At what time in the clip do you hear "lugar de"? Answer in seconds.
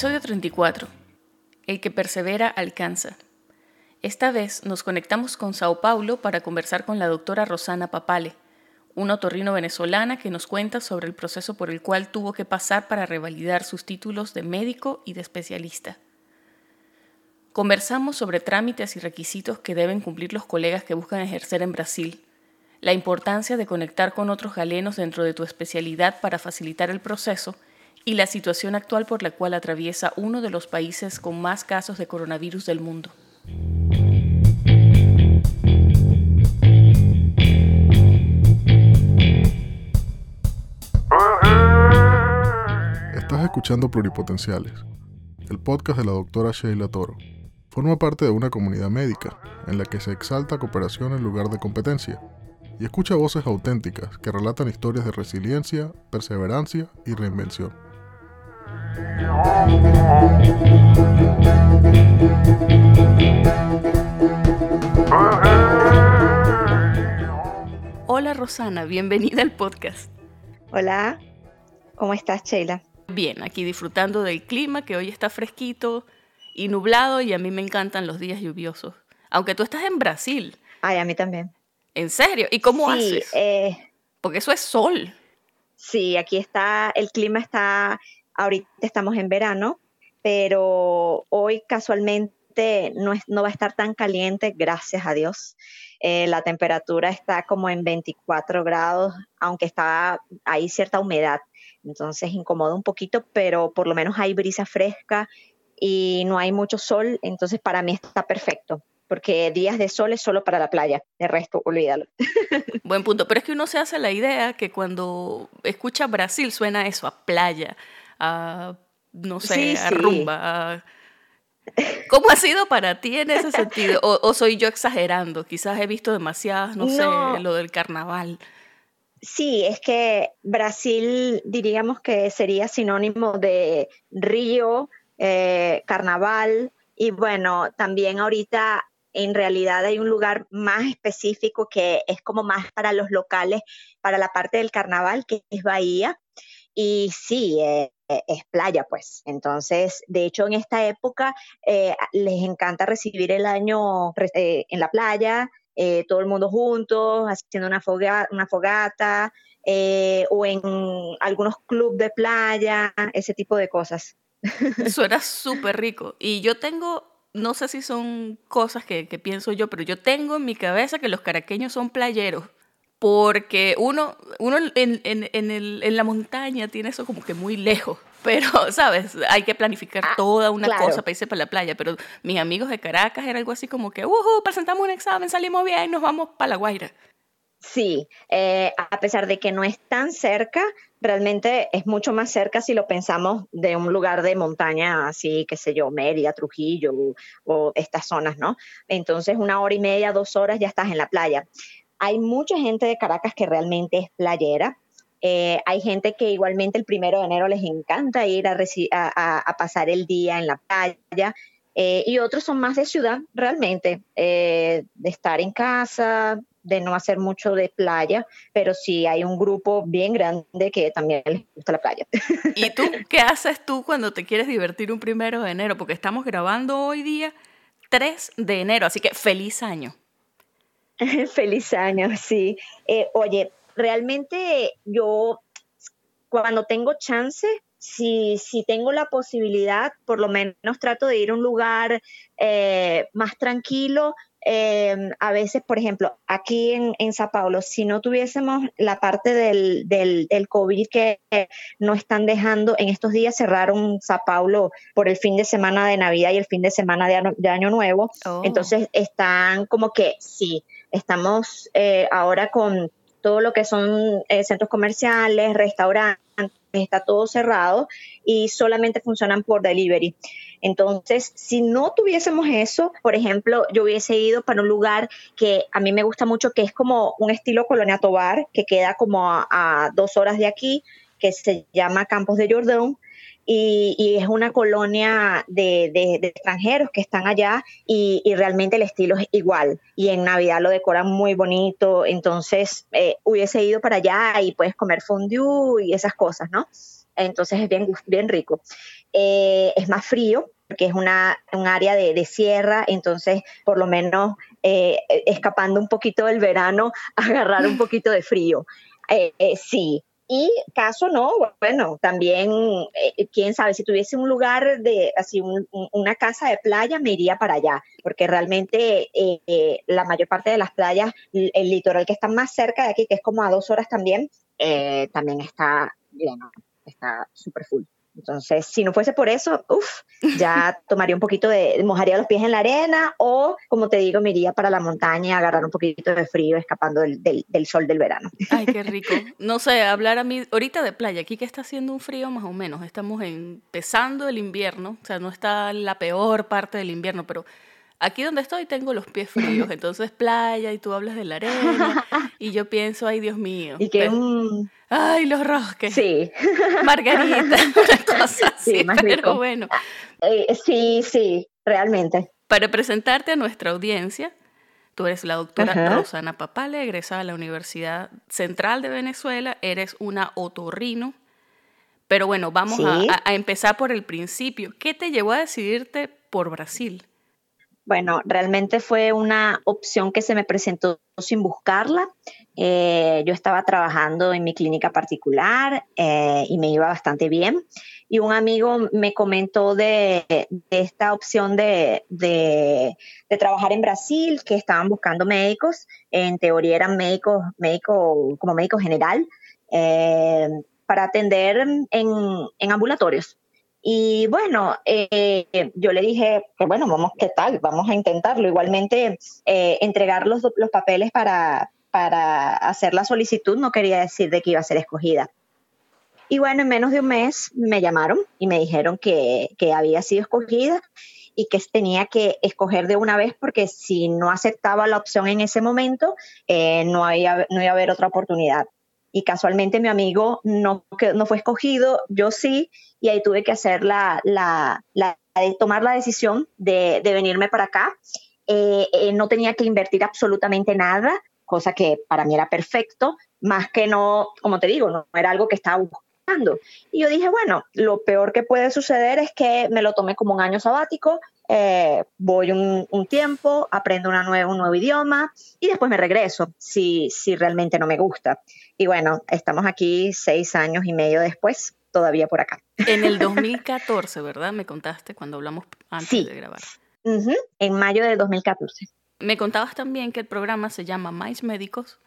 51.22-51.58, 193.92-194.34, 314.28-315.12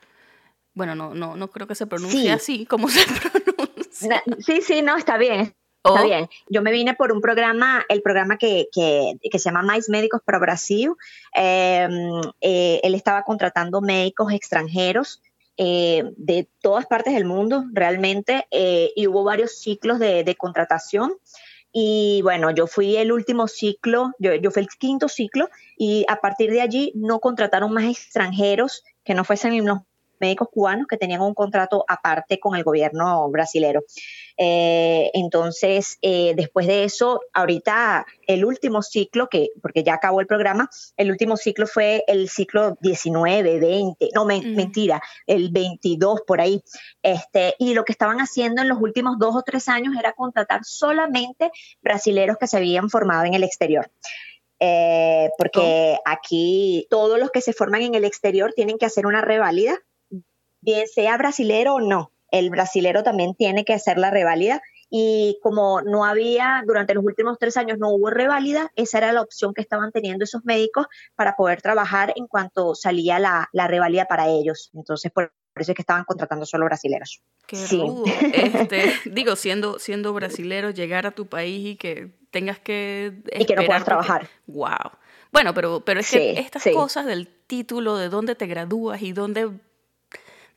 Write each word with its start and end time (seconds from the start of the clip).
Bueno, 0.74 0.96
no, 0.96 1.14
no, 1.14 1.36
no 1.36 1.50
creo 1.50 1.68
que 1.68 1.76
se 1.76 1.86
pronuncie 1.86 2.32
así 2.32 2.66
como 2.66 2.88
se 2.88 3.02
pronuncia. 3.58 4.24
sí, 4.40 4.62
sí, 4.62 4.82
no, 4.82 4.96
está 4.96 5.18
bien. 5.18 5.54
Está 5.84 6.02
oh. 6.02 6.06
bien. 6.06 6.30
Yo 6.48 6.62
me 6.62 6.72
vine 6.72 6.94
por 6.94 7.12
un 7.12 7.20
programa, 7.20 7.84
el 7.90 8.02
programa 8.02 8.38
que, 8.38 8.70
que, 8.72 9.16
que 9.30 9.40
se 9.40 9.50
llama 9.50 9.64
Mais 9.64 9.90
Médicos 9.90 10.22
para 10.24 10.40
Brasil. 10.40 10.94
Em, 11.34 12.22
eh, 12.40 12.80
él 12.84 12.96
estaba 12.96 13.24
contratando 13.24 13.82
médicos 13.82 14.32
extranjeros 14.32 15.22
eh, 15.58 16.04
de 16.16 16.48
todas 16.62 16.86
partes 16.86 17.14
del 17.14 17.26
mundo 17.26 17.66
realmente 17.74 18.48
eh, 18.50 18.92
y 18.96 19.08
hubo 19.08 19.24
varios 19.26 19.60
ciclos 19.60 20.00
de, 20.00 20.36
contratación. 20.38 21.14
Y 21.74 22.22
bueno, 22.24 22.52
yo 22.52 22.68
fui 22.68 22.96
el 22.96 23.12
último 23.12 23.48
ciclo, 23.48 24.14
yo, 24.20 24.36
yo 24.36 24.52
fui 24.52 24.62
el 24.62 24.70
quinto 24.70 25.10
ciclo 25.10 25.50
y 25.78 26.06
a 26.08 26.18
partir 26.18 26.50
de 26.52 26.62
allí 26.62 26.92
no 26.96 27.20
contrataron 27.20 27.74
más 27.74 27.86
extranjeros 27.86 28.84
que 29.04 29.16
no 29.16 29.24
fuesen 29.26 29.66
los 29.66 29.80
médicos 30.24 30.48
cubanos 30.50 30.88
que 30.88 30.98
tenían 30.98 31.22
un 31.22 31.34
contrato 31.34 31.84
aparte 31.86 32.40
con 32.40 32.56
el 32.56 32.64
gobierno 32.64 33.30
brasilero. 33.30 33.84
Eh, 34.38 35.12
entonces, 35.14 35.98
eh, 36.02 36.34
después 36.36 36.66
de 36.66 36.86
eso, 36.86 37.20
ahorita 37.34 38.06
el 38.26 38.46
último 38.46 38.82
ciclo, 38.82 39.28
que, 39.28 39.50
porque 39.62 39.84
ya 39.84 39.96
acabó 39.96 40.22
el 40.22 40.28
programa, 40.28 40.70
el 40.96 41.12
último 41.12 41.36
ciclo 41.36 41.68
fue 41.68 42.06
el 42.08 42.30
ciclo 42.30 42.78
19, 42.80 43.60
20, 43.60 44.10
no, 44.16 44.26
mentira, 44.26 45.02
el 45.28 45.52
22 45.52 46.22
por 46.26 46.40
ahí. 46.40 46.64
Este, 47.04 47.56
y 47.60 47.74
lo 47.74 47.84
que 47.84 47.92
estaban 47.92 48.20
haciendo 48.20 48.62
en 48.62 48.70
los 48.70 48.80
últimos 48.80 49.20
dos 49.20 49.36
o 49.36 49.44
tres 49.44 49.68
años 49.68 49.94
era 50.00 50.14
contratar 50.14 50.62
solamente 50.64 51.52
brasileros 51.82 52.38
que 52.38 52.48
se 52.48 52.58
habían 52.58 52.90
formado 52.90 53.26
en 53.26 53.34
el 53.34 53.44
exterior. 53.44 53.92
Eh, 54.66 55.30
porque 55.38 55.98
oh. 56.00 56.02
aquí 56.06 56.88
todos 56.90 57.20
los 57.20 57.32
que 57.32 57.42
se 57.42 57.52
forman 57.52 57.82
en 57.82 57.96
el 57.96 58.06
exterior 58.06 58.54
tienen 58.56 58.78
que 58.78 58.86
hacer 58.86 59.06
una 59.06 59.20
reválida, 59.20 59.78
bien 60.64 60.88
sea 60.88 61.18
brasilero 61.18 61.76
o 61.76 61.82
no 61.82 62.14
el 62.34 62.50
brasilero 62.50 63.04
también 63.04 63.36
tiene 63.36 63.64
que 63.64 63.74
hacer 63.74 64.00
la 64.00 64.10
reválida 64.10 64.60
y 64.90 65.38
como 65.44 65.82
no 65.82 66.04
había, 66.04 66.64
durante 66.66 66.96
los 66.96 67.06
últimos 67.06 67.38
tres 67.40 67.58
años 67.58 67.78
no 67.78 67.90
hubo 67.90 68.10
reválida, 68.10 68.72
esa 68.76 68.98
era 68.98 69.14
la 69.14 69.22
opción 69.22 69.54
que 69.54 69.62
estaban 69.62 69.92
teniendo 69.92 70.24
esos 70.24 70.44
médicos 70.44 70.88
para 71.16 71.36
poder 71.36 71.62
trabajar 71.62 72.12
en 72.16 72.26
cuanto 72.26 72.74
salía 72.74 73.20
la, 73.20 73.50
la 73.54 73.68
reválida 73.68 74.06
para 74.06 74.28
ellos. 74.30 74.72
Entonces, 74.74 75.12
por, 75.12 75.32
eso 75.56 75.72
es 75.72 75.76
que 75.76 75.84
estaban 75.84 76.06
contratando 76.06 76.48
solo 76.48 76.66
brasileros. 76.66 77.22
Qué 77.46 77.68
rudo. 77.68 78.04
Este, 78.34 78.94
digo, 79.06 79.36
siendo, 79.36 79.78
siendo 79.78 80.12
brasilero, 80.12 80.72
llegar 80.72 81.06
a 81.06 81.12
tu 81.12 81.28
país 81.28 81.64
y 81.68 81.76
que 81.76 82.16
tengas 82.32 82.58
que... 82.58 83.22
Y 83.32 83.46
que 83.46 83.56
no 83.56 83.64
puedas 83.66 83.86
trabajar. 83.86 84.28
Wow. 84.48 84.92
Bueno, 85.32 85.54
pero, 85.54 85.82
pero 85.82 86.00
es 86.00 86.10
que 86.10 86.40
estas 86.40 86.64
cosas 86.74 87.06
del 87.06 87.28
título, 87.28 87.96
de 87.98 88.10
dónde 88.10 88.34
te 88.34 88.48
gradúas 88.48 89.04
y 89.04 89.14
dónde 89.14 89.52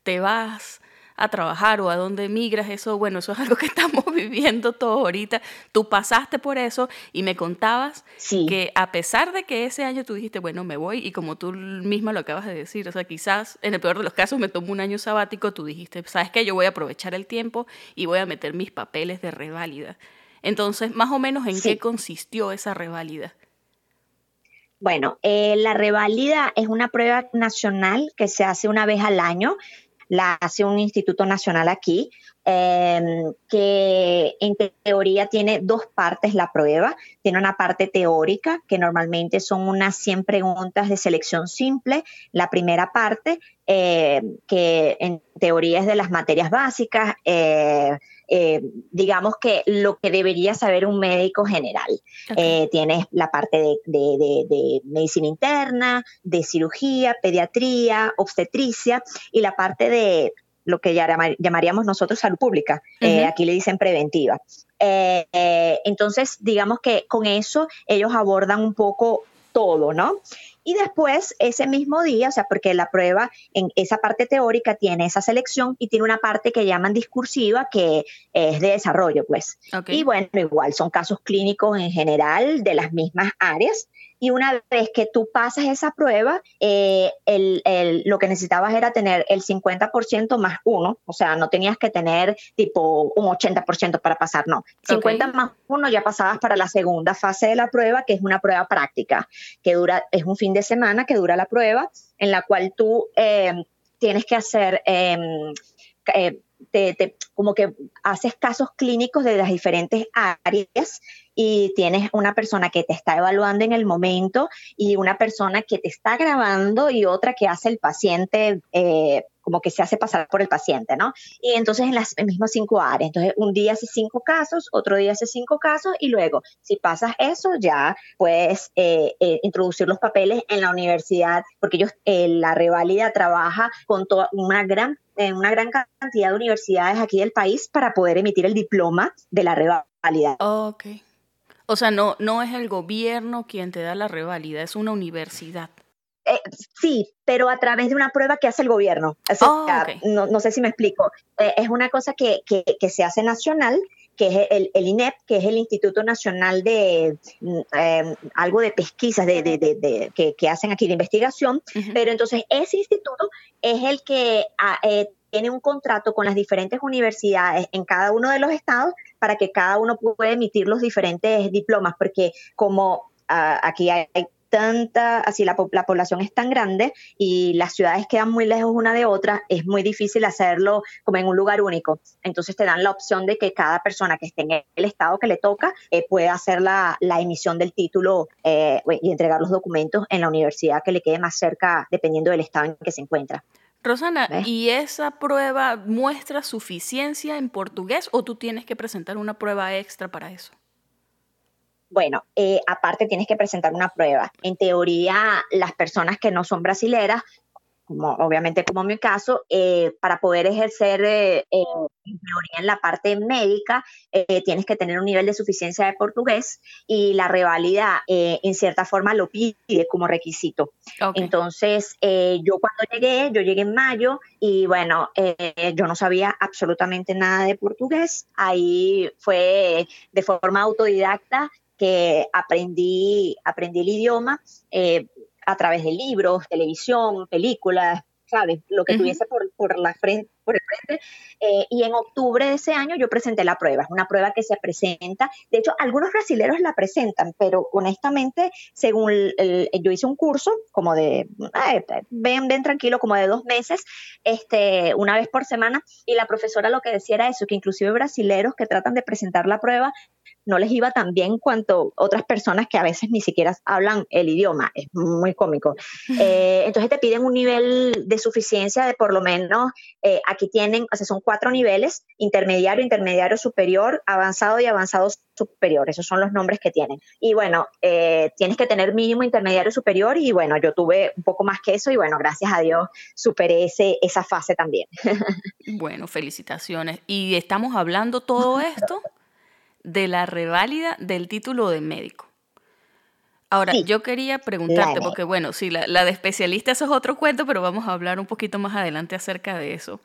te 0.06 0.20
vas 0.20 0.80
a 1.16 1.28
trabajar 1.28 1.80
o 1.80 1.90
a 1.90 1.96
dónde 1.96 2.24
emigras, 2.24 2.70
eso, 2.70 2.96
bueno, 2.96 3.18
eso 3.18 3.32
es 3.32 3.40
algo 3.40 3.56
que 3.56 3.66
estamos 3.74 4.04
viviendo 4.14 4.72
todos 4.72 5.00
ahorita. 5.00 5.42
Tú 5.72 5.88
pasaste 5.88 6.38
por 6.38 6.58
eso 6.58 6.88
y 7.12 7.24
me 7.24 7.34
contabas 7.34 8.04
que 8.46 8.70
a 8.76 8.92
pesar 8.92 9.32
de 9.32 9.42
que 9.42 9.64
ese 9.64 9.82
año 9.82 10.04
tú 10.04 10.14
dijiste, 10.14 10.38
bueno, 10.38 10.62
me 10.62 10.76
voy, 10.76 10.98
y 10.98 11.10
como 11.10 11.36
tú 11.36 11.52
misma 11.52 12.12
lo 12.12 12.20
acabas 12.20 12.46
de 12.46 12.54
decir, 12.54 12.88
o 12.88 12.92
sea, 12.92 13.02
quizás 13.02 13.58
en 13.62 13.74
el 13.74 13.80
peor 13.80 13.98
de 13.98 14.04
los 14.04 14.12
casos 14.12 14.38
me 14.38 14.48
tomo 14.48 14.70
un 14.70 14.78
año 14.78 14.98
sabático, 14.98 15.52
tú 15.52 15.64
dijiste, 15.64 16.04
¿sabes 16.06 16.30
qué? 16.30 16.44
Yo 16.44 16.54
voy 16.54 16.66
a 16.66 16.68
aprovechar 16.68 17.14
el 17.14 17.26
tiempo 17.26 17.66
y 17.96 18.06
voy 18.06 18.20
a 18.20 18.26
meter 18.26 18.54
mis 18.54 18.70
papeles 18.70 19.20
de 19.22 19.32
reválida. 19.32 19.98
Entonces, 20.42 20.94
más 20.94 21.10
o 21.10 21.18
menos, 21.18 21.48
¿en 21.48 21.60
qué 21.60 21.78
consistió 21.78 22.52
esa 22.52 22.74
reválida? 22.74 23.34
Bueno, 24.78 25.18
eh, 25.22 25.54
la 25.56 25.72
reválida 25.72 26.52
es 26.54 26.68
una 26.68 26.88
prueba 26.88 27.28
nacional 27.32 28.12
que 28.14 28.28
se 28.28 28.44
hace 28.44 28.68
una 28.68 28.84
vez 28.84 29.00
al 29.00 29.20
año 29.20 29.56
la 30.08 30.34
hace 30.34 30.64
un 30.64 30.78
instituto 30.78 31.26
nacional 31.26 31.68
aquí, 31.68 32.10
em, 32.44 33.32
que 33.48 34.36
en 34.40 34.56
teoría 34.82 35.26
tiene 35.26 35.60
dos 35.62 35.86
partes 35.94 36.34
la 36.34 36.52
prueba. 36.52 36.96
Tiene 37.22 37.38
una 37.38 37.56
parte 37.56 37.86
teórica, 37.88 38.62
que 38.68 38.78
normalmente 38.78 39.40
son 39.40 39.68
unas 39.68 39.96
100 39.96 40.24
preguntas 40.24 40.88
de 40.88 40.96
selección 40.96 41.48
simple. 41.48 42.04
La 42.32 42.48
primera 42.50 42.92
parte, 42.92 43.40
eh, 43.66 44.22
que 44.46 44.96
en 45.00 45.22
teoría 45.40 45.80
es 45.80 45.86
de 45.86 45.96
las 45.96 46.10
materias 46.10 46.50
básicas, 46.50 47.14
eh, 47.24 47.98
eh, 48.28 48.60
digamos 48.90 49.34
que 49.40 49.62
lo 49.66 49.98
que 49.98 50.10
debería 50.10 50.54
saber 50.54 50.86
un 50.86 50.98
médico 50.98 51.44
general. 51.44 52.00
tienes 52.70 53.06
la 53.10 53.30
parte 53.30 53.58
de, 53.58 53.76
de, 53.86 54.80
medicina 54.84 55.26
interna, 55.26 56.04
de 56.22 56.42
cirugía, 56.42 57.16
pediatría, 57.22 58.12
obstetricia 58.16 59.02
y 59.32 59.40
la 59.40 59.52
parte 59.52 59.90
de 59.90 60.32
lo 60.64 60.80
que 60.80 60.94
llamaríamos 60.94 61.84
nosotros 61.86 62.18
salud 62.18 62.38
pública. 62.38 62.82
aquí 63.26 63.44
le 63.44 63.52
dicen 63.52 63.78
preventiva. 63.78 64.38
entonces, 64.78 66.38
digamos 66.40 66.80
que 66.80 67.06
con 67.08 67.26
eso 67.26 67.68
ellos 67.86 68.14
abordan 68.14 68.60
un 68.60 68.74
poco 68.74 69.22
todo, 69.52 69.94
¿no? 69.94 70.20
Y 70.66 70.74
después, 70.74 71.36
ese 71.38 71.68
mismo 71.68 72.02
día, 72.02 72.28
o 72.28 72.32
sea, 72.32 72.44
porque 72.48 72.74
la 72.74 72.90
prueba 72.90 73.30
en 73.54 73.68
esa 73.76 73.98
parte 73.98 74.26
teórica 74.26 74.74
tiene 74.74 75.06
esa 75.06 75.22
selección 75.22 75.76
y 75.78 75.86
tiene 75.86 76.04
una 76.04 76.18
parte 76.18 76.50
que 76.50 76.66
llaman 76.66 76.92
discursiva 76.92 77.68
que 77.70 78.04
es 78.32 78.60
de 78.60 78.70
desarrollo, 78.70 79.24
pues. 79.28 79.60
Y 79.86 80.02
bueno, 80.02 80.28
igual 80.32 80.74
son 80.74 80.90
casos 80.90 81.20
clínicos 81.22 81.78
en 81.78 81.92
general 81.92 82.64
de 82.64 82.74
las 82.74 82.92
mismas 82.92 83.30
áreas 83.38 83.88
y 84.18 84.30
una 84.30 84.62
vez 84.70 84.90
que 84.94 85.08
tú 85.12 85.28
pasas 85.32 85.66
esa 85.66 85.90
prueba, 85.90 86.42
eh, 86.60 87.12
lo 88.04 88.18
que 88.18 88.28
necesitabas 88.28 88.74
era 88.74 88.92
tener 88.92 89.26
el 89.28 89.42
50% 89.42 90.38
más 90.38 90.58
uno, 90.64 90.98
o 91.04 91.12
sea, 91.12 91.36
no 91.36 91.48
tenías 91.48 91.76
que 91.76 91.90
tener 91.90 92.36
tipo 92.54 93.12
un 93.14 93.26
80% 93.26 94.00
para 94.00 94.16
pasar, 94.16 94.44
no. 94.46 94.64
50 94.82 95.28
más 95.28 95.50
uno 95.68 95.88
ya 95.88 96.02
pasabas 96.02 96.38
para 96.38 96.56
la 96.56 96.68
segunda 96.68 97.14
fase 97.14 97.48
de 97.48 97.56
la 97.56 97.68
prueba, 97.68 98.04
que 98.04 98.14
es 98.14 98.22
una 98.22 98.40
prueba 98.40 98.66
práctica, 98.66 99.28
que 99.62 99.74
dura, 99.74 100.04
es 100.10 100.24
un 100.24 100.36
fin 100.36 100.52
de 100.52 100.62
semana 100.62 101.04
que 101.04 101.14
dura 101.14 101.36
la 101.36 101.46
prueba, 101.46 101.90
en 102.18 102.30
la 102.30 102.42
cual 102.42 102.72
tú 102.76 103.08
eh, 103.16 103.54
tienes 103.98 104.24
que 104.24 104.36
hacer... 104.36 104.82
Em, 104.84 105.52
eh, 106.14 106.40
te, 106.70 107.16
como 107.34 107.54
que 107.54 107.74
haces 108.02 108.34
casos 108.34 108.70
clínicos 108.76 109.24
de 109.24 109.36
las 109.36 109.48
diferentes 109.48 110.06
áreas 110.12 111.00
y 111.36 111.72
tienes 111.76 112.08
una 112.12 112.34
persona 112.34 112.70
que 112.70 112.82
te 112.82 112.94
está 112.94 113.18
evaluando 113.18 113.64
en 113.64 113.72
el 113.72 113.84
momento 113.84 114.48
y 114.76 114.96
una 114.96 115.18
persona 115.18 115.62
que 115.62 115.78
te 115.78 115.88
está 115.88 116.16
grabando 116.16 116.90
y 116.90 117.04
otra 117.04 117.34
que 117.34 117.46
hace 117.46 117.68
el 117.68 117.78
paciente, 117.78 118.62
eh, 118.72 119.24
como 119.42 119.60
que 119.60 119.70
se 119.70 119.82
hace 119.82 119.98
pasar 119.98 120.26
por 120.28 120.40
el 120.40 120.48
paciente, 120.48 120.96
¿no? 120.96 121.12
Y 121.40 121.52
entonces 121.52 121.86
en 121.86 121.94
las 121.94 122.14
mismas 122.24 122.50
cinco 122.50 122.80
áreas. 122.80 123.08
Entonces 123.08 123.34
un 123.36 123.52
día 123.52 123.74
hace 123.74 123.86
cinco 123.86 124.20
casos, 124.20 124.68
otro 124.72 124.96
día 124.96 125.12
hace 125.12 125.26
cinco 125.26 125.58
casos 125.58 125.92
y 126.00 126.08
luego 126.08 126.42
si 126.62 126.76
pasas 126.76 127.12
eso 127.18 127.50
ya 127.60 127.96
puedes 128.16 128.72
eh, 128.74 129.14
eh, 129.20 129.38
introducir 129.42 129.86
los 129.86 129.98
papeles 129.98 130.42
en 130.48 130.62
la 130.62 130.70
universidad 130.70 131.44
porque 131.60 131.76
ellos, 131.76 131.92
la 132.04 132.54
reválida 132.54 133.12
trabaja 133.12 133.70
con 133.86 134.06
una 134.32 134.64
gran 134.64 134.98
en 135.16 135.34
una 135.34 135.50
gran 135.50 135.70
cantidad 135.70 136.30
de 136.30 136.34
universidades 136.34 136.98
aquí 136.98 137.20
del 137.20 137.32
país 137.32 137.68
para 137.68 137.94
poder 137.94 138.18
emitir 138.18 138.46
el 138.46 138.54
diploma 138.54 139.14
de 139.30 139.44
la 139.44 139.54
reválida. 139.54 140.36
ok. 140.40 140.86
O 141.66 141.76
sea, 141.76 141.90
no, 141.90 142.16
no 142.18 142.42
es 142.42 142.54
el 142.54 142.68
gobierno 142.68 143.46
quien 143.48 143.72
te 143.72 143.82
da 143.82 143.94
la 143.94 144.08
reválida, 144.08 144.62
es 144.62 144.76
una 144.76 144.92
universidad. 144.92 145.70
Eh, 146.26 146.40
sí, 146.80 147.08
pero 147.24 147.48
a 147.48 147.56
través 147.58 147.88
de 147.88 147.94
una 147.94 148.10
prueba 148.10 148.36
que 148.36 148.48
hace 148.48 148.62
el 148.62 148.68
gobierno. 148.68 149.16
Oh, 149.40 149.66
no, 150.04 150.40
sé 150.40 150.50
si 150.50 150.60
me 150.60 150.68
explico. 150.68 151.12
Eh, 151.38 151.54
es 151.56 151.68
una 151.68 151.88
cosa 151.88 152.14
que, 152.14 152.40
que, 152.44 152.90
se 152.90 153.04
hace 153.04 153.22
nacional, 153.22 153.80
que 154.16 154.26
es 154.26 154.48
el, 154.50 154.70
el, 154.74 154.88
INEP, 154.88 155.14
que 155.24 155.36
es 155.36 155.44
el 155.44 155.56
Instituto 155.56 156.02
Nacional 156.02 156.64
de 156.64 157.16
mm, 157.40 157.60
em, 157.72 158.14
algo 158.34 158.60
de 158.60 158.72
pesquisas 158.72 159.24
de, 159.24 159.42
de, 159.42 159.58
de, 159.58 160.12
que, 160.16 160.34
que, 160.34 160.48
hacen 160.48 160.72
aquí 160.72 160.88
de 160.88 160.94
investigación, 160.94 161.62
pero 161.94 162.10
entonces 162.10 162.42
ese 162.48 162.78
instituto 162.78 163.30
es 163.62 163.84
el 163.84 164.02
que 164.02 164.46
ah, 164.58 164.78
eh, 164.82 165.08
tiene 165.30 165.50
un 165.50 165.60
contrato 165.60 166.12
con 166.12 166.26
las 166.26 166.34
diferentes 166.34 166.80
universidades 166.82 167.68
en 167.70 167.84
cada 167.84 168.10
uno 168.10 168.30
de 168.30 168.40
los 168.40 168.50
estados 168.50 168.94
para 169.18 169.36
que 169.36 169.52
cada 169.52 169.78
uno 169.78 169.96
pueda 169.96 170.32
emitir 170.32 170.68
los 170.68 170.80
diferentes 170.80 171.50
diplomas, 171.50 171.94
porque 171.98 172.32
como 172.54 173.10
ah, 173.28 173.60
aquí 173.62 173.90
hay 173.90 174.08
tanta, 174.48 175.20
así 175.20 175.44
la, 175.44 175.56
la, 175.72 175.84
población 175.84 176.20
es 176.20 176.32
tan 176.32 176.50
grande 176.50 176.92
y 177.18 177.54
las 177.54 177.74
ciudades 177.74 178.06
quedan 178.08 178.30
muy 178.30 178.46
lejos 178.46 178.72
una 178.72 178.94
de 178.94 179.04
otra, 179.04 179.42
es 179.48 179.66
muy 179.66 179.82
difícil 179.82 180.24
hacerlo 180.24 180.82
como 181.04 181.18
en 181.18 181.26
un 181.26 181.36
lugar 181.36 181.60
único. 181.62 182.00
Entonces 182.22 182.56
te 182.56 182.64
dan 182.64 182.82
la 182.82 182.90
opción 182.90 183.26
de 183.26 183.38
que 183.38 183.52
cada 183.52 183.80
persona 183.80 184.16
que 184.18 184.26
esté 184.26 184.42
en 184.42 184.64
el 184.74 184.84
estado 184.84 185.18
que 185.18 185.26
le 185.26 185.36
toca 185.36 185.74
eh, 185.90 186.04
pueda 186.08 186.32
hacer 186.32 186.60
la, 186.60 186.96
la, 187.00 187.20
emisión 187.20 187.58
del 187.58 187.72
título 187.72 188.28
eh, 188.44 188.82
y 189.02 189.10
entregar 189.10 189.40
los 189.40 189.50
documentos 189.50 190.06
en 190.10 190.20
la 190.20 190.28
universidad 190.28 190.82
que 190.84 190.92
le 190.92 191.00
quede 191.00 191.18
más 191.18 191.36
cerca, 191.36 191.86
dependiendo 191.90 192.30
del 192.30 192.40
estado 192.40 192.66
en 192.66 192.76
que 192.76 192.92
se 192.92 193.00
encuentra. 193.00 193.44
Rosana, 193.86 194.28
¿y 194.44 194.70
esa 194.70 195.12
prueba 195.12 195.76
muestra 195.76 196.42
suficiencia 196.42 197.38
en 197.38 197.48
portugués 197.48 198.08
o 198.12 198.24
tú 198.24 198.36
tienes 198.36 198.64
que 198.64 198.76
presentar 198.76 199.16
una 199.16 199.34
prueba 199.34 199.74
extra 199.76 200.08
para 200.08 200.30
eso? 200.32 200.52
Bueno, 201.88 202.24
eh, 202.34 202.60
aparte 202.66 203.06
tienes 203.06 203.26
que 203.26 203.36
presentar 203.36 203.72
una 203.72 203.88
prueba. 203.88 204.32
En 204.42 204.56
teoría, 204.56 205.42
las 205.50 205.72
personas 205.72 206.18
que 206.18 206.30
no 206.30 206.42
son 206.42 206.62
brasileras, 206.62 207.22
como 207.86 208.12
obviamente 208.14 208.64
como 208.64 208.82
en 208.82 208.88
mi 208.88 208.98
caso, 208.98 209.42
eh, 209.48 209.94
para 210.00 210.18
poder 210.18 210.46
ejercer 210.46 211.02
eh, 211.04 211.44
en 211.50 212.18
teoría 212.20 212.58
en 212.58 212.66
la 212.66 212.76
parte 212.76 213.16
médica, 213.16 213.84
tienes 214.44 214.64
que 214.64 214.76
tener 214.76 214.98
un 214.98 215.04
nivel 215.04 215.26
de 215.26 215.34
suficiencia 215.34 215.86
de 215.86 215.92
portugués 215.94 216.60
y 216.86 217.14
la 217.14 217.28
reválida 217.28 218.02
en 218.06 218.54
cierta 218.54 218.84
forma 218.84 219.12
lo 219.12 219.28
pide 219.28 219.86
como 219.90 220.06
requisito. 220.06 220.70
Entonces, 221.14 221.96
yo 222.00 222.58
cuando 222.60 222.84
llegué, 222.92 223.30
yo 223.32 223.42
llegué 223.42 223.62
en 223.62 223.74
mayo 223.74 224.20
y 224.38 224.66
bueno, 224.66 225.10
yo 225.74 225.86
no 225.86 225.96
sabía 225.96 226.34
absolutamente 226.38 227.14
nada 227.14 227.44
de 227.44 227.56
portugués. 227.56 228.28
Ahí 228.36 229.10
fue 229.18 229.88
de 230.12 230.22
forma 230.22 230.62
autodidacta 230.62 231.50
que 231.76 232.26
aprendí, 232.32 233.36
aprendí 233.44 233.80
el 233.80 233.88
idioma 233.88 234.40
eh, 234.70 235.06
a 235.46 235.56
través 235.56 235.84
de 235.84 235.92
libros, 235.92 236.44
televisión, 236.48 237.26
películas, 237.28 238.02
¿sabes? 238.26 238.60
Lo 238.68 238.84
que 238.84 238.98
tuviese 238.98 239.24
por, 239.26 239.50
por, 239.56 239.78
la 239.78 239.94
frente, 239.94 240.30
por 240.46 240.54
el 240.54 240.62
frente. 240.66 241.04
Eh, 241.40 241.66
y 241.68 241.82
en 241.82 241.92
octubre 241.92 242.46
de 242.46 242.54
ese 242.54 242.72
año 242.72 242.96
yo 242.96 243.08
presenté 243.08 243.44
la 243.44 243.56
prueba. 243.56 243.82
Es 243.82 243.90
una 243.90 244.06
prueba 244.06 244.32
que 244.32 244.42
se 244.42 244.56
presenta. 244.56 245.30
De 245.50 245.58
hecho, 245.58 245.72
algunos 245.78 246.10
brasileños 246.12 246.60
la 246.60 246.72
presentan, 246.72 247.34
pero 247.36 247.68
honestamente, 247.72 248.50
según 248.72 249.12
yo 249.82 249.90
hice 249.90 250.06
un 250.06 250.16
curso 250.16 250.52
como 250.70 250.94
de, 250.94 251.26
ven, 252.10 252.48
ven 252.48 252.62
tranquilo, 252.62 252.98
como 252.98 253.16
de 253.16 253.26
dos 253.26 253.44
meses, 253.44 253.84
este, 254.24 254.94
una 254.94 255.16
vez 255.16 255.28
por 255.28 255.44
semana, 255.44 255.82
y 256.06 256.14
la 256.14 256.26
profesora 256.26 256.70
lo 256.70 256.80
que 256.80 256.90
decía 256.90 257.16
era 257.16 257.28
eso, 257.28 257.46
que 257.46 257.54
inclusive 257.54 257.90
brasileños 257.90 258.54
que 258.56 258.66
tratan 258.66 258.94
de 258.94 259.02
presentar 259.02 259.46
la 259.46 259.60
prueba 259.60 259.92
no 260.44 260.58
les 260.58 260.70
iba 260.70 260.92
tan 260.92 261.12
bien 261.12 261.38
cuanto 261.38 261.92
otras 261.96 262.24
personas 262.24 262.66
que 262.70 262.78
a 262.78 262.82
veces 262.82 263.10
ni 263.10 263.20
siquiera 263.20 263.56
hablan 263.64 264.06
el 264.10 264.28
idioma. 264.28 264.70
Es 264.74 264.86
muy 264.92 265.34
cómico. 265.34 265.74
Eh, 266.26 266.64
entonces 266.66 266.88
te 266.88 266.98
piden 266.98 267.24
un 267.24 267.34
nivel 267.34 268.04
de 268.06 268.18
suficiencia 268.18 268.86
de 268.86 268.94
por 268.94 269.12
lo 269.12 269.20
menos, 269.20 269.72
eh, 270.02 270.20
aquí 270.36 270.48
tienen, 270.48 270.86
o 270.92 270.96
sea, 270.96 271.06
son 271.06 271.20
cuatro 271.20 271.50
niveles, 271.50 272.04
intermediario, 272.18 272.82
intermediario 272.82 273.36
superior, 273.36 274.02
avanzado 274.06 274.60
y 274.60 274.66
avanzado 274.66 275.08
superior. 275.34 275.90
Esos 275.90 276.06
son 276.06 276.20
los 276.20 276.32
nombres 276.32 276.60
que 276.60 276.70
tienen. 276.70 277.00
Y 277.20 277.34
bueno, 277.34 277.66
eh, 277.82 278.30
tienes 278.36 278.56
que 278.56 278.66
tener 278.66 278.94
mínimo 278.94 279.22
intermediario 279.22 279.72
superior 279.72 280.16
y 280.16 280.32
bueno, 280.32 280.56
yo 280.58 280.72
tuve 280.72 281.12
un 281.16 281.22
poco 281.22 281.44
más 281.44 281.58
que 281.60 281.74
eso 281.74 281.90
y 281.90 281.96
bueno, 281.96 282.18
gracias 282.18 282.52
a 282.52 282.60
Dios 282.60 282.88
superé 283.14 283.64
ese, 283.64 283.98
esa 284.02 284.22
fase 284.22 284.54
también. 284.54 284.86
bueno, 285.78 286.06
felicitaciones. 286.06 287.00
Y 287.06 287.34
estamos 287.34 287.74
hablando 287.74 288.20
todo 288.20 288.60
esto 288.76 289.02
de 289.82 290.08
la 290.08 290.26
reválida 290.26 290.96
del 290.98 291.28
título 291.28 291.70
de 291.70 291.80
médico. 291.80 292.26
Ahora, 293.48 293.74
yo 293.74 294.02
quería 294.02 294.40
preguntarte, 294.40 295.00
porque 295.00 295.22
bueno, 295.22 295.52
sí, 295.52 295.70
la, 295.70 296.04
de 296.04 296.10
especialista 296.10 296.72
eso 296.72 296.84
es 296.84 296.90
otro 296.90 297.16
cuento, 297.16 297.46
pero 297.46 297.62
vamos 297.62 297.86
a 297.86 297.92
hablar 297.92 298.18
un 298.18 298.26
poquito 298.26 298.58
más 298.58 298.74
adelante 298.74 299.14
acerca 299.14 299.56
de 299.56 299.72
eso. 299.72 300.00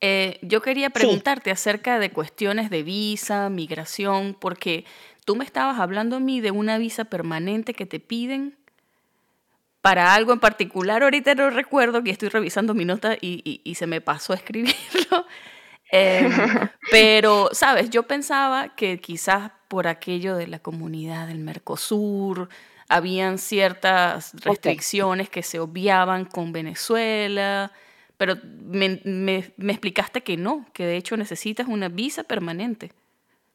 Eh, 0.00 0.38
yo 0.42 0.60
quería 0.60 0.90
preguntarte 0.90 1.50
acerca 1.50 1.98
de 1.98 2.10
cuestiones 2.10 2.70
de 2.70 2.82
visa, 2.82 3.48
migración, 3.48 4.36
porque 4.38 4.84
tú 5.24 5.36
me 5.36 5.44
estabas 5.44 5.78
hablando 5.78 6.16
a 6.16 6.20
mí 6.20 6.40
de 6.40 6.50
una 6.50 6.78
visa 6.78 7.04
permanente 7.04 7.74
que 7.74 7.86
te 7.86 8.00
piden 8.00 8.56
para 9.80 10.14
algo 10.14 10.32
en 10.32 10.40
particular. 10.40 11.02
Ahorita 11.02 11.34
no 11.34 11.50
recuerdo 11.50 12.02
que 12.02 12.10
estoy 12.10 12.28
revisando 12.28 12.74
mi 12.74 12.84
nota 12.84 13.16
y, 13.20 13.60
y 13.64 13.74
se 13.74 13.86
me 13.86 14.00
pasó 14.00 14.32
a 14.32 14.36
escribirlo. 14.36 15.26
Em, 15.90 16.32
pero, 16.90 17.50
sabes, 17.52 17.88
yo 17.90 18.02
pensaba 18.02 18.74
que 18.74 18.98
quizás 18.98 19.52
por 19.68 19.86
aquello 19.86 20.34
de 20.34 20.48
la 20.48 20.58
comunidad 20.58 21.28
del 21.28 21.38
Mercosur, 21.38 22.48
habían 22.88 23.38
ciertas 23.38 24.32
restricciones 24.44 25.30
que 25.30 25.42
se 25.42 25.60
obviaban 25.60 26.24
con 26.24 26.52
Venezuela, 26.52 27.72
Pero 28.16 28.36
me, 28.44 29.00
me 29.04 29.72
explicaste 29.72 30.22
que 30.22 30.36
no, 30.36 30.66
que 30.72 30.86
de 30.86 30.96
hecho 30.96 31.16
necesitas 31.16 31.68
una 31.68 31.88
visa 31.88 32.24
permanente 32.24 32.92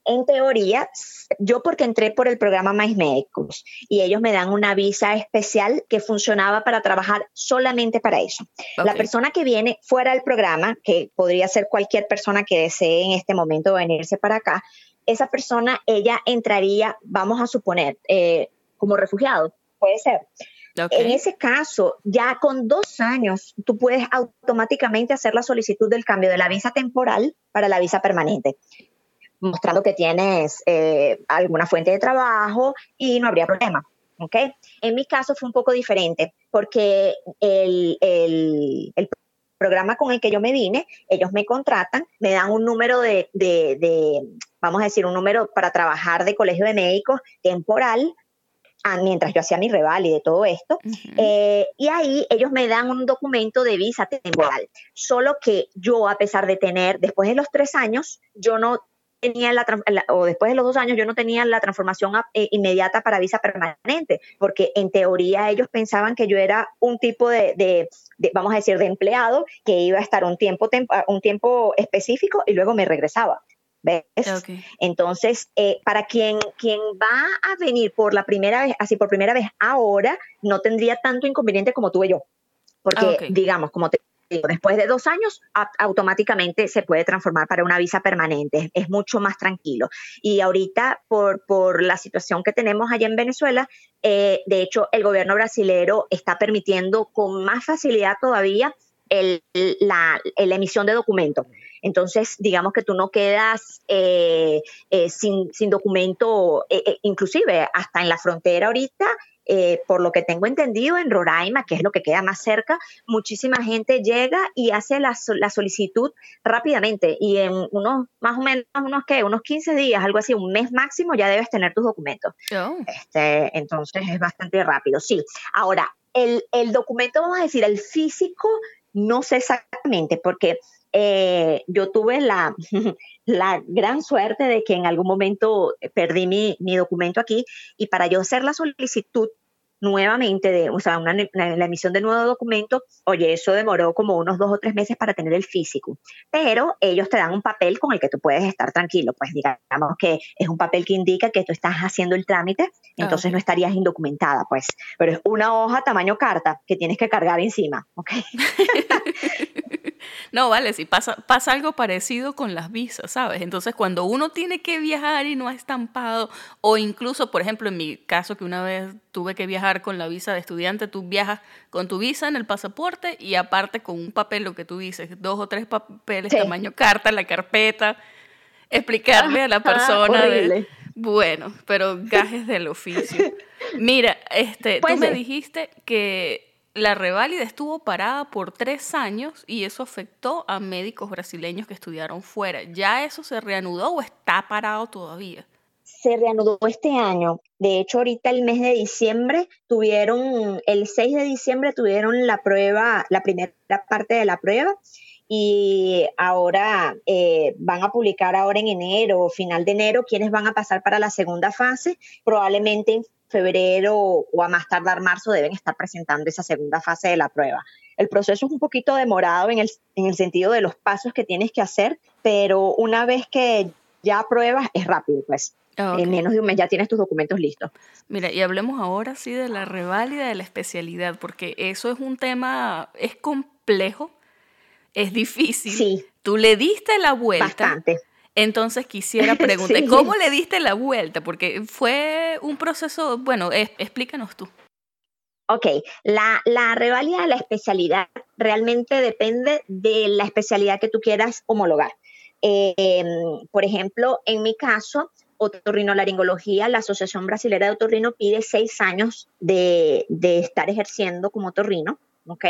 en 0.09 0.25
teoría, 0.25 0.89
yo 1.37 1.61
porque 1.61 1.83
entré 1.83 2.09
por 2.09 2.27
el 2.27 2.39
programa 2.39 2.73
Mais 2.73 2.95
Médicos 2.95 3.63
y 3.87 4.01
ellos 4.01 4.21
me 4.21 4.31
dan 4.31 4.49
una 4.49 4.73
visa 4.73 5.13
especial 5.13 5.83
que 5.87 5.99
funcionaba 5.99 6.63
para 6.63 6.81
trabajar 6.81 7.27
solamente 7.33 7.99
para 7.99 8.19
eso. 8.19 8.45
La 8.77 8.95
persona 8.95 9.29
que 9.29 9.43
viene 9.43 9.77
fuera 9.83 10.13
del 10.13 10.23
programa, 10.23 10.75
que 10.83 11.11
podría 11.15 11.47
ser 11.47 11.67
cualquier 11.69 12.07
persona 12.07 12.43
que 12.43 12.59
desee 12.59 13.03
en 13.03 13.11
este 13.11 13.35
momento 13.35 13.75
venirse 13.75 14.17
para 14.17 14.37
acá, 14.37 14.63
esa 15.05 15.27
persona, 15.27 15.79
ella 15.85 16.19
entraría, 16.25 16.97
vamos 17.01 17.39
a 17.39 17.45
suponer, 17.45 17.99
eh, 18.07 18.49
como 18.77 18.95
refugiado, 18.95 19.53
puede 19.77 19.99
ser. 19.99 20.21
En 20.75 21.11
ese 21.11 21.35
caso, 21.35 21.97
ya 22.03 22.37
con 22.39 22.67
dos 22.67 22.99
años, 22.99 23.53
tú 23.65 23.77
puedes 23.77 24.07
automáticamente 24.11 25.13
hacer 25.13 25.33
la 25.33 25.43
solicitud 25.43 25.89
del 25.89 26.05
cambio 26.05 26.29
de 26.29 26.37
la 26.37 26.47
visa 26.47 26.71
temporal 26.71 27.35
para 27.51 27.67
la 27.67 27.79
visa 27.79 28.01
permanente 28.01 28.57
mostrando 29.39 29.83
que 29.83 29.93
tienes 29.93 30.61
eh, 30.65 31.23
alguna 31.27 31.65
fuente 31.65 31.91
de 31.91 31.99
trabajo 31.99 32.73
y 32.97 33.19
no 33.19 33.27
habría 33.27 33.45
problema. 33.45 33.83
¿okay? 34.17 34.53
En 34.81 34.95
mi 34.95 35.05
caso 35.05 35.33
fue 35.35 35.47
un 35.47 35.53
poco 35.53 35.71
diferente 35.71 36.33
porque 36.51 37.15
el, 37.39 37.97
el, 38.01 38.93
el, 38.95 39.09
programa 39.57 39.97
con 39.97 40.13
el 40.13 40.21
que 40.21 40.31
yo 40.31 40.39
me 40.39 40.53
vine, 40.53 40.87
ellos 41.09 41.33
me 41.33 41.43
contratan, 41.43 42.05
me 42.21 42.31
dan 42.31 42.49
un 42.49 42.63
número 42.63 43.01
de, 43.01 43.29
de 43.33 44.21
vamos 44.61 44.79
a 44.79 44.85
decir, 44.85 45.05
un 45.05 45.13
número 45.13 45.49
para 45.53 45.71
trabajar 45.71 46.23
de 46.23 46.33
colegio 46.33 46.65
de 46.65 46.73
médicos 46.73 47.19
temporal 47.41 48.15
mientras 49.01 49.33
yo 49.33 49.41
hacía 49.41 49.57
mi 49.57 49.69
reval 49.69 50.05
y 50.05 50.11
de 50.11 50.21
todo 50.21 50.45
esto. 50.45 50.79
Eh, 51.17 51.67
y 51.77 51.87
ahí 51.87 52.25
ellos 52.29 52.51
me 52.51 52.67
dan 52.67 52.89
un 52.89 53.05
documento 53.05 53.63
de 53.63 53.77
visa 53.77 54.05
temporal. 54.05 54.69
Solo 54.93 55.37
que 55.41 55.67
yo, 55.75 56.07
a 56.07 56.17
pesar 56.17 56.47
de 56.47 56.57
tener, 56.57 56.99
después 56.99 57.29
de 57.29 57.35
los 57.35 57.47
tres 57.51 57.75
años, 57.75 58.19
yo 58.33 58.57
no 58.57 58.79
tenía 59.19 59.53
la, 59.53 59.65
o 60.09 60.25
después 60.25 60.49
de 60.49 60.55
los 60.55 60.65
dos 60.65 60.77
años 60.77 60.97
yo 60.97 61.05
no 61.05 61.13
tenía 61.13 61.45
la 61.45 61.59
transformación 61.59 62.13
eh, 62.33 62.47
inmediata 62.51 63.01
para 63.01 63.19
visa 63.19 63.39
permanente, 63.39 64.21
porque 64.37 64.71
en 64.75 64.91
teoría 64.91 65.49
ellos 65.49 65.67
pensaban 65.69 66.15
que 66.15 66.27
yo 66.27 66.37
era 66.37 66.69
un 66.79 66.99
tipo 66.99 67.29
de, 67.29 67.89
vamos 68.33 68.53
a 68.53 68.55
decir, 68.55 68.77
de 68.77 68.85
empleado 68.85 69.45
que 69.65 69.73
iba 69.79 69.99
a 69.99 70.01
estar 70.01 70.23
un 70.23 70.37
tiempo, 70.37 70.69
un 71.07 71.21
tiempo 71.21 71.73
específico 71.77 72.43
y 72.45 72.53
luego 72.53 72.73
me 72.73 72.85
regresaba. 72.85 73.41
¿Ves? 73.81 74.03
Entonces, 74.79 75.49
eh, 75.55 75.79
para 75.85 76.05
quien, 76.05 76.37
quien 76.57 76.79
va 77.01 77.27
a 77.41 77.55
venir 77.59 77.93
por 77.95 78.13
la 78.13 78.25
primera 78.25 78.65
vez, 78.65 78.75
así 78.79 78.97
por 78.97 79.07
primera 79.07 79.33
vez 79.33 79.47
ahora, 79.59 80.19
no 80.41 80.59
tendría 80.59 80.97
tanto 80.97 81.27
inconveniente 81.27 81.73
como 81.73 81.91
tuve 81.91 82.09
yo. 82.09 82.23
Porque, 82.81 83.27
digamos, 83.29 83.71
como 83.71 83.89
te 83.89 83.99
después 84.29 84.77
de 84.77 84.85
dos 84.85 85.07
años 85.07 85.41
automáticamente 85.79 86.67
se 86.67 86.83
puede 86.83 87.03
transformar 87.03 87.47
para 87.47 87.63
una 87.63 87.77
visa 87.77 88.01
permanente, 88.01 88.69
es 88.73 88.89
mucho 88.89 89.19
más 89.19 89.37
tranquilo. 89.37 89.89
Y 90.21 90.41
ahorita, 90.41 91.01
por, 91.07 91.43
por 91.45 91.81
la 91.81 91.97
situación 91.97 92.43
que 92.43 92.53
tenemos 92.53 92.91
allá 92.91 93.07
en 93.07 93.15
Venezuela, 93.15 93.67
eh, 94.03 94.41
de 94.45 94.61
hecho, 94.61 94.87
el 94.91 95.03
gobierno 95.03 95.33
brasilero 95.33 96.07
está 96.09 96.37
permitiendo 96.37 97.05
con 97.05 97.43
más 97.43 97.65
facilidad 97.65 98.15
todavía 98.21 98.73
la, 99.53 100.21
emisión 100.37 100.85
de 100.85 100.93
documentos. 100.93 101.47
Entonces, 101.81 102.35
digamos 102.39 102.73
que 102.73 102.83
tú 102.83 102.93
no 102.93 103.09
quedas 103.09 103.81
eh, 103.87 104.61
eh, 104.89 105.09
sin, 105.09 105.53
sin, 105.53 105.69
documento, 105.69 106.65
inclusive 107.03 107.67
hasta 107.73 108.01
en 108.01 108.09
la 108.09 108.17
frontera 108.17 108.67
ahorita 108.67 109.05
eh, 109.51 109.81
por 109.87 109.99
lo 109.99 110.11
que 110.11 110.21
tengo 110.21 110.45
entendido, 110.45 110.95
en 110.99 111.09
Roraima, 111.09 111.63
que 111.63 111.73
es 111.73 111.81
lo 111.81 111.89
que 111.89 112.03
queda 112.03 112.21
más 112.21 112.39
cerca, 112.39 112.77
muchísima 113.07 113.63
gente 113.63 114.03
llega 114.03 114.39
y 114.53 114.69
hace 114.69 114.99
la, 114.99 115.15
solicitud 115.15 116.11
rápidamente 116.43 117.17
y 117.19 117.37
en 117.37 117.67
unos, 117.71 118.05
más 118.19 118.37
o 118.37 118.41
menos, 118.41 118.65
unos, 118.75 119.03
¿qué? 119.07 119.23
unos 119.23 119.41
15 119.41 119.73
días, 119.73 120.03
algo 120.05 120.19
así, 120.19 120.35
un 120.35 120.51
mes 120.51 120.71
máximo, 120.71 121.15
ya 121.15 121.27
debes 121.27 121.49
tener 121.49 121.73
tus 121.73 121.83
documentos. 121.83 122.35
Oh. 122.55 122.77
Este, 122.85 123.57
entonces 123.57 124.03
es 124.07 124.19
bastante 124.19 124.63
rápido, 124.63 124.99
sí. 124.99 125.23
Ahora, 125.55 125.89
el, 126.13 126.43
el 126.51 126.71
documento, 126.71 127.19
vamos 127.23 127.39
a 127.39 127.41
decir, 127.41 127.63
el 127.63 127.79
físico, 127.79 128.49
no 128.93 129.23
sé 129.23 129.37
exactamente, 129.37 130.21
porque 130.23 130.59
eh, 130.91 131.63
yo 131.67 131.91
tuve 131.91 132.21
la, 132.21 132.55
la, 133.25 133.63
gran 133.67 134.01
suerte 134.01 134.45
de 134.45 134.63
que 134.63 134.73
en 134.73 134.85
algún 134.85 135.07
momento 135.07 135.75
perdí 135.93 136.27
mi, 136.27 136.57
mi, 136.59 136.77
documento 136.77 137.19
aquí 137.19 137.45
y 137.77 137.87
para 137.87 138.07
yo 138.07 138.21
hacer 138.21 138.43
la 138.43 138.53
solicitud 138.53 139.29
nuevamente, 139.81 140.51
de, 140.51 140.69
o 140.69 140.79
sea, 140.79 140.97
una, 140.97 141.13
la 141.33 141.65
emisión 141.65 141.93
de 141.93 142.01
nuevo 142.01 142.25
documento, 142.25 142.83
oye, 143.05 143.33
eso 143.33 143.53
demoró 143.53 143.93
como 143.93 144.17
unos 144.17 144.37
dos 144.37 144.51
o 144.51 144.57
tres 144.57 144.75
meses 144.75 144.97
para 144.97 145.13
tener 145.13 145.33
el 145.33 145.43
físico, 145.43 145.97
pero 146.29 146.75
ellos 146.81 147.09
te 147.09 147.17
dan 147.17 147.31
un 147.31 147.41
papel 147.41 147.79
con 147.79 147.93
el 147.93 147.99
que 147.99 148.09
tú 148.09 148.19
puedes 148.19 148.43
estar 148.43 148.71
tranquilo, 148.71 149.13
pues 149.17 149.31
digamos 149.33 149.93
que 149.97 150.19
es 150.35 150.49
un 150.49 150.57
papel 150.57 150.85
que 150.85 150.93
indica 150.93 151.29
que 151.29 151.43
tú 151.43 151.53
estás 151.53 151.75
haciendo 151.77 152.15
el 152.15 152.25
trámite, 152.25 152.69
entonces 152.97 153.31
no 153.31 153.37
estarías 153.37 153.73
indocumentada, 153.73 154.43
pues, 154.49 154.67
pero 154.97 155.13
es 155.13 155.21
una 155.23 155.53
hoja 155.53 155.81
tamaño 155.81 156.17
carta 156.17 156.61
que 156.67 156.75
tienes 156.75 156.97
que 156.97 157.09
cargar 157.09 157.39
encima, 157.39 157.87
¿ok? 157.95 158.11
No, 160.31 160.49
vale, 160.49 160.73
si 160.73 160.85
pasa, 160.85 161.15
pasa 161.15 161.51
algo 161.51 161.73
parecido 161.73 162.33
con 162.33 162.55
las 162.55 162.71
visas, 162.71 163.11
¿sabes? 163.11 163.41
Entonces, 163.41 163.75
cuando 163.75 164.03
uno 164.03 164.29
tiene 164.29 164.61
que 164.61 164.79
viajar 164.79 165.25
y 165.25 165.35
no 165.35 165.47
ha 165.47 165.53
estampado, 165.53 166.29
o 166.61 166.77
incluso, 166.77 167.31
por 167.31 167.41
ejemplo, 167.41 167.69
en 167.69 167.77
mi 167.77 167.97
caso, 167.97 168.37
que 168.37 168.43
una 168.43 168.63
vez 168.63 168.93
tuve 169.11 169.35
que 169.35 169.47
viajar 169.47 169.81
con 169.81 169.97
la 169.97 170.07
visa 170.07 170.33
de 170.33 170.39
estudiante, 170.39 170.87
tú 170.87 171.03
viajas 171.07 171.41
con 171.69 171.87
tu 171.87 171.97
visa 171.97 172.27
en 172.27 172.35
el 172.35 172.45
pasaporte 172.45 173.17
y 173.19 173.35
aparte 173.35 173.81
con 173.81 173.99
un 173.99 174.11
papel, 174.11 174.43
lo 174.43 174.55
que 174.55 174.65
tú 174.65 174.77
dices, 174.77 175.09
dos 175.21 175.39
o 175.39 175.47
tres 175.47 175.65
papeles 175.65 176.35
tamaño 176.35 176.71
carta, 176.73 177.11
la 177.11 177.23
carpeta, 177.25 177.97
explicarle 178.69 179.41
a 179.41 179.47
la 179.47 179.61
persona 179.61 180.25
de, 180.25 180.67
bueno, 180.95 181.53
pero 181.65 181.99
gajes 182.01 182.45
del 182.45 182.67
oficio. 182.67 183.33
Mira, 183.75 184.17
este, 184.31 184.75
tú 184.75 184.81
pues 184.81 184.99
me 184.99 185.11
dijiste 185.11 185.69
que 185.85 186.48
la 186.79 186.95
reválida 186.95 187.43
estuvo 187.43 187.79
parada 187.79 188.29
por 188.31 188.51
tres 188.51 188.93
años 188.93 189.43
y 189.47 189.63
eso 189.63 189.83
afectó 189.83 190.45
a 190.47 190.59
médicos 190.59 191.09
brasileños 191.09 191.67
que 191.67 191.73
estudiaron 191.73 192.21
fuera. 192.21 192.63
¿Ya 192.63 193.05
eso 193.05 193.23
se 193.23 193.39
reanudó 193.41 193.93
o 193.93 194.01
está 194.01 194.47
parado 194.47 194.87
todavía? 194.87 195.45
Se 195.83 196.15
reanudó 196.17 196.57
este 196.67 196.91
año. 196.91 197.41
De 197.57 197.79
hecho, 197.79 197.99
ahorita 197.99 198.29
el 198.29 198.43
mes 198.43 198.61
de 198.61 198.73
diciembre 198.73 199.49
tuvieron, 199.67 200.61
el 200.65 200.87
6 200.87 201.15
de 201.15 201.23
diciembre 201.23 201.73
tuvieron 201.73 202.25
la 202.25 202.37
prueba, 202.41 203.05
la 203.09 203.21
primera 203.21 203.53
parte 203.87 204.15
de 204.15 204.25
la 204.25 204.37
prueba 204.37 204.75
y 205.31 206.09
ahora 206.17 206.97
eh, 207.05 207.55
van 207.59 207.83
a 207.83 207.91
publicar 207.91 208.35
ahora 208.35 208.59
en 208.59 208.67
enero 208.67 209.21
o 209.21 209.29
final 209.29 209.63
de 209.63 209.73
enero 209.73 210.03
quienes 210.03 210.31
van 210.31 210.47
a 210.47 210.53
pasar 210.53 210.81
para 210.81 210.97
la 210.97 211.11
segunda 211.11 211.51
fase. 211.51 211.99
Probablemente 212.25 213.03
febrero 213.29 213.95
o 213.95 214.43
a 214.43 214.49
más 214.49 214.67
tardar 214.67 215.01
marzo 215.01 215.31
deben 215.31 215.53
estar 215.53 215.75
presentando 215.75 216.27
esa 216.27 216.41
segunda 216.41 216.81
fase 216.81 217.09
de 217.09 217.17
la 217.17 217.29
prueba. 217.29 217.63
El 217.95 218.09
proceso 218.09 218.47
es 218.47 218.51
un 218.51 218.57
poquito 218.57 218.95
demorado 218.95 219.51
en 219.51 219.59
el, 219.59 219.69
en 219.95 220.07
el 220.07 220.15
sentido 220.15 220.51
de 220.51 220.61
los 220.61 220.75
pasos 220.75 221.13
que 221.13 221.23
tienes 221.23 221.51
que 221.51 221.61
hacer, 221.61 221.99
pero 222.23 222.73
una 222.73 223.05
vez 223.05 223.27
que 223.29 223.69
ya 224.01 224.19
apruebas 224.19 224.67
es 224.73 224.85
rápido, 224.85 225.21
pues. 225.27 225.53
Ah, 225.77 225.95
en 225.97 226.09
menos 226.09 226.33
de 226.33 226.41
un 226.41 226.45
mes 226.45 226.57
ya 226.57 226.67
tienes 226.67 226.89
tus 226.89 226.97
documentos 226.97 227.39
listos. 227.39 227.71
Mira, 228.09 228.31
y 228.31 228.41
hablemos 228.41 228.81
ahora 228.81 229.15
sí 229.15 229.31
de 229.31 229.47
la 229.47 229.63
reválida 229.63 230.27
de 230.27 230.35
la 230.35 230.43
especialidad, 230.43 231.17
porque 231.19 231.53
eso 231.57 231.89
es 231.91 231.99
un 231.99 232.17
tema, 232.17 232.89
es 232.95 233.15
complejo, 233.15 234.11
es 235.01 235.13
difícil. 235.13 235.71
Sí. 235.71 236.05
Tú 236.21 236.37
le 236.37 236.55
diste 236.55 236.97
la 236.99 237.13
vuelta. 237.13 237.45
Bastante. 237.45 237.99
Entonces 238.35 238.85
quisiera 238.87 239.35
preguntar, 239.35 239.85
¿cómo 239.85 240.15
le 240.15 240.29
diste 240.29 240.59
la 240.59 240.73
vuelta? 240.73 241.21
Porque 241.21 241.61
fue 241.65 242.37
un 242.41 242.57
proceso, 242.57 243.17
bueno, 243.17 243.49
explícanos 243.51 244.35
tú. 244.35 244.47
Ok, 245.51 245.65
la, 246.03 246.41
la 246.45 246.75
reválida 246.75 247.21
de 247.21 247.27
la 247.27 247.35
especialidad 247.35 248.07
realmente 248.37 249.01
depende 249.01 249.63
de 249.67 250.07
la 250.07 250.25
especialidad 250.25 250.79
que 250.79 250.89
tú 250.89 250.99
quieras 250.99 251.43
homologar. 251.47 251.91
Em, 252.41 253.47
por 253.51 253.65
ejemplo, 253.65 254.19
en 254.25 254.43
mi 254.43 254.55
caso, 254.55 255.11
otorrinolaringología, 255.37 256.69
la 256.69 256.79
Asociación 256.79 257.25
Brasilera 257.25 257.65
de 257.65 257.71
Otorrino 257.73 258.11
pide 258.11 258.43
seis 258.43 258.79
años 258.79 259.27
de, 259.39 260.05
de 260.09 260.39
estar 260.39 260.69
ejerciendo 260.69 261.31
como 261.31 261.47
otorrino, 261.47 261.97
¿ok? 262.27 262.45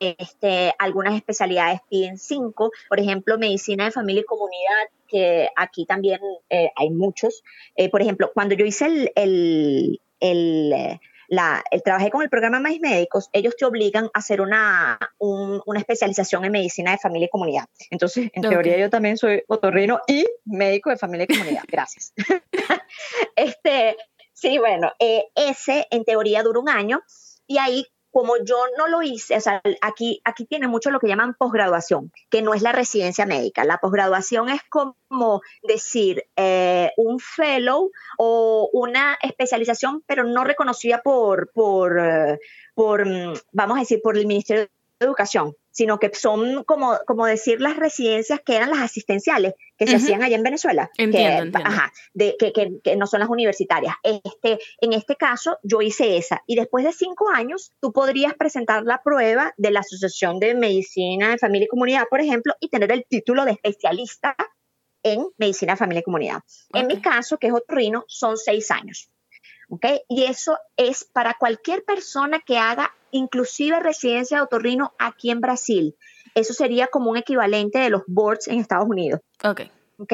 Este, 0.00 0.72
algunas 0.78 1.14
especialidades 1.14 1.80
piden 1.90 2.18
cinco, 2.18 2.70
por 2.88 3.00
ejemplo, 3.00 3.36
medicina 3.38 3.86
de 3.86 3.90
familia 3.90 4.20
y 4.22 4.24
comunidad, 4.24 4.88
que 5.08 5.48
aquí 5.56 5.86
también 5.86 6.20
eh, 6.50 6.70
hay 6.76 6.90
muchos. 6.90 7.42
Eh, 7.74 7.90
por 7.90 8.02
ejemplo, 8.02 8.30
cuando 8.32 8.54
yo 8.54 8.64
hice 8.64 8.86
el, 8.86 9.12
el, 9.16 10.00
el, 10.20 10.72
eh, 10.72 11.00
la, 11.28 11.64
el, 11.70 11.82
trabajé 11.82 12.10
con 12.10 12.22
el 12.22 12.30
programa 12.30 12.60
Mais 12.60 12.80
Médicos, 12.80 13.28
ellos 13.32 13.56
te 13.56 13.64
obligan 13.64 14.06
a 14.06 14.18
hacer 14.18 14.40
una, 14.40 14.98
una 15.18 15.80
especialización 15.80 16.44
en 16.44 16.52
medicina 16.52 16.92
de 16.92 16.98
familia 16.98 17.26
y 17.26 17.30
comunidad. 17.30 17.64
Entonces, 17.90 18.30
en 18.32 18.42
teoría 18.42 18.78
yo 18.78 18.90
también 18.90 19.16
soy 19.16 19.42
otorrino 19.48 20.00
y 20.06 20.26
médico 20.44 20.90
de 20.90 20.96
familia 20.96 21.26
y 21.28 21.34
comunidad. 21.36 21.64
Gracias. 21.66 22.12
este, 23.36 23.96
sí, 24.32 24.58
bueno, 24.58 24.92
ese 25.34 25.86
en 25.90 26.04
teoría 26.04 26.42
dura 26.42 26.60
un 26.60 26.68
año 26.68 27.02
y 27.48 27.58
ahí 27.58 27.86
como 28.10 28.36
yo 28.38 28.56
no 28.76 28.88
lo 28.88 29.02
hice, 29.02 29.36
o 29.36 29.40
sea, 29.40 29.62
aquí, 29.80 30.20
aquí 30.24 30.44
tiene 30.44 30.68
mucho 30.68 30.90
lo 30.90 31.00
que 31.00 31.08
llaman 31.08 31.34
posgraduación, 31.34 32.12
que 32.30 32.42
no 32.42 32.54
es 32.54 32.62
la 32.62 32.72
residencia 32.72 33.26
médica. 33.26 33.64
La 33.64 33.78
posgraduación 33.78 34.48
es 34.48 34.60
como 34.68 35.42
decir 35.62 36.24
eh, 36.36 36.90
un 36.96 37.20
fellow 37.20 37.90
o 38.18 38.70
una 38.72 39.18
especialización, 39.22 40.02
pero 40.06 40.24
no 40.24 40.44
reconocida 40.44 41.02
por, 41.02 41.50
por, 41.52 41.98
eh, 41.98 42.38
por, 42.74 43.06
mm, 43.06 43.34
vamos 43.52 43.76
a 43.76 43.80
decir, 43.80 44.00
por 44.02 44.16
el 44.16 44.26
Ministerio 44.26 44.64
de 44.64 45.06
Educación 45.06 45.54
sino 45.78 46.00
que 46.00 46.10
son 46.12 46.64
como, 46.64 46.98
como 47.06 47.24
decir 47.24 47.60
las 47.60 47.76
residencias 47.76 48.40
que 48.44 48.56
eran 48.56 48.70
las 48.70 48.80
asistenciales 48.80 49.54
que 49.76 49.86
se 49.86 49.94
hacían 49.94 50.24
allá 50.24 50.34
en 50.34 50.42
Venezuela. 50.42 50.90
Entiendo, 50.98 51.56
que, 51.56 51.64
Ajá, 51.64 51.92
de, 52.14 52.34
que, 52.36 52.52
que, 52.82 52.96
no 52.96 53.06
son 53.06 53.20
las 53.20 53.28
universitarias. 53.28 53.94
Este, 54.02 54.58
en 54.80 54.92
este 54.92 55.14
caso, 55.14 55.56
yo 55.62 55.80
hice 55.80 56.16
esa. 56.16 56.42
Y 56.48 56.56
después 56.56 56.84
de 56.84 56.92
cinco 56.92 57.30
años, 57.32 57.70
tú 57.80 57.92
podrías 57.92 58.34
presentar 58.34 58.82
la 58.82 59.00
prueba 59.04 59.54
de 59.56 59.70
la 59.70 59.78
Asociación 59.78 60.40
de 60.40 60.56
Medicina 60.56 61.30
de 61.30 61.38
Familia 61.38 61.66
y 61.66 61.68
Comunidad, 61.68 62.08
por 62.10 62.20
ejemplo, 62.20 62.54
y 62.58 62.70
tener 62.70 62.90
el 62.90 63.06
título 63.08 63.44
de 63.44 63.52
especialista 63.52 64.34
en 65.04 65.28
Medicina, 65.36 65.76
Familia 65.76 66.00
y 66.00 66.04
Comunidad. 66.04 66.42
En 66.74 66.88
mi 66.88 67.00
caso, 67.00 67.38
que 67.38 67.46
es 67.46 67.52
otorrino, 67.52 68.04
son 68.08 68.36
seis 68.36 68.72
años. 68.72 69.12
¿Okay? 69.70 70.00
Y 70.08 70.24
eso 70.24 70.58
es 70.76 71.04
para 71.04 71.34
cualquier 71.34 71.84
persona 71.84 72.40
que 72.40 72.58
haga 72.58 72.92
inclusive 73.10 73.80
residencia 73.80 74.38
de 74.38 74.42
otorrino 74.44 74.92
aquí 74.98 75.30
en 75.30 75.40
Brasil. 75.40 75.96
Eso 76.34 76.54
sería 76.54 76.86
como 76.88 77.10
un 77.10 77.16
equivalente 77.16 77.78
de 77.78 77.90
los 77.90 78.02
boards 78.06 78.48
en 78.48 78.60
Estados 78.60 78.88
Unidos. 78.88 79.20
Ok. 79.44 79.62
Ok. 79.98 80.12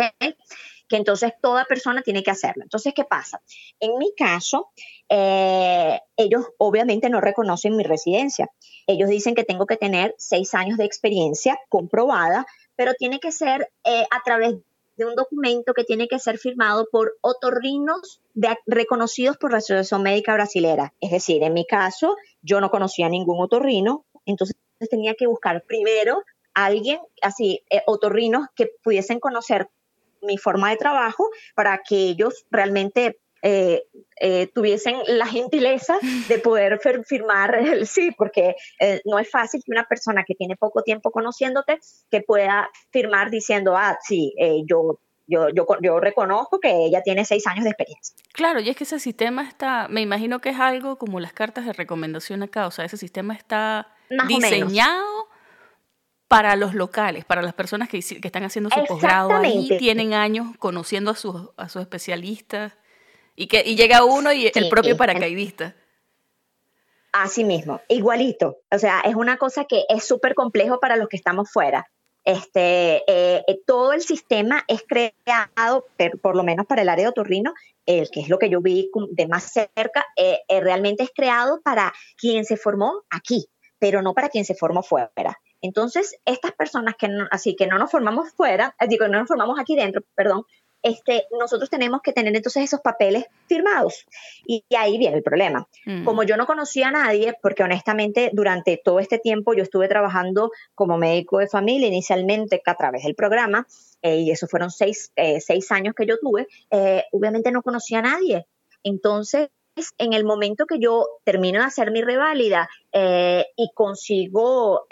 Que 0.89 0.97
entonces 0.97 1.33
toda 1.41 1.65
persona 1.65 2.03
tiene 2.03 2.23
que 2.23 2.31
hacerlo. 2.31 2.63
Entonces, 2.63 2.93
¿qué 2.95 3.05
pasa? 3.05 3.41
En 3.81 3.99
mi 3.99 4.15
caso, 4.15 4.71
eh, 5.09 5.99
ellos 6.17 6.47
obviamente 6.59 7.09
no 7.09 7.21
reconocen 7.21 7.77
mi 7.77 7.85
residencia. 7.85 8.51
Ellos 8.87 9.09
dicen 9.09 9.35
que 9.35 9.45
tengo 9.45 9.67
que 9.67 9.77
tener 9.77 10.15
seis 10.19 10.55
años 10.55 10.77
de 10.79 10.85
experiencia 10.85 11.59
comprobada, 11.69 12.47
pero 12.77 12.95
tiene 12.95 13.19
que 13.19 13.33
ser 13.33 13.71
eh, 13.85 14.05
a 14.11 14.23
través 14.25 14.57
de 14.97 15.05
un 15.05 15.15
documento 15.15 15.75
que 15.75 15.85
tiene 15.85 16.09
que 16.09 16.19
ser 16.19 16.39
firmado 16.39 16.87
por 16.91 17.17
otorrinos 17.21 18.21
reconocidos 18.67 19.37
por 19.37 19.53
la 19.53 19.59
Asociación 19.59 20.03
Médica 20.03 20.35
Brasilera. 20.35 20.93
Es 21.01 21.11
decir, 21.11 21.43
en 21.43 21.53
mi 21.53 21.67
caso, 21.67 22.17
yo 22.43 22.61
no 22.61 22.71
conocía 22.71 23.09
ningún 23.09 23.43
otorrino, 23.43 24.05
entonces 24.27 24.57
tenía 24.91 25.15
que 25.15 25.27
buscar 25.27 25.63
primero 25.63 26.23
a 26.55 26.67
alguien, 26.67 27.01
así, 27.23 27.65
eh, 27.71 27.83
otorrinos 27.87 28.47
que 28.55 28.71
pudiesen 28.83 29.19
conocer 29.19 29.69
mi 30.23 30.39
forma 30.39 30.71
de 30.71 30.77
trabajo 30.77 31.29
para 31.55 31.81
que 31.87 31.97
ellos 31.97 32.47
realmente 32.51 33.19
eh, 33.47 33.85
eh, 34.21 34.49
tuviesen 34.55 34.97
la 35.07 35.27
gentileza 35.27 35.99
de 36.29 36.39
poder 36.39 36.81
firmar 37.05 37.55
el 37.57 37.87
sí, 37.87 38.11
porque 38.17 38.57
no 39.05 39.19
es 39.19 39.31
fácil 39.31 39.63
que 39.65 39.71
una 39.71 39.85
persona 39.85 40.25
que 40.27 40.35
tiene 40.35 40.57
poco 40.57 40.83
tiempo 40.83 41.11
conociéndote 41.11 41.79
que 42.11 42.23
pueda 42.23 42.71
firmar 42.91 43.31
diciendo, 43.31 43.77
ah, 43.77 43.99
sí, 44.03 44.35
yo 44.67 44.99
yo, 45.27 45.49
yo, 45.55 45.67
yo, 45.81 46.01
reconozco 46.01 46.61
que 46.61 46.71
ella 46.85 47.03
tiene 47.03 47.25
seis 47.25 47.47
años 47.47 47.65
de 47.65 47.71
experiencia. 47.71 48.15
Claro, 48.33 48.61
y 48.61 48.69
es 48.69 48.77
que 48.77 48.85
ese 48.85 48.99
sistema 48.99 49.47
está, 49.47 49.89
me 49.89 50.03
imagino 50.03 50.41
que 50.41 50.51
es 50.51 50.61
algo 50.61 50.97
como 50.97 51.21
las 51.21 51.33
cartas 51.33 51.65
de 51.65 51.73
recomendación 51.73 52.43
acá, 52.43 52.67
o 52.67 52.71
sea, 52.71 52.85
ese 52.85 52.97
sistema 52.97 53.35
está 53.35 53.89
diseñado 54.29 55.29
para 56.29 56.57
los 56.57 56.75
locales, 56.75 57.25
para 57.25 57.43
las 57.43 57.55
personas 57.55 57.89
que, 57.89 58.01
que 58.01 58.29
están 58.29 58.45
haciendo 58.45 58.71
su 58.71 58.85
posgrado 58.87 59.33
ahí, 59.33 59.69
tienen 59.79 60.15
años 60.15 60.57
conociendo 60.59 61.13
a 61.13 61.15
sus, 61.15 61.51
a 61.57 61.69
sus 61.69 61.83
especialistas, 61.83 62.77
y, 63.37 63.47
que, 63.47 63.63
y 63.65 63.77
llega 63.77 64.05
uno 64.05 64.33
y 64.33 64.51
el 64.55 64.69
propio 64.69 64.97
paracaidista. 64.97 65.75
Así 67.13 67.45
mismo, 67.45 67.81
igualito. 67.89 68.59
O 68.73 68.79
sea, 68.79 69.01
es 69.01 69.15
una 69.15 69.37
cosa 69.37 69.67
que 69.67 69.85
es 69.89 70.05
súper 70.05 70.35
complejo 70.35 70.81
para 70.81 70.97
los 70.97 71.09
que 71.09 71.17
estamos 71.17 71.51
fuera. 71.51 71.87
Este, 72.25 73.05
eh, 73.07 73.45
eh, 73.47 73.61
todo 73.67 73.93
el 73.93 74.01
sistema 74.01 74.65
es 74.67 74.83
creado, 74.83 75.87
por 76.23 76.37
lo 76.37 76.43
menos 76.43 76.67
para 76.67 76.83
el 76.83 76.89
área 76.89 77.05
de 77.05 77.11
otorrino, 77.11 77.53
el 77.87 78.11
que 78.11 78.21
es 78.21 78.29
lo 78.29 78.39
que 78.39 78.49
yo 78.49 78.61
vi 78.63 78.91
de 79.11 79.29
más 79.29 79.53
cerca, 79.53 80.07
eh, 80.17 80.41
realmente 80.49 81.03
es 81.05 81.11
creado 81.15 81.61
para 81.63 81.93
quien 82.17 82.45
se 82.47 82.57
formó 82.57 83.03
aquí, 83.11 83.47
pero 83.79 84.01
no 84.01 84.15
para 84.15 84.31
quien 84.31 84.45
se 84.45 84.55
formó 84.55 84.83
fuera. 84.83 85.39
Entonces, 85.61 86.17
estas 86.25 86.53
personas 86.53 86.95
que 86.99 87.09
así 87.31 87.55
que 87.57 87.67
no 87.67 87.79
nos 87.79 87.91
formamos 87.91 88.33
fuera, 88.33 88.75
digo, 88.89 89.07
no 89.07 89.19
nos 89.21 89.29
formamos 89.29 89.61
aquí 89.61 89.77
dentro, 89.77 90.03
perdón, 90.15 90.45
este, 90.85 91.27
nosotros 91.41 91.71
tenemos 91.71 92.03
que 92.03 92.13
tener 92.13 92.37
entonces 92.37 92.65
esos 92.65 92.81
papeles 92.81 93.25
firmados. 93.47 94.05
Y, 94.47 94.65
ahí 94.77 94.99
viene 94.99 95.17
el 95.17 95.23
problema. 95.23 95.67
Mm. 95.87 96.05
Como 96.05 96.25
yo 96.25 96.37
no 96.37 96.47
conocía 96.47 96.89
a 96.89 96.91
nadie, 96.91 97.35
porque 97.41 97.63
honestamente 97.63 98.31
durante 98.35 98.77
todo 98.77 99.01
este 99.01 99.19
tiempo 99.19 99.55
yo 99.55 99.63
estuve 99.63 99.89
trabajando 99.89 100.51
como 100.75 100.99
médico 100.99 101.39
de 101.39 101.49
familia 101.49 101.89
inicialmente 101.89 102.61
a 102.67 102.75
través 102.75 103.05
del 103.05 103.15
programa, 103.15 103.67
eh, 104.03 104.19
y 104.19 104.31
eso 104.31 104.47
fueron 104.47 104.71
seis, 104.71 105.11
eh, 105.17 105.41
seis, 105.41 105.73
años 105.73 105.95
que 105.97 106.05
yo 106.05 106.19
tuve, 106.19 106.47
eh, 106.71 107.05
obviamente 107.13 107.51
no 107.51 107.63
conocía 107.63 108.01
a 108.01 108.03
nadie. 108.03 108.47
Entonces, 108.83 109.49
en 109.97 110.13
el 110.13 110.25
momento 110.25 110.67
que 110.67 110.79
yo 110.79 111.07
termino 111.25 111.61
de 111.61 111.65
hacer 111.65 111.91
mi 111.91 112.03
reválida 112.03 112.69
y 113.57 113.71
consigo 113.75 114.87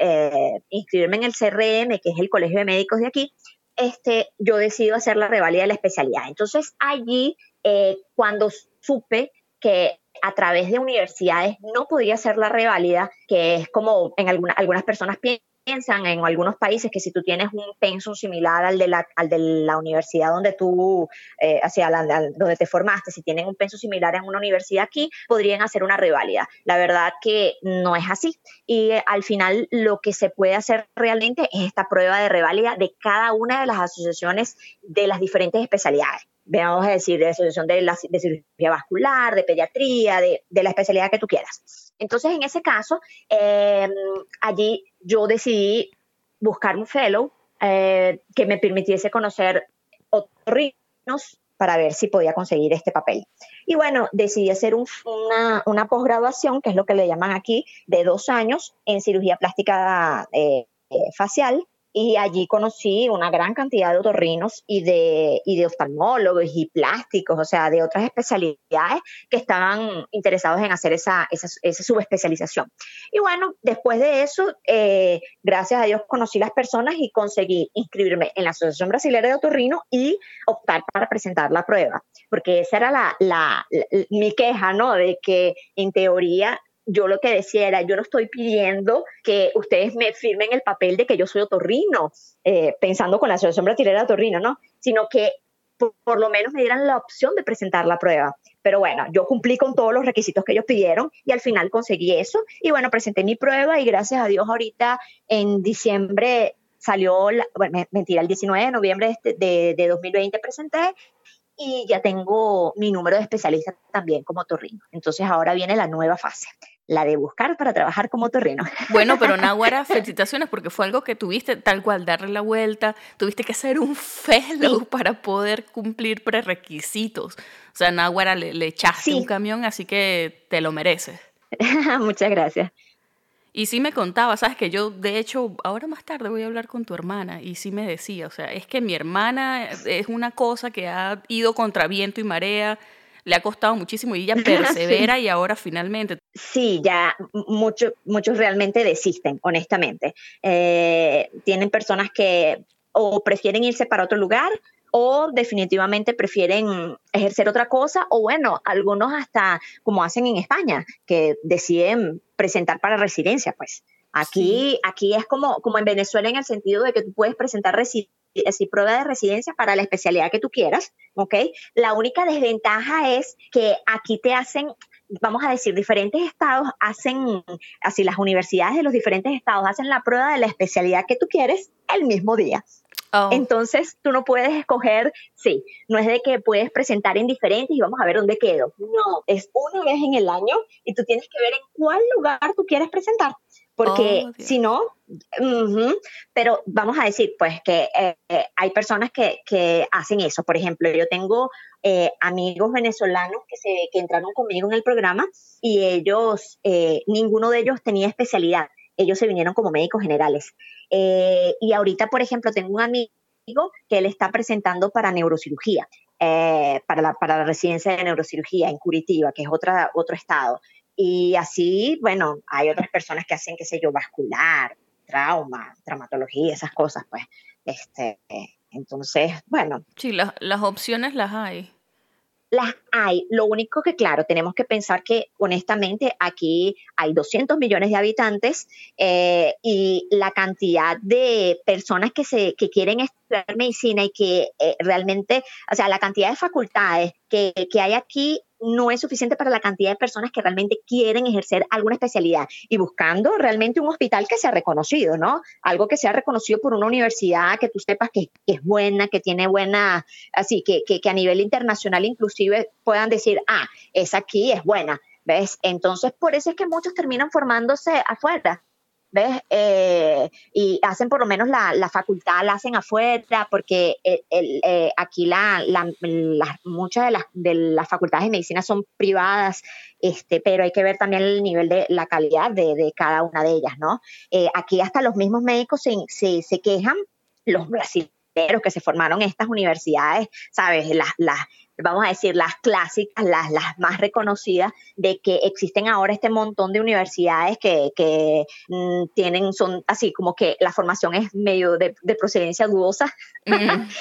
inscribirme 0.70 1.18
en 1.18 1.22
el 1.22 1.34
CRM, 1.34 2.00
que 2.00 2.10
es 2.10 2.18
el 2.18 2.28
Colegio 2.28 2.58
de 2.58 2.64
Médicos 2.64 2.98
de 2.98 3.06
aquí, 3.06 3.32
este, 3.82 4.28
yo 4.38 4.56
decido 4.56 4.96
hacer 4.96 5.16
la 5.16 5.28
revalida 5.28 5.62
de 5.62 5.68
la 5.68 5.74
especialidad. 5.74 6.24
Entonces 6.28 6.74
allí, 6.78 7.36
eh, 7.64 7.96
cuando 8.14 8.50
supe 8.80 9.32
que 9.60 9.98
a 10.22 10.34
través 10.34 10.70
de 10.70 10.78
universidades 10.78 11.56
no 11.74 11.86
podía 11.86 12.14
hacer 12.14 12.36
la 12.36 12.48
reválida, 12.48 13.10
que 13.28 13.56
es 13.56 13.68
como 13.68 14.14
en 14.16 14.28
algunas 14.28 14.82
personas 14.84 15.18
piensan, 15.18 15.46
piensan 15.64 16.06
en 16.06 16.24
algunos 16.24 16.56
países 16.56 16.90
que 16.90 17.00
si 17.00 17.12
tú 17.12 17.22
tienes 17.22 17.48
un 17.52 17.64
pensum 17.78 18.14
similar 18.14 18.64
al 18.64 18.78
de 18.78 18.88
la, 18.88 19.06
al 19.16 19.28
de 19.28 19.38
la 19.38 19.78
universidad 19.78 20.30
donde 20.30 20.52
tú, 20.52 21.08
eh, 21.40 21.60
hacia 21.62 21.90
donde 22.36 22.56
te 22.56 22.66
formaste, 22.66 23.10
si 23.10 23.22
tienen 23.22 23.46
un 23.46 23.54
pensum 23.54 23.78
similar 23.78 24.14
en 24.14 24.24
una 24.24 24.38
universidad 24.38 24.84
aquí, 24.84 25.10
podrían 25.28 25.62
hacer 25.62 25.84
una 25.84 25.96
reválida. 25.96 26.48
La 26.64 26.76
verdad 26.76 27.12
que 27.20 27.54
no 27.62 27.96
es 27.96 28.04
así. 28.10 28.38
Y 28.66 28.90
eh, 28.90 29.04
al 29.06 29.22
final 29.22 29.68
lo 29.70 30.00
que 30.00 30.12
se 30.12 30.30
puede 30.30 30.54
hacer 30.54 30.86
realmente 30.96 31.48
es 31.52 31.66
esta 31.66 31.88
prueba 31.88 32.18
de 32.20 32.28
reválida 32.28 32.76
de 32.76 32.94
cada 33.00 33.32
una 33.32 33.60
de 33.60 33.66
las 33.66 33.78
asociaciones 33.78 34.56
de 34.82 35.06
las 35.06 35.20
diferentes 35.20 35.60
especialidades 35.62 36.22
vamos 36.44 36.86
a 36.86 36.90
decir, 36.90 37.18
de 37.18 37.28
asociación 37.28 37.66
de, 37.66 37.82
la, 37.82 37.96
de 38.08 38.20
cirugía 38.20 38.70
vascular, 38.70 39.34
de 39.34 39.44
pediatría, 39.44 40.20
de, 40.20 40.44
de, 40.48 40.62
la 40.62 40.70
especialidad 40.70 41.10
que 41.10 41.18
tú 41.18 41.26
quieras. 41.26 41.92
Entonces, 41.98 42.32
en 42.32 42.42
ese 42.42 42.62
caso, 42.62 43.00
eh, 43.28 43.88
allí 44.40 44.84
yo 45.00 45.26
decidí 45.26 45.90
buscar 46.40 46.76
un 46.76 46.86
fellow 46.86 47.32
eh, 47.60 48.22
que 48.34 48.46
me 48.46 48.58
permitiese 48.58 49.10
conocer 49.10 49.66
otorrinos 50.10 51.38
para 51.56 51.76
ver 51.76 51.94
si 51.94 52.08
podía 52.08 52.32
conseguir 52.32 52.72
este 52.72 52.90
papel. 52.90 53.24
Y 53.66 53.76
bueno, 53.76 54.08
decidí 54.10 54.50
hacer 54.50 54.74
una, 54.74 55.62
una 55.64 55.86
posgraduación, 55.86 56.60
que 56.60 56.70
es 56.70 56.76
lo 56.76 56.84
que 56.84 56.94
le 56.94 57.06
llaman 57.06 57.30
aquí, 57.30 57.64
de 57.86 58.02
dos 58.02 58.28
años 58.28 58.74
en 58.84 59.00
cirugía 59.00 59.36
plástica 59.36 60.28
eh, 60.32 60.66
facial 61.16 61.64
y 61.92 62.16
allí 62.16 62.46
conocí 62.46 63.08
una 63.08 63.30
gran 63.30 63.54
cantidad 63.54 63.92
de 63.92 63.98
otorrinos 63.98 64.64
y 64.66 64.82
de, 64.82 65.40
y 65.44 65.58
de 65.58 65.66
oftalmólogos 65.66 66.44
y 66.54 66.66
plásticos, 66.66 67.38
o 67.38 67.44
sea, 67.44 67.70
de 67.70 67.82
otras 67.82 68.04
especialidades 68.04 69.00
que 69.28 69.36
estaban 69.36 70.06
interesados 70.10 70.60
en 70.60 70.72
hacer 70.72 70.92
esa, 70.92 71.28
esa, 71.30 71.48
esa 71.62 71.82
subespecialización. 71.82 72.70
Y 73.10 73.18
bueno, 73.20 73.54
después 73.62 73.98
de 73.98 74.22
eso, 74.22 74.54
eh, 74.66 75.20
gracias 75.42 75.82
a 75.82 75.84
Dios 75.86 76.02
conocí 76.08 76.38
las 76.38 76.50
personas 76.50 76.94
y 76.98 77.10
conseguí 77.10 77.70
inscribirme 77.74 78.32
en 78.34 78.44
la 78.44 78.50
Asociación 78.50 78.88
Brasileña 78.88 79.28
de 79.28 79.34
Otorrino 79.34 79.82
y 79.90 80.18
optar 80.46 80.82
para 80.92 81.08
presentar 81.08 81.50
la 81.50 81.64
prueba, 81.64 82.02
porque 82.30 82.60
esa 82.60 82.78
era 82.78 82.90
la, 82.90 83.16
la, 83.20 83.66
mi 84.10 84.32
queja, 84.32 84.72
¿no? 84.72 84.94
De 84.94 85.18
que 85.22 85.54
en 85.76 85.92
teoría 85.92 86.58
yo 86.86 87.08
lo 87.08 87.18
que 87.18 87.34
decía 87.34 87.68
era, 87.68 87.82
yo 87.82 87.96
no 87.96 88.02
estoy 88.02 88.28
pidiendo 88.28 89.04
que 89.22 89.52
ustedes 89.54 89.94
me 89.94 90.12
firmen 90.12 90.48
el 90.52 90.62
papel 90.62 90.96
de 90.96 91.06
que 91.06 91.16
yo 91.16 91.26
soy 91.26 91.42
otorrino, 91.42 92.12
eh, 92.44 92.74
pensando 92.80 93.18
con 93.18 93.28
la 93.28 93.36
Asociación 93.36 93.64
Brasilera 93.64 94.00
de 94.00 94.04
Otorrino, 94.04 94.40
¿no? 94.40 94.58
Sino 94.80 95.08
que 95.08 95.32
por, 96.04 96.20
lo 96.20 96.30
menos 96.30 96.52
me 96.52 96.60
dieran 96.60 96.86
la 96.86 96.96
opción 96.96 97.34
de 97.34 97.42
presentar 97.42 97.86
la 97.86 97.98
prueba. 97.98 98.36
Pero 98.62 98.78
bueno, 98.78 99.06
yo 99.12 99.26
cumplí 99.26 99.58
con 99.58 99.74
todos 99.74 99.92
los 99.92 100.06
requisitos 100.06 100.44
que 100.44 100.52
ellos 100.52 100.64
pidieron 100.64 101.10
y 101.24 101.32
al 101.32 101.40
final 101.40 101.70
conseguí 101.70 102.12
eso. 102.12 102.44
Y 102.60 102.70
bueno, 102.70 102.90
presenté 102.90 103.24
mi 103.24 103.34
prueba 103.34 103.80
y 103.80 103.84
gracias 103.84 104.20
a 104.20 104.28
Dios 104.28 104.48
ahorita 104.48 105.00
en 105.28 105.62
diciembre 105.62 106.56
salió, 106.78 107.28
bueno, 107.54 107.84
mentira, 107.90 108.20
el 108.20 108.28
19 108.28 108.64
de 108.64 108.70
noviembre 108.72 109.16
de, 109.22 109.34
de, 109.34 109.74
de 109.76 109.88
2020 109.88 110.38
presenté 110.40 110.94
y 111.56 111.86
ya 111.88 112.00
tengo 112.00 112.72
mi 112.76 112.90
número 112.90 113.16
de 113.16 113.22
especialista 113.22 113.76
también 113.92 114.24
como 114.24 114.44
torrino. 114.44 114.80
Entonces 114.90 115.26
ahora 115.26 115.54
viene 115.54 115.76
la 115.76 115.86
nueva 115.86 116.16
fase, 116.16 116.48
la 116.86 117.04
de 117.04 117.16
buscar 117.16 117.56
para 117.56 117.72
trabajar 117.72 118.10
como 118.10 118.28
torrino. 118.28 118.64
Bueno, 118.90 119.18
pero 119.18 119.36
Nahuara, 119.38 119.84
felicitaciones 119.84 120.48
porque 120.48 120.70
fue 120.70 120.84
algo 120.86 121.02
que 121.02 121.14
tuviste 121.14 121.56
tal 121.56 121.82
cual, 121.82 122.04
darle 122.04 122.28
la 122.28 122.40
vuelta, 122.40 122.94
tuviste 123.16 123.44
que 123.44 123.52
hacer 123.52 123.78
un 123.78 123.94
fellow 123.94 124.84
para 124.84 125.22
poder 125.22 125.64
cumplir 125.64 126.24
prerequisitos. 126.24 127.36
O 127.36 127.76
sea, 127.76 127.90
Nahuara 127.90 128.34
le, 128.34 128.52
le 128.52 128.66
echaste 128.66 129.14
un 129.14 129.24
camión, 129.24 129.64
así 129.64 129.84
que 129.84 130.46
te 130.50 130.60
lo 130.60 130.72
mereces. 130.72 131.20
Muchas 132.00 132.30
gracias. 132.30 132.72
Y 133.54 133.66
sí 133.66 133.80
me 133.80 133.92
contaba, 133.92 134.36
sabes 134.38 134.56
que 134.56 134.70
yo, 134.70 134.88
de 134.90 135.18
hecho, 135.18 135.54
ahora 135.62 135.86
más 135.86 136.04
tarde 136.04 136.30
voy 136.30 136.42
a 136.42 136.46
hablar 136.46 136.68
con 136.68 136.86
tu 136.86 136.94
hermana 136.94 137.42
y 137.42 137.56
sí 137.56 137.70
me 137.70 137.86
decía, 137.86 138.26
o 138.26 138.30
sea, 138.30 138.50
es 138.50 138.66
que 138.66 138.80
mi 138.80 138.94
hermana 138.94 139.68
es 139.84 140.08
una 140.08 140.30
cosa 140.30 140.70
que 140.70 140.88
ha 140.88 141.22
ido 141.28 141.52
contra 141.52 141.86
viento 141.86 142.22
y 142.22 142.24
marea, 142.24 142.78
le 143.24 143.34
ha 143.34 143.40
costado 143.40 143.76
muchísimo 143.76 144.16
y 144.16 144.22
ella 144.22 144.34
persevera 144.44 145.18
y 145.18 145.28
ahora 145.28 145.56
finalmente. 145.56 146.18
Sí, 146.34 146.80
ya 146.82 147.16
muchos 147.32 147.92
muchos 148.04 148.38
realmente 148.38 148.84
desisten, 148.84 149.38
honestamente. 149.42 150.14
Eh, 150.42 151.30
tienen 151.44 151.70
personas 151.70 152.10
que 152.10 152.64
o 152.92 153.22
prefieren 153.24 153.64
irse 153.64 153.86
para 153.86 154.04
otro 154.04 154.18
lugar 154.18 154.52
o 154.92 155.30
definitivamente 155.32 156.12
prefieren 156.12 156.98
ejercer 157.12 157.48
otra 157.48 157.66
cosa, 157.66 158.06
o 158.10 158.20
bueno, 158.20 158.60
algunos 158.64 159.12
hasta 159.14 159.58
como 159.82 160.04
hacen 160.04 160.26
en 160.26 160.36
España, 160.36 160.84
que 161.06 161.36
deciden 161.42 162.20
presentar 162.36 162.78
para 162.78 162.98
residencia, 162.98 163.54
pues. 163.56 163.82
Aquí, 164.12 164.78
aquí 164.84 165.14
es 165.14 165.24
como, 165.24 165.56
como 165.62 165.78
en 165.78 165.86
Venezuela 165.86 166.28
en 166.28 166.36
el 166.36 166.44
sentido 166.44 166.82
de 166.82 166.92
que 166.92 167.00
tú 167.00 167.14
puedes 167.14 167.34
presentar 167.34 167.74
prueba 168.70 168.98
de 168.98 169.04
residencia 169.04 169.54
para 169.54 169.76
la 169.76 169.82
especialidad 169.82 170.30
que 170.30 170.38
tú 170.38 170.50
quieras, 170.50 170.92
¿ok? 171.14 171.34
La 171.74 171.92
única 171.92 172.24
desventaja 172.24 173.14
es 173.14 173.36
que 173.50 173.76
aquí 173.86 174.18
te 174.22 174.34
hacen 174.34 174.68
vamos 175.20 175.42
a 175.44 175.50
decir, 175.50 175.74
diferentes 175.74 176.22
estados 176.22 176.68
hacen, 176.80 177.44
así 177.80 178.04
las 178.04 178.18
universidades 178.18 178.76
de 178.76 178.82
los 178.82 178.92
diferentes 178.92 179.32
estados 179.32 179.66
hacen 179.68 179.88
la 179.88 180.02
prueba 180.02 180.32
de 180.32 180.38
la 180.38 180.46
especialidad 180.46 181.04
que 181.06 181.16
tú 181.16 181.26
quieres 181.28 181.70
el 181.94 182.04
mismo 182.04 182.36
día. 182.36 182.64
Oh. 183.14 183.28
Entonces, 183.30 183.98
tú 184.00 184.10
no 184.10 184.24
puedes 184.24 184.52
escoger, 184.52 185.12
sí, 185.34 185.64
no 185.86 185.98
es 185.98 186.06
de 186.06 186.22
que 186.22 186.40
puedes 186.40 186.70
presentar 186.70 187.18
en 187.18 187.26
diferentes 187.26 187.76
y 187.76 187.80
vamos 187.80 188.00
a 188.00 188.06
ver 188.06 188.16
dónde 188.16 188.38
quedo. 188.38 188.72
No, 188.78 189.22
es 189.26 189.50
una 189.52 189.84
vez 189.84 189.96
en 190.02 190.14
el 190.14 190.30
año 190.30 190.56
y 190.84 190.94
tú 190.94 191.04
tienes 191.04 191.28
que 191.28 191.38
ver 191.42 191.52
en 191.52 191.60
cuál 191.74 192.00
lugar 192.16 192.40
tú 192.56 192.64
quieres 192.66 192.88
presentar. 192.88 193.32
Porque 193.74 194.24
oh, 194.26 194.32
si 194.38 194.58
no, 194.58 194.82
pero 196.32 196.62
vamos 196.66 196.98
a 196.98 197.04
decir, 197.04 197.34
pues 197.38 197.60
que 197.64 197.88
eh, 197.98 198.16
eh, 198.28 198.44
hay 198.54 198.70
personas 198.70 199.10
que, 199.10 199.40
que, 199.46 199.86
hacen 199.90 200.20
eso. 200.20 200.42
Por 200.42 200.56
ejemplo, 200.56 200.90
yo 200.90 201.06
tengo 201.08 201.50
eh, 201.82 202.12
amigos 202.20 202.70
venezolanos 202.72 203.42
que, 203.48 203.56
se, 203.56 203.88
que 203.90 203.98
entraron 203.98 204.32
conmigo 204.34 204.68
en 204.68 204.74
el 204.74 204.82
programa 204.82 205.26
y 205.60 205.82
ellos, 205.84 206.60
ninguno 207.06 207.50
de 207.50 207.60
ellos 207.60 207.82
tenía 207.82 208.08
especialidad. 208.08 208.68
Ellos 208.96 209.18
se 209.18 209.26
vinieron 209.26 209.54
como 209.54 209.70
médicos 209.70 210.02
generales. 210.02 210.54
Eh, 210.90 211.54
y 211.60 211.72
ahorita, 211.72 212.08
por 212.08 212.20
ejemplo, 212.20 212.52
tengo 212.52 212.74
un 212.74 212.80
amigo 212.80 213.10
que 213.88 213.98
él 213.98 214.06
está 214.06 214.30
presentando 214.30 214.90
para 214.90 215.10
neurocirugía, 215.10 215.88
eh, 216.20 216.80
para, 216.86 217.02
la, 217.02 217.14
para 217.14 217.38
la 217.38 217.44
residencia 217.44 217.96
de 217.96 218.04
neurocirugía 218.04 218.68
en 218.68 218.76
Curitiba, 218.76 219.32
que 219.32 219.42
es 219.42 219.48
otra, 219.50 219.90
otro 219.94 220.14
estado. 220.14 220.60
Y 220.96 221.34
así, 221.36 221.98
bueno, 222.00 222.38
hay 222.46 222.70
otras 222.70 222.88
personas 222.88 223.24
que 223.26 223.34
hacen, 223.34 223.56
qué 223.56 223.64
sé 223.64 223.80
yo, 223.82 223.92
vascular, 223.92 224.76
trauma, 225.06 225.74
traumatología, 225.84 226.54
esas 226.54 226.72
cosas, 226.72 227.04
pues. 227.08 227.24
Este, 227.64 228.18
entonces, 228.70 229.32
bueno. 229.46 229.84
Sí, 229.96 230.12
las 230.12 230.62
opciones 230.62 231.14
las 231.14 231.32
hay 231.32 231.70
las 232.52 232.74
hay. 232.92 233.26
Lo 233.30 233.46
único 233.46 233.82
que, 233.82 233.96
claro, 233.96 234.24
tenemos 234.24 234.52
que 234.52 234.64
pensar 234.64 235.02
que 235.02 235.30
honestamente 235.38 236.14
aquí 236.20 236.76
hay 236.96 237.14
200 237.14 237.56
millones 237.56 237.88
de 237.88 237.96
habitantes 237.96 238.68
eh, 238.98 239.54
y 239.62 240.06
la 240.10 240.32
cantidad 240.32 240.98
de 241.00 241.60
personas 241.64 242.12
que, 242.12 242.24
se, 242.24 242.54
que 242.54 242.68
quieren 242.68 243.00
estudiar 243.00 243.56
medicina 243.56 244.04
y 244.04 244.10
que 244.10 244.50
eh, 244.58 244.76
realmente, 244.80 245.42
o 245.72 245.74
sea, 245.74 245.88
la 245.88 245.98
cantidad 245.98 246.28
de 246.28 246.36
facultades 246.36 247.12
que, 247.30 247.54
que 247.72 247.80
hay 247.80 247.94
aquí 247.94 248.42
no 248.62 248.90
es 248.90 249.00
suficiente 249.00 249.36
para 249.36 249.50
la 249.50 249.60
cantidad 249.60 249.90
de 249.90 249.96
personas 249.96 250.30
que 250.30 250.40
realmente 250.40 250.80
quieren 250.86 251.26
ejercer 251.26 251.66
alguna 251.70 251.96
especialidad 251.96 252.48
y 252.68 252.76
buscando 252.76 253.36
realmente 253.36 253.80
un 253.80 253.88
hospital 253.88 254.26
que 254.28 254.36
sea 254.36 254.50
reconocido, 254.50 255.16
¿no? 255.16 255.42
Algo 255.62 255.88
que 255.88 255.96
sea 255.96 256.12
reconocido 256.12 256.60
por 256.60 256.74
una 256.74 256.86
universidad 256.86 257.58
que 257.58 257.68
tú 257.68 257.78
sepas 257.78 258.10
que, 258.12 258.30
es 258.46 258.62
buena, 258.62 259.08
que 259.08 259.20
tiene 259.20 259.46
buena, 259.46 260.06
así 260.32 260.62
que, 260.64 260.82
que, 260.86 261.00
que 261.00 261.10
a 261.10 261.14
nivel 261.14 261.40
internacional 261.40 262.04
inclusive 262.04 262.70
puedan 262.84 263.10
decir, 263.10 263.40
ah, 263.46 263.66
esa 263.92 264.18
aquí 264.18 264.52
es 264.52 264.62
buena, 264.62 265.00
¿ves? 265.24 265.58
Entonces, 265.62 266.12
por 266.12 266.34
eso 266.34 266.50
es 266.50 266.56
que 266.56 266.66
muchos 266.66 266.94
terminan 266.94 267.30
formándose 267.30 267.92
afuera, 268.06 268.62
¿ves? 269.12 269.40
Eh, 269.50 270.30
y 270.52 270.80
hacen 270.82 271.08
por 271.08 271.20
lo 271.20 271.26
menos 271.26 271.48
la, 271.48 271.74
la, 271.74 271.88
facultad, 271.88 272.44
la 272.44 272.54
hacen 272.54 272.74
afuera, 272.74 273.46
porque 273.50 273.96
el, 274.02 274.60
eh, 274.64 274.90
aquí 274.96 275.26
la, 275.26 275.62
muchas 276.64 277.04
de 277.04 277.10
las, 277.12 277.24
de 277.32 277.54
las 277.54 277.88
facultades 277.88 278.24
de 278.24 278.30
medicina 278.30 278.62
son 278.62 278.84
privadas, 278.96 279.62
este, 280.00 280.40
pero 280.40 280.64
hay 280.64 280.72
que 280.72 280.82
ver 280.82 280.96
también 280.96 281.22
el 281.22 281.42
nivel 281.42 281.68
de 281.68 281.86
la 281.88 282.06
calidad 282.06 282.50
de, 282.50 282.74
de 282.74 282.92
cada 282.96 283.22
una 283.22 283.44
de 283.44 283.52
ellas, 283.52 283.74
¿no? 283.78 284.00
Eh, 284.30 284.48
aquí 284.54 284.80
hasta 284.80 285.02
los 285.02 285.14
mismos 285.14 285.42
médicos 285.42 285.82
se, 285.82 285.94
se, 286.08 286.42
se 286.42 286.60
quejan, 286.60 286.96
los 287.44 287.68
brasileños 287.68 288.10
que 288.62 288.70
se 288.70 288.80
formaron 288.80 289.20
en 289.20 289.28
estas 289.28 289.48
universidades, 289.48 290.28
¿sabes? 290.50 290.88
Las, 290.94 291.10
las, 291.18 291.38
vamos 291.82 292.04
a 292.04 292.08
decir, 292.08 292.36
las 292.36 292.54
clásicas, 292.62 293.24
las, 293.24 293.50
las 293.50 293.78
más 293.78 293.98
reconocidas, 293.98 294.72
de 294.96 295.20
que 295.20 295.36
existen 295.44 295.88
ahora 295.88 296.12
este 296.12 296.30
montón 296.30 296.72
de 296.72 296.80
universidades 296.80 297.58
que, 297.58 297.90
que 297.96 298.46
mm, 298.68 299.06
tienen, 299.14 299.52
son 299.52 299.84
así 299.86 300.12
como 300.12 300.34
que 300.34 300.56
la 300.60 300.72
formación 300.72 301.14
es 301.14 301.34
medio 301.34 301.78
de, 301.78 301.94
procedencia 302.18 302.66
dudosa. 302.66 303.14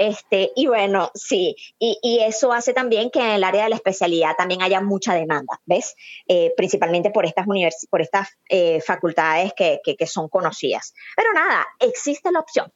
Este, 0.00 0.52
y 0.54 0.68
bueno, 0.68 1.10
sí, 1.12 1.56
y, 1.76 1.98
y, 2.02 2.20
eso 2.20 2.52
hace 2.52 2.72
también 2.72 3.10
que 3.10 3.18
en 3.18 3.30
el 3.30 3.42
área 3.42 3.64
de 3.64 3.70
la 3.70 3.74
especialidad 3.74 4.36
también 4.38 4.62
haya 4.62 4.80
mucha 4.80 5.12
demanda, 5.12 5.60
¿ves? 5.66 5.96
Eh, 6.28 6.54
principalmente 6.56 7.10
por 7.10 7.26
estas, 7.26 7.46
por 7.90 8.00
estas 8.00 8.28
eh, 8.48 8.80
facultades 8.80 9.52
que, 9.56 9.80
que, 9.82 9.96
que 9.96 10.06
son 10.06 10.28
conocidas. 10.28 10.94
Pero 11.16 11.32
nada, 11.32 11.66
existe 11.80 12.30
la 12.30 12.38
opción. 12.38 12.72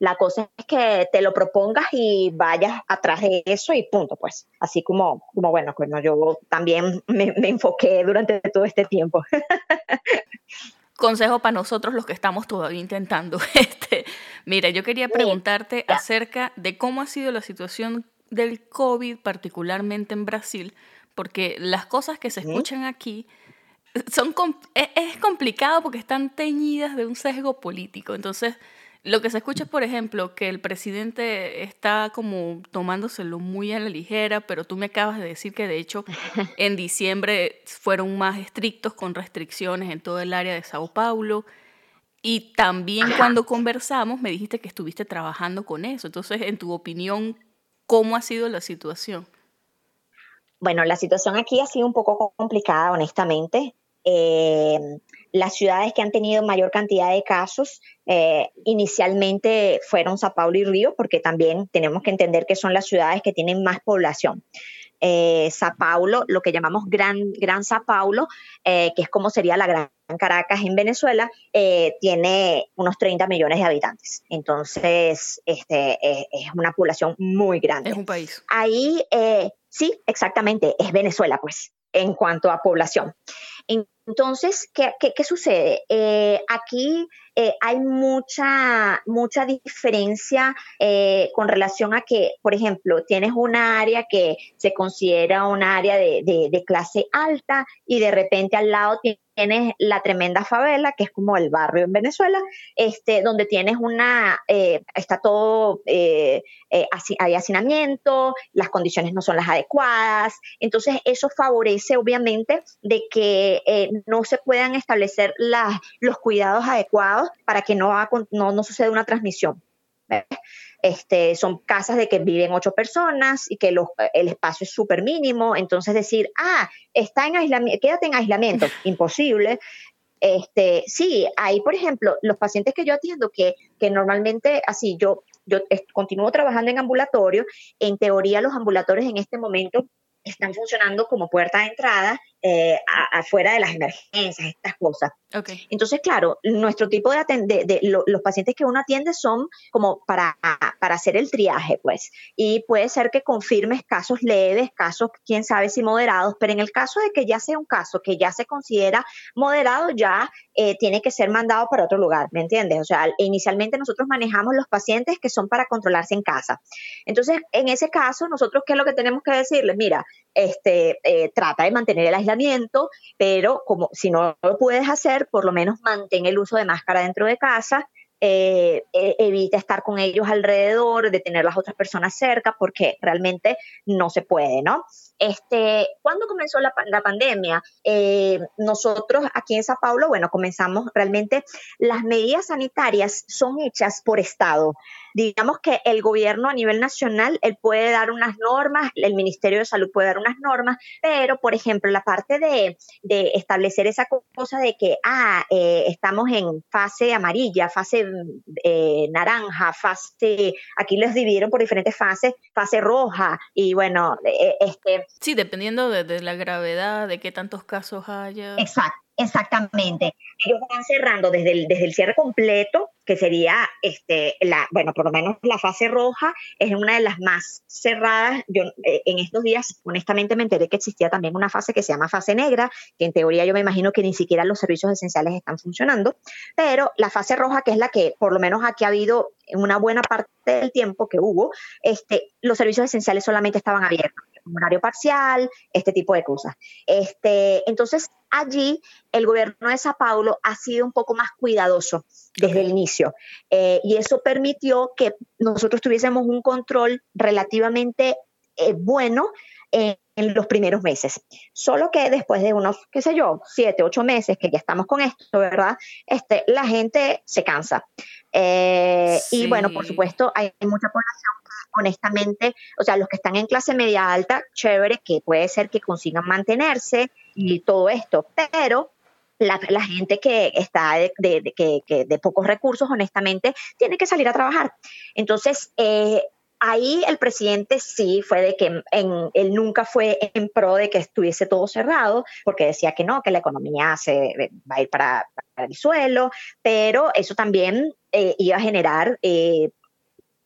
La 0.00 0.16
cosa 0.16 0.48
es 0.56 0.64
que 0.64 1.08
te 1.12 1.20
lo 1.20 1.34
propongas 1.34 1.88
y 1.92 2.30
vayas 2.32 2.80
atrás 2.88 3.20
de 3.20 3.42
eso 3.44 3.74
y 3.74 3.82
punto, 3.82 4.16
pues. 4.16 4.48
Así 4.58 4.82
como, 4.82 5.26
como 5.34 5.50
bueno, 5.50 5.74
pues 5.76 5.90
yo 6.02 6.38
también 6.48 7.04
me, 7.06 7.34
enfoqué 7.36 8.02
durante 8.02 8.40
todo 8.40 8.64
este 8.64 8.86
tiempo. 8.86 9.22
Consejo 10.96 11.40
para 11.40 11.52
nosotros 11.52 11.92
los 11.92 12.06
que 12.06 12.14
estamos 12.14 12.46
todavía 12.46 12.80
intentando. 12.80 13.38
Este, 13.54 14.06
mira, 14.46 14.70
yo 14.70 14.82
quería 14.82 15.10
preguntarte 15.10 15.84
acerca 15.86 16.52
de 16.56 16.78
cómo 16.78 17.02
ha 17.02 17.06
sido 17.06 17.30
la 17.30 17.42
situación 17.42 18.06
del 18.30 18.66
COVID, 18.68 19.18
particularmente 19.18 20.14
en 20.14 20.24
Brasil, 20.24 20.74
porque 21.14 21.56
las 21.58 21.84
cosas 21.84 22.18
que 22.18 22.30
se 22.30 22.40
escuchan 22.40 22.84
aquí 22.84 23.26
son 24.10 24.34
e, 24.74 24.90
es 24.94 25.18
complicado 25.18 25.82
porque 25.82 25.98
están 25.98 26.30
teñidas 26.34 26.96
de 26.96 27.04
un 27.04 27.16
sesgo 27.16 27.60
político. 27.60 28.14
Entonces, 28.14 28.56
lo 29.02 29.22
que 29.22 29.30
se 29.30 29.38
escucha 29.38 29.64
es, 29.64 29.70
por 29.70 29.82
ejemplo, 29.82 30.34
que 30.34 30.48
el 30.48 30.60
presidente 30.60 31.62
está 31.62 32.12
como 32.14 32.62
tomándoselo 32.70 33.38
muy 33.38 33.72
a 33.72 33.80
la 33.80 33.88
ligera, 33.88 34.42
pero 34.42 34.64
tú 34.64 34.76
me 34.76 34.86
acabas 34.86 35.18
de 35.18 35.24
decir 35.24 35.54
que 35.54 35.66
de 35.66 35.78
hecho 35.78 36.04
en 36.58 36.76
diciembre 36.76 37.62
fueron 37.64 38.18
más 38.18 38.38
estrictos 38.38 38.92
con 38.92 39.14
restricciones 39.14 39.90
en 39.90 40.00
todo 40.00 40.20
el 40.20 40.34
área 40.34 40.54
de 40.54 40.62
Sao 40.62 40.88
Paulo. 40.88 41.46
Y 42.22 42.52
también 42.54 43.08
cuando 43.16 43.46
conversamos 43.46 44.20
me 44.20 44.30
dijiste 44.30 44.60
que 44.60 44.68
estuviste 44.68 45.06
trabajando 45.06 45.64
con 45.64 45.86
eso. 45.86 46.06
Entonces, 46.06 46.42
en 46.42 46.58
tu 46.58 46.72
opinión, 46.72 47.38
¿cómo 47.86 48.16
ha 48.16 48.20
sido 48.20 48.50
la 48.50 48.60
situación? 48.60 49.26
Bueno, 50.58 50.84
la 50.84 50.96
situación 50.96 51.38
aquí 51.38 51.58
ha 51.60 51.66
sido 51.66 51.86
un 51.86 51.94
poco 51.94 52.34
complicada, 52.36 52.92
honestamente. 52.92 53.74
Eh, 54.04 55.00
las 55.32 55.54
ciudades 55.54 55.92
que 55.92 56.02
han 56.02 56.10
tenido 56.10 56.42
mayor 56.42 56.70
cantidad 56.70 57.12
de 57.12 57.22
casos 57.22 57.80
eh, 58.06 58.50
inicialmente 58.64 59.80
fueron 59.88 60.18
Sao 60.18 60.34
Paulo 60.34 60.58
y 60.58 60.64
Río, 60.64 60.94
porque 60.96 61.20
también 61.20 61.68
tenemos 61.68 62.02
que 62.02 62.10
entender 62.10 62.46
que 62.46 62.56
son 62.56 62.74
las 62.74 62.86
ciudades 62.86 63.22
que 63.22 63.32
tienen 63.32 63.62
más 63.62 63.78
población. 63.80 64.42
Eh, 65.00 65.48
Sao 65.50 65.74
Paulo, 65.78 66.24
lo 66.28 66.42
que 66.42 66.52
llamamos 66.52 66.84
Gran, 66.86 67.32
Gran 67.32 67.64
Sao 67.64 67.84
Paulo, 67.86 68.26
eh, 68.64 68.92
que 68.94 69.02
es 69.02 69.08
como 69.08 69.30
sería 69.30 69.56
la 69.56 69.66
Gran 69.66 69.90
Caracas 70.18 70.60
en 70.62 70.74
Venezuela, 70.74 71.30
tiene 72.00 72.66
unos 72.74 72.98
30 72.98 73.28
millones 73.28 73.58
de 73.58 73.64
habitantes. 73.64 74.24
Entonces, 74.28 75.40
este, 75.46 75.98
es 76.02 76.52
una 76.54 76.72
población 76.72 77.14
muy 77.18 77.60
grande. 77.60 77.90
Es 77.90 77.96
un 77.96 78.04
país. 78.04 78.44
Ahí, 78.48 79.02
sí, 79.68 79.98
exactamente, 80.06 80.74
es 80.78 80.90
Venezuela, 80.90 81.38
pues, 81.40 81.72
en 81.92 82.14
cuanto 82.14 82.50
a 82.50 82.60
población. 82.60 83.14
Entonces, 84.10 84.68
¿qué, 84.74 85.24
sucede? 85.24 85.82
Eh, 85.88 86.40
aquí 86.48 87.06
eh, 87.36 87.54
hay 87.60 87.78
mucha, 87.78 89.00
mucha 89.06 89.46
diferencia 89.46 90.56
eh, 90.80 91.30
con 91.32 91.46
relación 91.46 91.94
a 91.94 92.00
que, 92.00 92.32
por 92.42 92.52
ejemplo, 92.52 93.04
tienes 93.04 93.30
una 93.36 93.80
área 93.80 94.06
que 94.10 94.36
se 94.56 94.74
considera 94.74 95.46
un 95.46 95.62
área 95.62 95.96
de, 95.96 96.64
clase 96.66 97.06
alta 97.12 97.66
y 97.86 98.00
de 98.00 98.10
repente 98.10 98.56
al 98.56 98.70
lado 98.70 98.98
tienes 99.00 99.20
tienes 99.40 99.72
la 99.78 100.02
tremenda 100.02 100.44
favela, 100.44 100.92
que 100.92 101.04
es 101.04 101.10
como 101.10 101.34
el 101.38 101.48
barrio 101.48 101.84
en 101.84 101.92
Venezuela, 101.92 102.38
este, 102.76 103.22
donde 103.22 103.46
tienes 103.46 103.76
una, 103.80 104.38
eh, 104.46 104.82
está 104.94 105.18
todo, 105.18 105.80
eh, 105.86 106.42
eh, 106.68 106.86
hay 107.18 107.34
hacinamiento, 107.34 108.34
las 108.52 108.68
condiciones 108.68 109.14
no 109.14 109.22
son 109.22 109.36
las 109.36 109.48
adecuadas, 109.48 110.34
entonces 110.58 110.96
eso 111.06 111.30
favorece 111.34 111.96
obviamente 111.96 112.62
de 112.82 113.04
que 113.10 113.62
no 114.04 114.24
se 114.24 114.36
puedan 114.36 114.74
establecer 114.74 115.32
los 116.00 116.18
cuidados 116.18 116.66
adecuados 116.68 117.30
para 117.46 117.62
que 117.62 117.74
no, 117.74 117.90
no, 118.30 118.52
no 118.52 118.62
suceda 118.62 118.90
una 118.90 119.04
transmisión. 119.04 119.62
Este, 120.82 121.36
son 121.36 121.58
casas 121.58 121.96
de 121.96 122.08
que 122.08 122.18
viven 122.18 122.52
ocho 122.52 122.72
personas 122.72 123.50
y 123.50 123.56
que 123.56 123.68
el 123.68 124.28
espacio 124.28 124.64
es 124.64 124.72
súper 124.72 125.02
mínimo. 125.02 125.56
Entonces 125.56 125.94
decir, 125.94 126.30
ah, 126.38 126.70
está 126.94 127.26
en 127.26 127.36
aislamiento, 127.36 127.80
quédate 127.80 128.06
en 128.06 128.14
aislamiento, 128.14 128.66
imposible. 128.84 129.58
Este, 130.20 130.84
sí, 130.86 131.26
hay, 131.36 131.60
por 131.60 131.74
ejemplo, 131.74 132.16
los 132.22 132.36
pacientes 132.36 132.74
que 132.74 132.84
yo 132.84 132.94
atiendo 132.94 133.30
que, 133.30 133.54
que 133.78 133.90
normalmente, 133.90 134.62
así, 134.66 134.96
yo, 134.98 135.24
yo 135.46 135.60
continúo 135.92 136.30
trabajando 136.30 136.70
en 136.70 136.78
ambulatorio. 136.78 137.44
En 137.78 137.96
teoría, 137.96 138.40
los 138.40 138.54
ambulatorios 138.54 139.06
en 139.06 139.16
este 139.16 139.38
momento 139.38 139.86
están 140.24 140.52
funcionando 140.54 141.06
como 141.06 141.28
puerta 141.28 141.60
de 141.60 141.68
entrada 141.68 142.20
eh, 142.42 142.78
afuera 143.12 143.52
de 143.52 143.60
las 143.60 143.74
emergencias, 143.74 144.48
estas 144.48 144.74
cosas. 144.78 145.10
Entonces, 145.70 146.00
claro, 146.02 146.38
nuestro 146.42 146.88
tipo 146.88 147.10
de, 147.12 147.24
de, 147.46 147.80
los 147.82 148.22
pacientes 148.22 148.54
que 148.54 148.64
uno 148.64 148.80
atiende 148.80 149.14
son 149.14 149.48
como 149.70 150.02
para, 150.06 150.36
para 150.80 150.94
hacer 150.94 151.16
el 151.16 151.30
triaje, 151.30 151.78
pues. 151.82 152.10
Y 152.34 152.64
puede 152.66 152.88
ser 152.88 153.10
que 153.10 153.22
confirmes 153.22 153.82
casos 153.84 154.22
leves, 154.22 154.70
casos, 154.74 155.10
quién 155.24 155.44
sabe 155.44 155.68
si 155.68 155.82
moderados, 155.82 156.34
pero 156.40 156.52
en 156.52 156.60
el 156.60 156.72
caso 156.72 157.00
de 157.00 157.10
que 157.12 157.26
ya 157.26 157.38
sea 157.38 157.58
un 157.58 157.64
caso 157.64 158.00
que 158.02 158.16
ya 158.16 158.32
se 158.32 158.46
considera 158.46 159.04
moderado, 159.34 159.90
ya 159.90 160.30
eh, 160.54 160.76
tiene 160.78 161.00
que 161.00 161.10
ser 161.10 161.30
mandado 161.30 161.68
para 161.70 161.84
otro 161.84 161.98
lugar, 161.98 162.28
¿me 162.32 162.40
entiendes? 162.40 162.80
O 162.80 162.84
sea, 162.84 163.08
inicialmente 163.18 163.78
nosotros 163.78 164.08
manejamos 164.08 164.54
los 164.54 164.66
pacientes 164.66 165.18
que 165.20 165.28
son 165.28 165.48
para 165.48 165.66
controlarse 165.66 166.14
en 166.14 166.22
casa. 166.22 166.60
Entonces, 167.06 167.40
en 167.52 167.68
ese 167.68 167.88
caso, 167.88 168.28
nosotros, 168.28 168.64
¿qué 168.66 168.72
es 168.72 168.78
lo 168.78 168.84
que 168.84 168.92
tenemos 168.92 169.22
que 169.22 169.32
decirles? 169.32 169.76
Mira, 169.76 170.04
este, 170.34 170.98
eh, 171.02 171.30
trata 171.34 171.64
de 171.64 171.70
mantener 171.70 172.06
el 172.06 172.14
aislamiento, 172.14 172.29
pero 173.16 173.62
como 173.66 173.88
si 173.92 174.10
no 174.10 174.36
lo 174.42 174.58
puedes 174.58 174.88
hacer, 174.88 175.28
por 175.30 175.44
lo 175.44 175.52
menos 175.52 175.80
mantén 175.82 176.26
el 176.26 176.38
uso 176.38 176.56
de 176.56 176.64
máscara 176.64 177.00
dentro 177.00 177.26
de 177.26 177.36
casa, 177.36 177.88
eh, 178.22 178.84
e, 178.92 179.16
evita 179.18 179.56
estar 179.56 179.82
con 179.82 179.98
ellos 179.98 180.28
alrededor, 180.28 181.10
de 181.10 181.20
tener 181.20 181.42
las 181.42 181.56
otras 181.56 181.74
personas 181.74 182.14
cerca, 182.14 182.54
porque 182.58 182.98
realmente 183.00 183.56
no 183.86 184.10
se 184.10 184.20
puede, 184.20 184.60
¿no? 184.62 184.84
Este, 185.18 185.88
¿Cuándo 186.02 186.26
comenzó 186.26 186.58
la, 186.60 186.74
pandemia? 187.02 187.62
Eh, 187.82 188.38
nosotros 188.58 189.24
aquí 189.32 189.54
en 189.54 189.64
Sao 189.64 189.78
Paulo, 189.80 190.08
bueno, 190.08 190.28
comenzamos 190.28 190.90
realmente, 190.94 191.44
las 191.78 192.02
medidas 192.02 192.48
sanitarias 192.48 193.24
son 193.26 193.58
hechas 193.60 194.02
por 194.04 194.20
Estado. 194.20 194.74
Digamos 195.14 195.58
que 195.60 195.80
el 195.84 196.02
gobierno 196.02 196.48
a 196.48 196.54
nivel 196.54 196.80
nacional, 196.80 197.38
él 197.42 197.56
puede 197.60 197.90
dar 197.90 198.10
unas 198.10 198.38
normas, 198.38 198.90
el 198.94 199.14
Ministerio 199.14 199.58
de 199.58 199.64
Salud 199.64 199.90
puede 199.92 200.08
dar 200.08 200.18
unas 200.18 200.38
normas, 200.40 200.76
pero, 201.02 201.38
por 201.38 201.54
ejemplo, 201.54 201.90
la 201.90 202.02
parte 202.02 202.38
de, 202.38 202.76
establecer 203.34 203.86
esa 203.86 204.06
cosa 204.34 204.58
de 204.58 204.76
que, 204.78 204.96
ah, 205.04 205.44
eh, 205.50 205.84
estamos 205.88 206.30
en 206.30 206.64
fase 206.70 207.12
amarilla, 207.14 207.68
fase 207.68 208.06
eh, 208.64 209.08
naranja, 209.10 209.72
fase, 209.72 210.54
aquí 210.76 210.96
los 210.96 211.14
dividieron 211.14 211.50
por 211.50 211.60
diferentes 211.60 211.96
fases, 211.96 212.34
fase 212.54 212.80
roja, 212.80 213.38
y 213.54 213.74
bueno, 213.74 214.16
este 214.60 215.06
Sí, 215.20 215.34
dependiendo 215.34 215.90
de, 215.90 216.20
la 216.20 216.34
gravedad, 216.34 217.08
de 217.08 217.20
qué 217.20 217.32
tantos 217.32 217.64
casos 217.64 218.08
haya. 218.08 218.56
Exacto, 218.56 218.98
exactamente. 219.22 220.14
Ellos 220.44 220.60
van 220.68 220.84
cerrando 220.84 221.30
desde 221.30 221.52
el, 221.52 221.68
desde 221.68 221.84
el 221.84 221.94
cierre 221.94 222.14
completo, 222.14 222.90
que 223.04 223.16
sería, 223.16 223.68
este, 223.82 224.36
la, 224.40 224.68
bueno, 224.70 224.92
por 224.94 225.04
lo 225.04 225.10
menos 225.10 225.36
la 225.42 225.58
fase 225.58 225.88
roja 225.88 226.32
es 226.58 226.72
una 226.72 226.94
de 226.94 227.00
las 227.00 227.18
más 227.18 227.62
cerradas. 227.66 228.42
Yo 228.48 228.62
eh, 228.84 229.02
en 229.04 229.18
estos 229.18 229.42
días, 229.42 229.80
honestamente, 229.84 230.36
me 230.36 230.44
enteré 230.44 230.68
que 230.68 230.76
existía 230.76 231.10
también 231.10 231.34
una 231.36 231.48
fase 231.48 231.72
que 231.72 231.82
se 231.82 231.92
llama 231.92 232.08
fase 232.08 232.34
negra, 232.34 232.70
que 232.98 233.06
en 233.06 233.12
teoría 233.12 233.44
yo 233.44 233.54
me 233.54 233.60
imagino 233.60 233.92
que 233.92 234.02
ni 234.02 234.14
siquiera 234.14 234.44
los 234.44 234.60
servicios 234.60 234.92
esenciales 234.92 235.34
están 235.34 235.58
funcionando, 235.58 236.16
pero 236.56 236.92
la 236.96 237.10
fase 237.10 237.36
roja, 237.36 237.62
que 237.62 237.72
es 237.72 237.78
la 237.78 237.88
que 237.88 238.14
por 238.18 238.32
lo 238.32 238.38
menos 238.38 238.62
aquí 238.64 238.84
ha 238.84 238.88
habido 238.88 239.30
una 239.54 239.78
buena 239.78 240.02
parte 240.02 240.30
del 240.44 240.72
tiempo 240.72 241.08
que 241.08 241.18
hubo, 241.18 241.52
este, 241.82 242.32
los 242.40 242.58
servicios 242.58 242.84
esenciales 242.84 243.24
solamente 243.24 243.58
estaban 243.58 243.84
abiertos 243.84 244.29
horario 244.56 244.80
parcial, 244.80 245.48
este 245.72 245.92
tipo 245.92 246.14
de 246.14 246.24
cosas. 246.24 246.54
Este, 246.86 247.68
entonces, 247.68 248.08
allí 248.30 248.80
el 249.12 249.26
gobierno 249.26 249.68
de 249.68 249.78
Sao 249.78 249.96
Paulo 249.98 250.38
ha 250.42 250.54
sido 250.54 250.84
un 250.84 250.92
poco 250.92 251.14
más 251.14 251.30
cuidadoso 251.36 252.04
desde 252.36 252.60
el 252.60 252.68
inicio 252.68 253.14
eh, 253.50 253.80
y 253.82 253.96
eso 253.96 254.22
permitió 254.22 254.92
que 254.96 255.14
nosotros 255.38 255.80
tuviésemos 255.80 256.26
un 256.26 256.42
control 256.42 257.02
relativamente 257.14 258.16
eh, 258.56 258.74
bueno 258.76 259.30
en, 259.72 259.96
los 260.34 260.46
primeros 260.46 260.82
meses. 260.82 261.22
Solo 261.54 261.90
que 261.90 262.10
después 262.10 262.42
de 262.42 262.52
unos, 262.52 262.76
qué 262.90 263.00
sé 263.00 263.14
yo, 263.14 263.40
siete, 263.46 263.82
ocho 263.82 264.04
meses 264.04 264.36
que 264.36 264.50
ya 264.50 264.58
estamos 264.58 264.84
con 264.84 265.00
esto, 265.00 265.38
¿verdad? 265.38 265.78
Este, 266.06 266.44
la 266.46 266.66
gente 266.66 267.22
se 267.24 267.42
cansa. 267.42 267.86
Eh, 268.30 269.18
y 269.30 269.46
bueno, 269.46 269.70
por 269.70 269.86
supuesto, 269.86 270.30
hay 270.34 270.52
mucha 270.60 270.88
población 270.88 271.39
honestamente, 271.80 272.54
o 272.78 272.84
sea, 272.84 272.96
los 272.96 273.08
que 273.08 273.16
están 273.16 273.36
en 273.36 273.46
clase 273.46 273.74
media 273.74 274.12
alta, 274.12 274.42
chévere, 274.54 275.00
que 275.04 275.20
puede 275.24 275.48
ser 275.48 275.70
que 275.70 275.80
consigan 275.80 276.24
mantenerse 276.26 277.10
y 277.34 277.60
todo 277.60 277.88
esto, 277.88 278.26
pero 278.52 278.92
la, 279.38 279.58
gente 279.82 280.20
que 280.20 280.52
está 280.54 280.96
de, 280.96 281.12
que, 281.56 282.04
de, 282.04 282.18
pocos 282.18 282.46
recursos, 282.46 282.90
honestamente, 282.90 283.54
tiene 283.78 283.96
que 283.96 284.06
salir 284.06 284.28
a 284.28 284.32
trabajar. 284.32 284.74
Entonces, 285.14 285.72
eh, 285.78 286.22
ahí 286.60 287.02
el 287.08 287.16
presidente 287.16 287.80
sí 287.80 288.22
fue 288.22 288.42
de 288.42 288.56
que 288.56 288.82
él 288.92 289.54
nunca 289.54 289.86
fue 289.86 290.18
en 290.34 290.50
pro 290.50 290.74
de 290.74 290.90
que 290.90 290.98
estuviese 290.98 291.46
todo 291.46 291.66
cerrado, 291.66 292.24
porque 292.44 292.66
decía 292.66 292.92
que 292.92 293.04
no, 293.04 293.22
que 293.22 293.30
la 293.30 293.38
economía 293.38 293.96
se 293.96 294.50
va 294.70 294.76
a 294.76 294.82
ir 294.82 294.90
para, 294.90 295.26
el 295.56 295.74
suelo, 295.74 296.30
pero 296.62 297.10
eso 297.14 297.34
también 297.34 297.92
eh, 298.12 298.34
iba 298.38 298.56
a 298.56 298.60
generar 298.60 299.18
eh, 299.20 299.70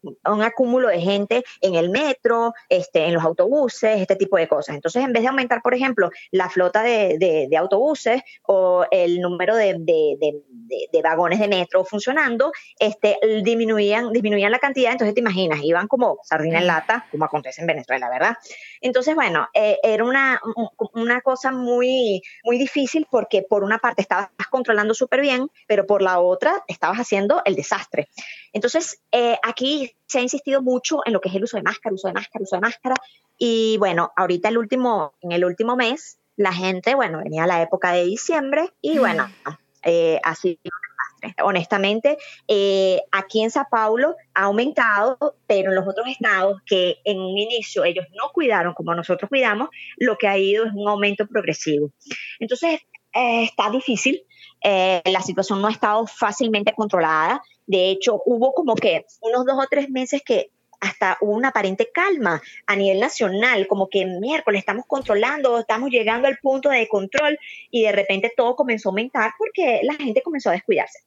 un 0.04 0.42
acúmulo 0.42 0.88
de 0.88 1.00
gente 1.00 1.44
en 1.60 1.74
el 1.74 1.90
metro, 1.90 2.54
este, 2.68 3.06
en 3.06 3.14
los 3.14 3.24
autobuses, 3.24 4.00
este 4.00 4.16
tipo 4.16 4.36
de 4.36 4.48
cosas. 4.48 4.74
Entonces, 4.74 5.04
en 5.04 5.12
vez 5.12 5.22
de 5.22 5.28
aumentar, 5.28 5.62
por 5.62 5.74
ejemplo, 5.74 6.10
la 6.30 6.48
flota 6.48 6.82
de, 6.82 7.48
autobuses 7.56 8.22
o 8.42 8.84
el 8.90 9.20
número 9.20 9.54
de, 9.56 9.76
vagones 11.02 11.38
de 11.38 11.48
metro 11.48 11.84
funcionando, 11.84 12.52
este, 12.78 13.18
disminuían, 13.42 14.12
disminuían 14.12 14.50
la 14.50 14.58
cantidad, 14.58 14.92
entonces 14.92 15.14
te 15.14 15.20
imaginas, 15.20 15.60
iban 15.62 15.86
como 15.86 16.18
sardina 16.22 16.58
en 16.58 16.66
lata, 16.66 17.06
como 17.10 17.24
acontece 17.24 17.60
en 17.60 17.66
Venezuela, 17.66 18.08
¿verdad? 18.08 18.36
Entonces, 18.80 19.14
bueno, 19.14 19.48
eh, 19.54 19.78
era 19.82 20.04
una, 20.04 20.40
una 20.94 21.20
cosa 21.20 21.52
muy, 21.52 22.22
muy 22.42 22.58
difícil 22.58 23.06
porque 23.10 23.42
por 23.42 23.64
una 23.64 23.78
parte 23.78 24.02
estabas 24.02 24.30
controlando 24.50 24.94
súper 24.94 25.20
bien, 25.20 25.48
pero 25.66 25.86
por 25.86 26.02
la 26.02 26.20
otra 26.20 26.64
estabas 26.68 26.98
haciendo 26.98 27.42
el 27.44 27.54
desastre. 27.54 28.08
Entonces, 28.52 29.00
eh, 29.12 29.38
aquí 29.42 29.93
se 30.06 30.18
ha 30.18 30.22
insistido 30.22 30.62
mucho 30.62 31.00
en 31.04 31.12
lo 31.12 31.20
que 31.20 31.28
es 31.28 31.34
el 31.34 31.44
uso 31.44 31.56
de 31.56 31.62
máscara, 31.62 31.94
uso 31.94 32.08
de 32.08 32.14
máscara, 32.14 32.42
uso 32.42 32.56
de 32.56 32.60
máscara. 32.60 32.96
Y 33.38 33.76
bueno, 33.78 34.12
ahorita 34.16 34.48
el 34.48 34.58
último, 34.58 35.14
en 35.20 35.32
el 35.32 35.44
último 35.44 35.76
mes, 35.76 36.18
la 36.36 36.52
gente, 36.52 36.94
bueno, 36.94 37.18
venía 37.18 37.46
la 37.46 37.62
época 37.62 37.92
de 37.92 38.04
diciembre 38.04 38.70
y 38.80 38.98
bueno, 38.98 39.28
eh, 39.82 40.20
ha 40.22 40.34
sido 40.34 40.58
un 40.64 41.20
desastre. 41.20 41.44
Honestamente, 41.44 42.18
eh, 42.48 43.00
aquí 43.12 43.42
en 43.42 43.50
Sao 43.50 43.66
Paulo 43.70 44.16
ha 44.34 44.42
aumentado, 44.42 45.36
pero 45.46 45.70
en 45.70 45.76
los 45.76 45.88
otros 45.88 46.06
estados 46.08 46.60
que 46.66 46.98
en 47.04 47.20
un 47.20 47.38
inicio 47.38 47.84
ellos 47.84 48.06
no 48.14 48.30
cuidaron 48.32 48.74
como 48.74 48.94
nosotros 48.94 49.28
cuidamos, 49.28 49.68
lo 49.96 50.18
que 50.18 50.28
ha 50.28 50.36
ido 50.36 50.66
es 50.66 50.72
un 50.74 50.88
aumento 50.88 51.26
progresivo. 51.26 51.90
Entonces, 52.40 52.80
está 53.12 53.70
difícil, 53.70 54.24
la 54.64 55.20
situación 55.20 55.60
no 55.60 55.68
ha 55.68 55.72
estado 55.72 56.06
fácilmente 56.06 56.72
controlada. 56.72 57.42
De 57.66 57.90
hecho, 57.90 58.22
hubo 58.24 58.52
como 58.54 58.74
que 58.74 59.04
unos 59.20 59.44
dos 59.44 59.58
o 59.58 59.66
tres 59.68 59.90
meses 59.90 60.22
que 60.24 60.50
hasta 60.80 61.16
hubo 61.20 61.32
una 61.32 61.48
aparente 61.48 61.90
calma 61.92 62.42
a 62.66 62.76
nivel 62.76 63.00
nacional, 63.00 63.66
como 63.66 63.88
que 63.88 64.04
miércoles 64.04 64.60
estamos 64.60 64.84
controlando, 64.86 65.58
estamos 65.58 65.90
llegando 65.90 66.28
al 66.28 66.38
punto 66.38 66.68
de 66.68 66.88
control 66.88 67.38
y 67.70 67.82
de 67.82 67.92
repente 67.92 68.32
todo 68.36 68.54
comenzó 68.54 68.88
a 68.88 68.90
aumentar 68.90 69.32
porque 69.38 69.80
la 69.82 69.94
gente 69.94 70.22
comenzó 70.22 70.50
a 70.50 70.52
descuidarse. 70.52 71.00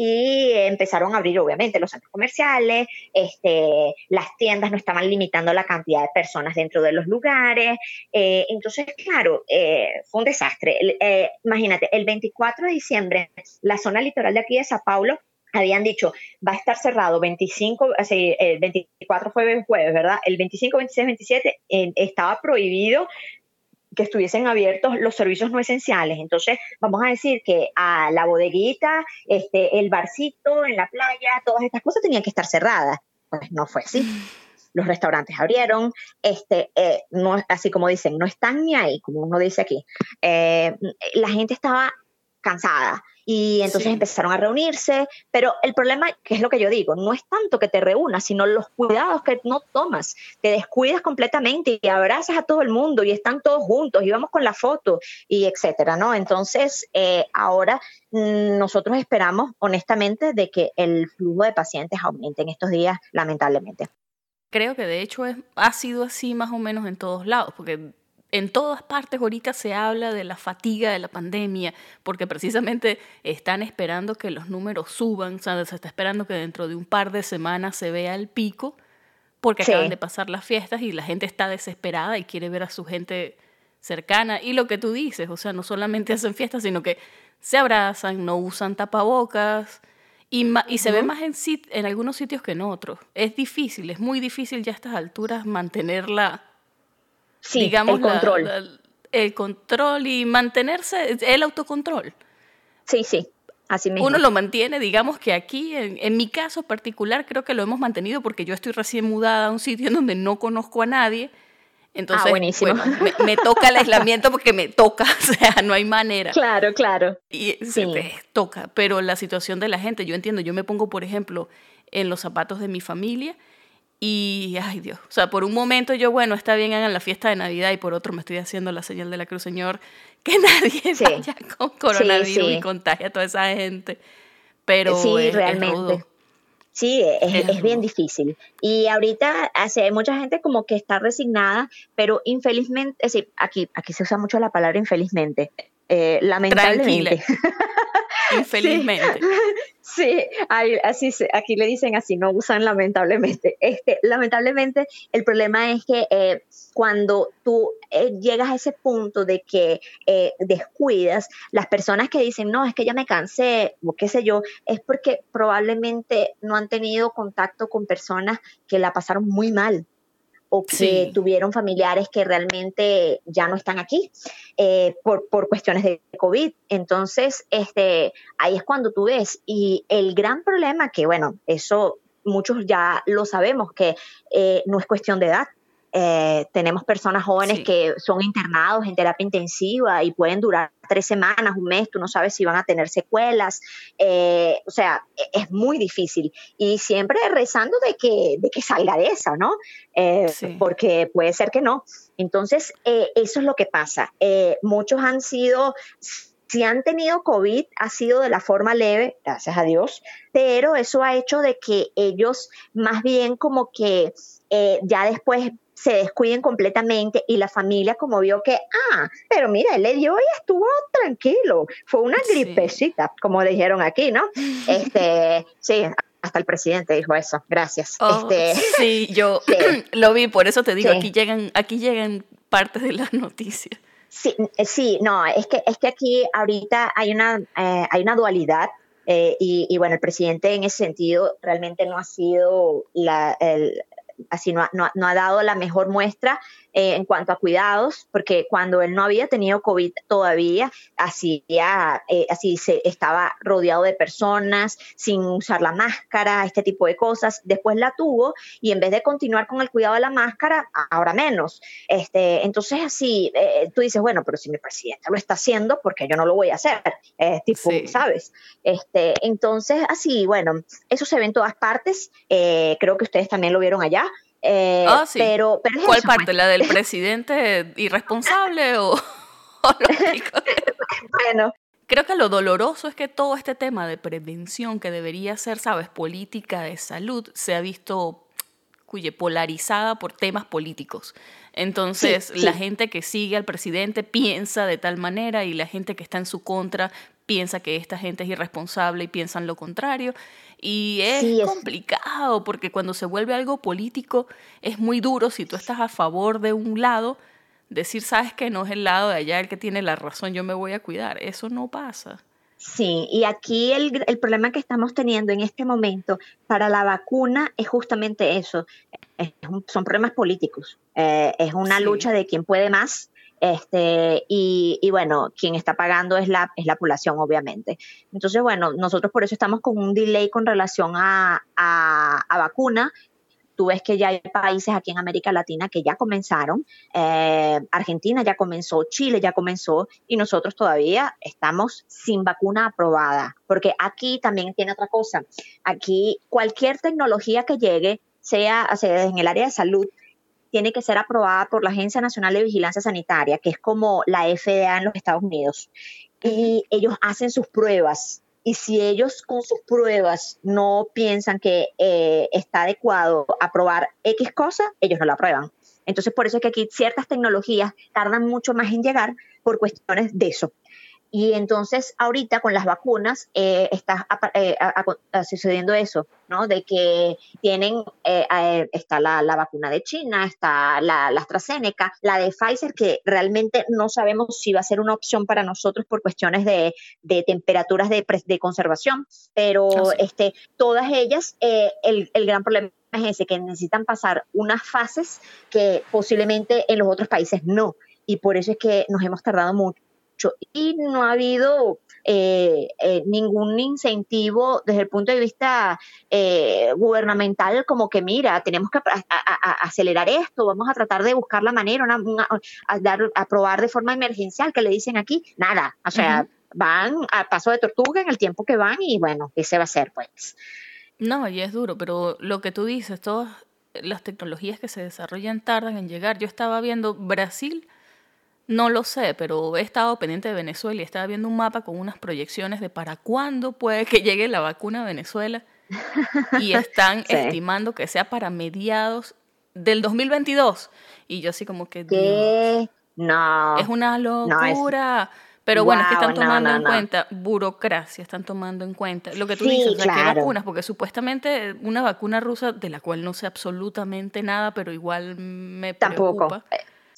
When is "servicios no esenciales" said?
25.14-26.18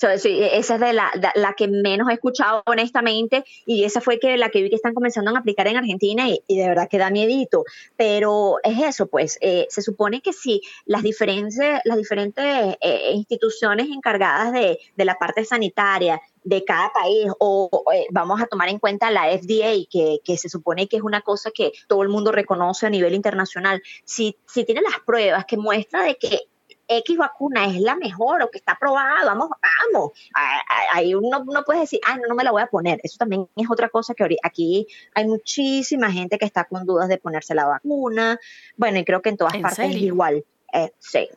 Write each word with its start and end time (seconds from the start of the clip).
Esa 0.09 0.75
es 0.75 0.81
de 0.81 0.93
la, 0.93 1.11
la, 1.35 1.53
que 1.55 1.69
menos 1.69 2.09
he 2.09 2.15
escuchado 2.15 2.63
honestamente 2.67 3.45
y 3.67 3.85
esa 3.85 4.01
fue 4.01 4.19
que 4.19 4.37
la 4.37 4.51
que 4.51 4.63
vi 4.63 4.71
que 4.71 4.77
están 4.77 4.95
comenzando 4.95 5.35
a 5.35 5.39
aplicar 5.39 5.67
en 5.69 5.77
Argentina 5.77 6.29
y, 6.29 6.43
de 6.49 6.69
verdad 6.69 6.89
que 6.89 6.99
da 6.99 7.11
miedito. 7.11 7.65
Pero 7.97 8.57
es 8.63 8.81
eso, 8.83 9.07
pues 9.07 9.39
eh, 9.41 9.67
se 9.69 9.83
supone 9.83 10.21
que 10.21 10.33
si 10.33 10.63
las 10.87 11.03
diferentes, 11.03 11.81
las 11.85 11.97
diferentes 11.97 12.45
eh, 12.81 13.13
instituciones 13.13 13.89
encargadas 13.89 14.53
de, 14.53 14.79
de, 14.97 15.05
la 15.05 15.17
parte 15.17 15.45
sanitaria 15.45 16.21
de 16.45 16.65
cada 16.65 16.93
país 16.93 17.27
o, 17.39 17.85
eh, 17.95 18.07
vamos 18.11 18.41
a 18.41 18.47
tomar 18.47 18.69
en 18.69 18.79
cuenta 18.79 19.11
la 19.11 19.27
FDA, 19.27 19.87
que, 19.91 20.21
que, 20.25 20.37
se 20.37 20.49
supone 20.49 20.89
que 20.89 20.97
es 20.97 21.03
una 21.03 21.21
cosa 21.21 21.51
que 21.51 21.73
todo 21.87 22.03
el 22.03 22.09
mundo 22.09 22.33
reconoce 22.33 22.87
a 22.87 22.91
nivel 22.91 23.15
internacional, 23.15 23.83
si, 24.05 24.37
si 24.47 24.65
tiene 24.65 24.81
las 24.83 25.01
pruebas 25.05 25.45
que 25.45 25.57
muestra 25.57 26.03
de 26.03 26.17
que 26.17 26.41
X 26.91 27.17
vacuna 27.17 27.67
es 27.67 27.81
la 27.81 27.95
mejor 27.95 28.43
o 28.43 28.51
que 28.51 28.59
está 28.59 28.73
aprobada, 28.73 29.25
vamos, 29.25 29.49
vamos. 29.93 30.11
Ahí 30.93 31.15
uno 31.15 31.45
no 31.45 31.63
puede 31.65 31.81
decir, 31.81 32.01
ah, 32.07 32.17
no, 32.17 32.27
no 32.29 32.35
me 32.35 32.43
la 32.43 32.51
voy 32.51 32.63
a 32.63 32.67
poner. 32.67 33.01
Eso 33.05 33.17
también 33.17 33.49
es 33.55 33.71
otra 33.71 33.89
cosa 33.89 34.15
que 34.15 34.37
aquí 34.43 34.87
hay 35.15 35.27
muchísima 35.27 36.11
gente 36.11 36.37
que 36.37 36.45
está 36.45 36.65
con 36.65 36.85
dudas 36.85 37.09
de 37.09 37.19
ponerse 37.19 37.55
la 37.55 37.67
vacuna. 37.67 38.41
Bueno, 38.77 38.99
y 38.99 39.05
creo 39.05 39.23
que 39.23 39.29
en 39.29 39.37
todas 39.37 39.57
partes 39.59 39.91
es 39.91 39.97
igual. 39.97 40.45
Eh, 40.73 40.93
sí, 40.99 41.29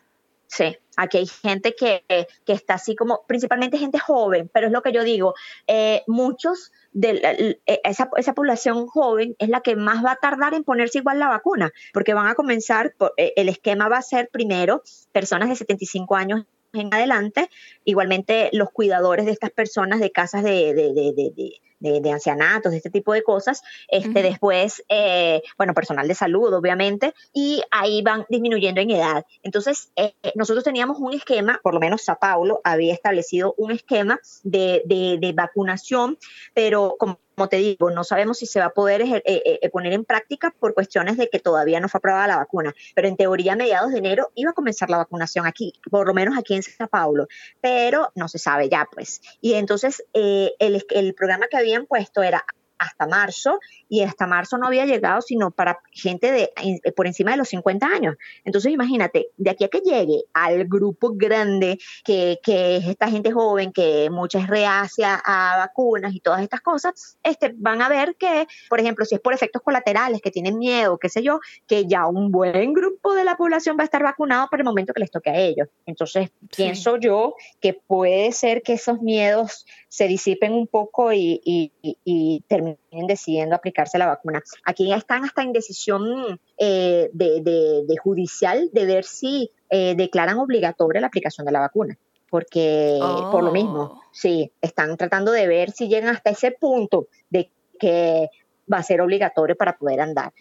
Sí, 0.55 0.77
aquí 0.97 1.17
hay 1.17 1.25
gente 1.25 1.73
que, 1.73 2.03
que, 2.07 2.53
está 2.53 2.75
así 2.75 2.95
como, 2.95 3.25
principalmente 3.25 3.79
gente 3.79 3.97
joven, 3.97 4.51
pero 4.53 4.67
es 4.67 4.71
lo 4.71 4.83
que 4.83 4.91
yo 4.91 5.03
digo, 5.03 5.33
eh, 5.65 6.03
muchos 6.05 6.71
de 6.91 7.59
eh, 7.65 7.81
esa, 7.83 8.07
esa, 8.17 8.35
población 8.35 8.85
joven 8.85 9.35
es 9.39 9.49
la 9.49 9.61
que 9.61 9.75
más 9.75 10.05
va 10.05 10.11
a 10.11 10.17
tardar 10.17 10.53
en 10.53 10.63
ponerse 10.63 10.99
igual 10.99 11.17
la 11.17 11.27
vacuna, 11.27 11.71
porque 11.91 12.13
van 12.13 12.27
a 12.27 12.35
comenzar, 12.35 12.93
eh, 13.17 13.33
el 13.35 13.49
esquema 13.49 13.89
va 13.89 13.97
a 13.97 14.03
ser 14.03 14.29
primero 14.31 14.83
personas 15.11 15.49
de 15.49 15.55
75 15.55 16.15
años 16.15 16.45
en 16.71 16.93
adelante, 16.93 17.49
igualmente 17.83 18.51
los 18.53 18.69
cuidadores 18.69 19.25
de 19.25 19.31
estas 19.31 19.49
personas 19.49 20.01
de 20.01 20.11
casas 20.11 20.43
de 20.43 21.49
de, 21.83 22.11
ancianatos, 22.11 22.71
de 22.71 22.77
este 22.77 22.89
tipo 22.89 23.13
de 23.13 23.23
cosas. 23.23 23.61
Este, 23.87 24.23
Después, 24.23 24.83
eh, 24.89 25.41
bueno, 25.57 25.73
personal 25.73 26.07
de 26.07 26.15
salud, 26.15 26.53
obviamente, 26.53 27.13
y 27.33 27.61
ahí 27.71 28.01
van 28.01 28.25
disminuyendo 28.29 28.81
en 28.81 28.91
edad. 28.91 29.25
Entonces, 29.43 29.91
eh, 29.95 30.13
nosotros 30.35 30.63
teníamos 30.63 30.97
un 30.99 31.13
esquema, 31.13 31.59
por 31.61 31.73
lo 31.73 31.79
menos 31.79 32.03
Sao 32.03 32.17
Paulo 32.19 32.61
había 32.63 32.93
establecido 32.93 33.53
un 33.57 33.71
esquema 33.71 34.19
de, 34.43 34.81
de, 34.85 35.17
de 35.19 35.33
vacunación, 35.33 36.17
pero 36.53 36.95
como 36.97 37.19
como 37.35 37.49
te 37.49 37.57
digo, 37.57 37.89
no 37.91 38.03
sabemos 38.03 38.37
si 38.37 38.45
se 38.45 38.59
va 38.59 38.67
a 38.67 38.73
poder 38.73 39.01
eh, 39.01 39.23
eh, 39.25 39.59
eh, 39.61 39.69
poner 39.69 39.93
en 39.93 40.05
práctica 40.05 40.53
por 40.59 40.73
cuestiones 40.73 41.17
de 41.17 41.29
que 41.29 41.39
todavía 41.39 41.79
no 41.79 41.89
fue 41.89 41.97
aprobada 41.99 42.27
la 42.27 42.37
vacuna, 42.37 42.73
pero 42.95 43.07
en 43.07 43.17
teoría 43.17 43.53
a 43.53 43.55
mediados 43.55 43.91
de 43.91 43.99
enero 43.99 44.31
iba 44.35 44.51
a 44.51 44.53
comenzar 44.53 44.89
la 44.89 44.97
vacunación 44.97 45.45
aquí, 45.45 45.73
por 45.89 46.07
lo 46.07 46.13
menos 46.13 46.37
aquí 46.37 46.53
en 46.53 46.63
Sao 46.63 46.87
Paulo, 46.87 47.27
pero 47.61 48.11
no 48.15 48.27
se 48.27 48.39
sabe 48.39 48.69
ya 48.69 48.87
pues. 48.91 49.21
Y 49.41 49.53
entonces 49.53 50.03
el, 50.13 50.85
el 50.89 51.13
programa 51.13 51.47
que 51.47 51.57
habían 51.57 51.85
puesto 51.85 52.21
era 52.23 52.45
hasta 52.77 53.07
marzo 53.07 53.59
y 53.87 54.01
hasta 54.01 54.27
marzo 54.27 54.57
no 54.57 54.67
había 54.67 54.85
llegado 54.85 55.21
sino 55.21 55.51
para 55.51 55.79
gente 55.91 56.31
de 56.31 56.51
por 56.95 57.07
encima 57.07 57.31
de 57.31 57.37
los 57.37 57.49
50 57.49 57.85
años. 57.85 58.15
Entonces 58.43 58.71
imagínate, 58.71 59.27
de 59.37 59.49
aquí 59.49 59.63
a 59.63 59.67
que 59.67 59.79
llegue 59.79 60.23
al 60.33 60.65
grupo 60.65 61.11
grande 61.13 61.77
que, 62.03 62.39
que 62.43 62.77
es 62.77 62.87
esta 62.87 63.09
gente 63.09 63.31
joven, 63.31 63.71
que 63.71 64.09
mucha 64.09 64.39
es 64.39 64.47
reacia 64.47 65.21
a 65.23 65.57
vacunas 65.57 66.13
y 66.13 66.19
todas 66.19 66.41
estas 66.41 66.61
cosas, 66.61 67.17
este, 67.23 67.53
van 67.55 67.81
a 67.81 67.89
ver 67.89 68.15
que, 68.17 68.47
por 68.69 68.79
ejemplo, 68.79 69.05
si 69.05 69.15
es 69.15 69.21
por 69.21 69.33
efectos 69.33 69.61
colaterales, 69.61 70.21
que 70.21 70.31
tienen 70.31 70.57
miedo, 70.57 70.97
qué 70.97 71.09
sé 71.09 71.21
yo, 71.21 71.39
que 71.67 71.85
ya 71.85 72.07
un 72.07 72.31
buen 72.31 72.73
grupo 72.73 73.13
de 73.13 73.23
la 73.23 73.37
población 73.37 73.77
va 73.77 73.83
a 73.83 73.85
estar 73.85 74.03
vacunado 74.03 74.47
para 74.49 74.61
el 74.61 74.65
momento 74.65 74.93
que 74.93 75.01
les 75.01 75.11
toque 75.11 75.29
a 75.29 75.37
ellos. 75.37 75.67
Entonces, 75.85 76.31
pienso 76.55 76.97
yo 76.97 77.35
que 77.61 77.73
puede 77.73 78.31
ser 78.31 78.63
que 78.63 78.73
esos 78.73 79.01
miedos 79.01 79.65
se 79.87 80.07
disipen 80.07 80.53
un 80.53 80.67
poco 80.67 81.13
y, 81.13 81.41
y, 81.45 81.71
y 82.03 82.43
terminen 82.47 82.62
decidiendo 83.07 83.55
aplicarse 83.55 83.97
la 83.97 84.07
vacuna. 84.07 84.41
Aquí 84.65 84.87
ya 84.87 84.95
están 84.95 85.23
hasta 85.23 85.41
en 85.41 85.53
decisión 85.53 86.39
eh, 86.57 87.09
de, 87.13 87.95
judicial 88.01 88.69
de 88.73 88.85
ver 88.85 89.03
si 89.03 89.51
eh, 89.69 89.95
declaran 89.95 90.37
obligatoria 90.39 91.01
la 91.01 91.07
aplicación 91.07 91.45
de 91.45 91.51
la 91.51 91.59
vacuna 91.59 91.97
porque 92.33 92.97
por 93.31 93.43
lo 93.43 93.51
mismo, 93.51 93.81
oh. 93.81 94.01
sí, 94.11 94.51
están 94.59 94.97
tratando 94.97 95.31
de 95.31 95.45
ver 95.45 95.69
si 95.69 95.87
llegan 95.87 96.15
hasta 96.15 96.31
ese 96.31 96.49
punto 96.49 97.07
de 97.29 97.51
que 97.79 98.27
va 98.71 98.79
a 98.79 98.83
ser 98.83 99.01
obligatorio 99.01 99.55
para 99.55 99.77
poder 99.77 100.01
andar. 100.01 100.33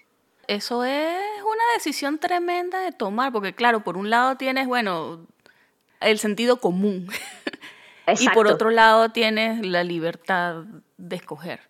Eso 0.47 0.85
es 0.85 1.43
una 1.43 1.65
decisión 1.75 2.19
tremenda 2.19 2.81
de 2.81 2.93
tomar, 2.93 3.31
porque 3.31 3.55
claro, 3.55 3.85
por 3.85 3.99
un 3.99 4.09
lado 4.09 4.37
tienes, 4.37 4.67
bueno, 4.67 5.27
el 6.01 6.19
sentido 6.19 6.61
común, 6.61 7.09
y 8.19 8.29
por 8.31 8.47
otro 8.47 8.71
lado 8.71 9.11
tienes 9.11 9.61
la 9.67 9.85
libertad 9.85 10.65
de 10.97 11.17
escoger. 11.17 11.61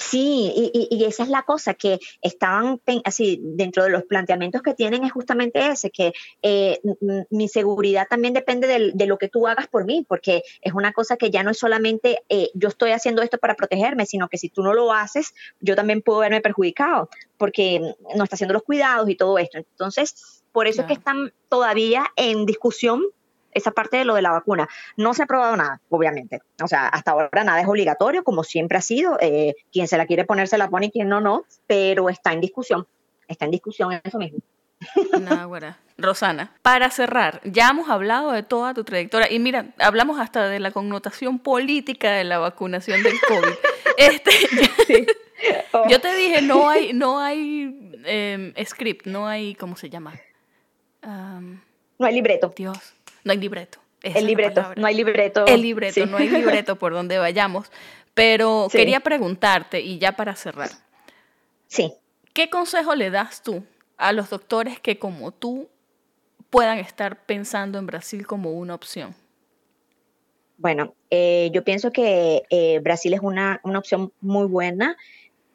Sí, 0.00 0.50
y, 0.72 1.04
esa 1.04 1.24
es 1.24 1.28
la 1.28 1.42
cosa, 1.42 1.74
que 1.74 2.00
estaban 2.22 2.80
así, 3.04 3.38
dentro 3.42 3.84
de 3.84 3.90
los 3.90 4.04
planteamientos 4.04 4.62
que 4.62 4.72
tienen 4.72 5.04
es 5.04 5.12
justamente 5.12 5.68
ese, 5.68 5.90
que 5.90 6.14
eh, 6.40 6.80
mi 7.28 7.48
seguridad 7.48 8.06
también 8.08 8.32
depende 8.32 8.66
de, 8.94 9.06
lo 9.06 9.18
que 9.18 9.28
tú 9.28 9.46
hagas 9.46 9.68
por 9.68 9.84
mí, 9.84 10.06
porque 10.08 10.42
es 10.62 10.72
una 10.72 10.94
cosa 10.94 11.18
que 11.18 11.30
ya 11.30 11.42
no 11.42 11.50
es 11.50 11.58
solamente 11.58 12.22
eh, 12.30 12.50
yo 12.54 12.68
estoy 12.68 12.92
haciendo 12.92 13.20
esto 13.20 13.36
para 13.36 13.56
protegerme, 13.56 14.06
sino 14.06 14.30
que 14.30 14.38
si 14.38 14.48
tú 14.48 14.62
no 14.62 14.72
lo 14.72 14.90
haces, 14.90 15.34
yo 15.60 15.76
también 15.76 16.00
puedo 16.00 16.20
verme 16.20 16.40
perjudicado, 16.40 17.10
porque 17.36 17.80
no 18.16 18.24
está 18.24 18.36
haciendo 18.36 18.54
los 18.54 18.62
cuidados 18.62 19.06
y 19.10 19.16
todo 19.16 19.36
esto. 19.36 19.58
Entonces, 19.58 20.42
por 20.50 20.66
eso 20.66 20.80
es 20.80 20.86
que 20.86 20.94
están 20.94 21.30
todavía 21.50 22.06
en 22.16 22.46
discusión 22.46 23.04
esa 23.52 23.70
parte 23.70 23.96
de 23.96 24.04
lo 24.04 24.14
de 24.14 24.22
la 24.22 24.30
vacuna. 24.30 24.68
No 24.96 25.14
se 25.14 25.22
ha 25.22 25.26
probado 25.26 25.56
nada, 25.56 25.80
obviamente. 25.88 26.40
O 26.62 26.68
sea, 26.68 26.88
hasta 26.88 27.12
ahora 27.12 27.44
nada 27.44 27.60
es 27.60 27.68
obligatorio, 27.68 28.24
como 28.24 28.44
siempre 28.44 28.78
ha 28.78 28.82
sido. 28.82 29.18
Eh, 29.20 29.54
quien 29.72 29.88
se 29.88 29.96
la 29.96 30.06
quiere 30.06 30.24
poner 30.24 30.48
se 30.48 30.58
la 30.58 30.68
pone 30.68 30.86
y 30.86 30.90
quien 30.90 31.08
no, 31.08 31.20
no. 31.20 31.44
Pero 31.66 32.08
está 32.08 32.32
en 32.32 32.40
discusión. 32.40 32.86
Está 33.28 33.44
en 33.44 33.50
discusión 33.52 34.00
eso 34.02 34.18
mismo. 34.18 34.40
Nada, 35.20 35.76
Rosana, 35.98 36.54
para 36.62 36.90
cerrar, 36.90 37.42
ya 37.44 37.68
hemos 37.68 37.90
hablado 37.90 38.32
de 38.32 38.42
toda 38.42 38.72
tu 38.72 38.84
trayectoria 38.84 39.30
y 39.30 39.38
mira, 39.38 39.66
hablamos 39.78 40.18
hasta 40.18 40.48
de 40.48 40.58
la 40.58 40.70
connotación 40.70 41.38
política 41.38 42.12
de 42.12 42.24
la 42.24 42.38
vacunación 42.38 43.02
del 43.02 43.20
COVID. 43.20 43.54
este, 43.98 44.30
Yo 45.88 46.00
te 46.00 46.14
dije, 46.14 46.42
no 46.42 46.68
hay, 46.68 46.92
no 46.92 47.20
hay 47.20 47.92
em, 48.04 48.54
script, 48.64 49.06
no 49.06 49.26
hay, 49.26 49.54
¿cómo 49.54 49.76
se 49.76 49.90
llama? 49.90 50.14
no 51.02 52.06
hay 52.06 52.14
libreto. 52.14 52.52
Dios. 52.54 52.94
No 53.24 53.32
hay 53.32 53.38
libreto. 53.38 53.78
el 54.02 54.26
libreto, 54.26 54.72
no 54.76 54.86
hay 54.86 54.94
libreto. 54.94 55.46
El 55.46 55.62
libreto, 55.62 56.06
no 56.06 56.16
hay 56.16 56.28
libreto 56.28 56.76
por 56.76 56.92
donde 56.92 57.18
vayamos. 57.18 57.70
Pero 58.14 58.68
quería 58.70 59.00
preguntarte, 59.00 59.80
y 59.80 59.98
ya 59.98 60.12
para 60.12 60.34
cerrar. 60.34 60.70
Sí. 61.68 61.92
¿Qué 62.32 62.50
consejo 62.50 62.94
le 62.94 63.10
das 63.10 63.42
tú 63.42 63.64
a 63.96 64.12
los 64.12 64.30
doctores 64.30 64.80
que 64.80 64.98
como 64.98 65.32
tú 65.32 65.68
puedan 66.48 66.78
estar 66.78 67.24
pensando 67.24 67.78
en 67.78 67.86
Brasil 67.86 68.26
como 68.26 68.52
una 68.52 68.74
opción? 68.74 69.14
Bueno, 70.58 70.94
eh, 71.10 71.50
yo 71.54 71.64
pienso 71.64 71.90
que 71.90 72.42
eh, 72.50 72.80
Brasil 72.80 73.14
es 73.14 73.20
una, 73.20 73.60
una, 73.62 73.78
opción 73.78 74.12
muy 74.20 74.46
buena. 74.46 74.96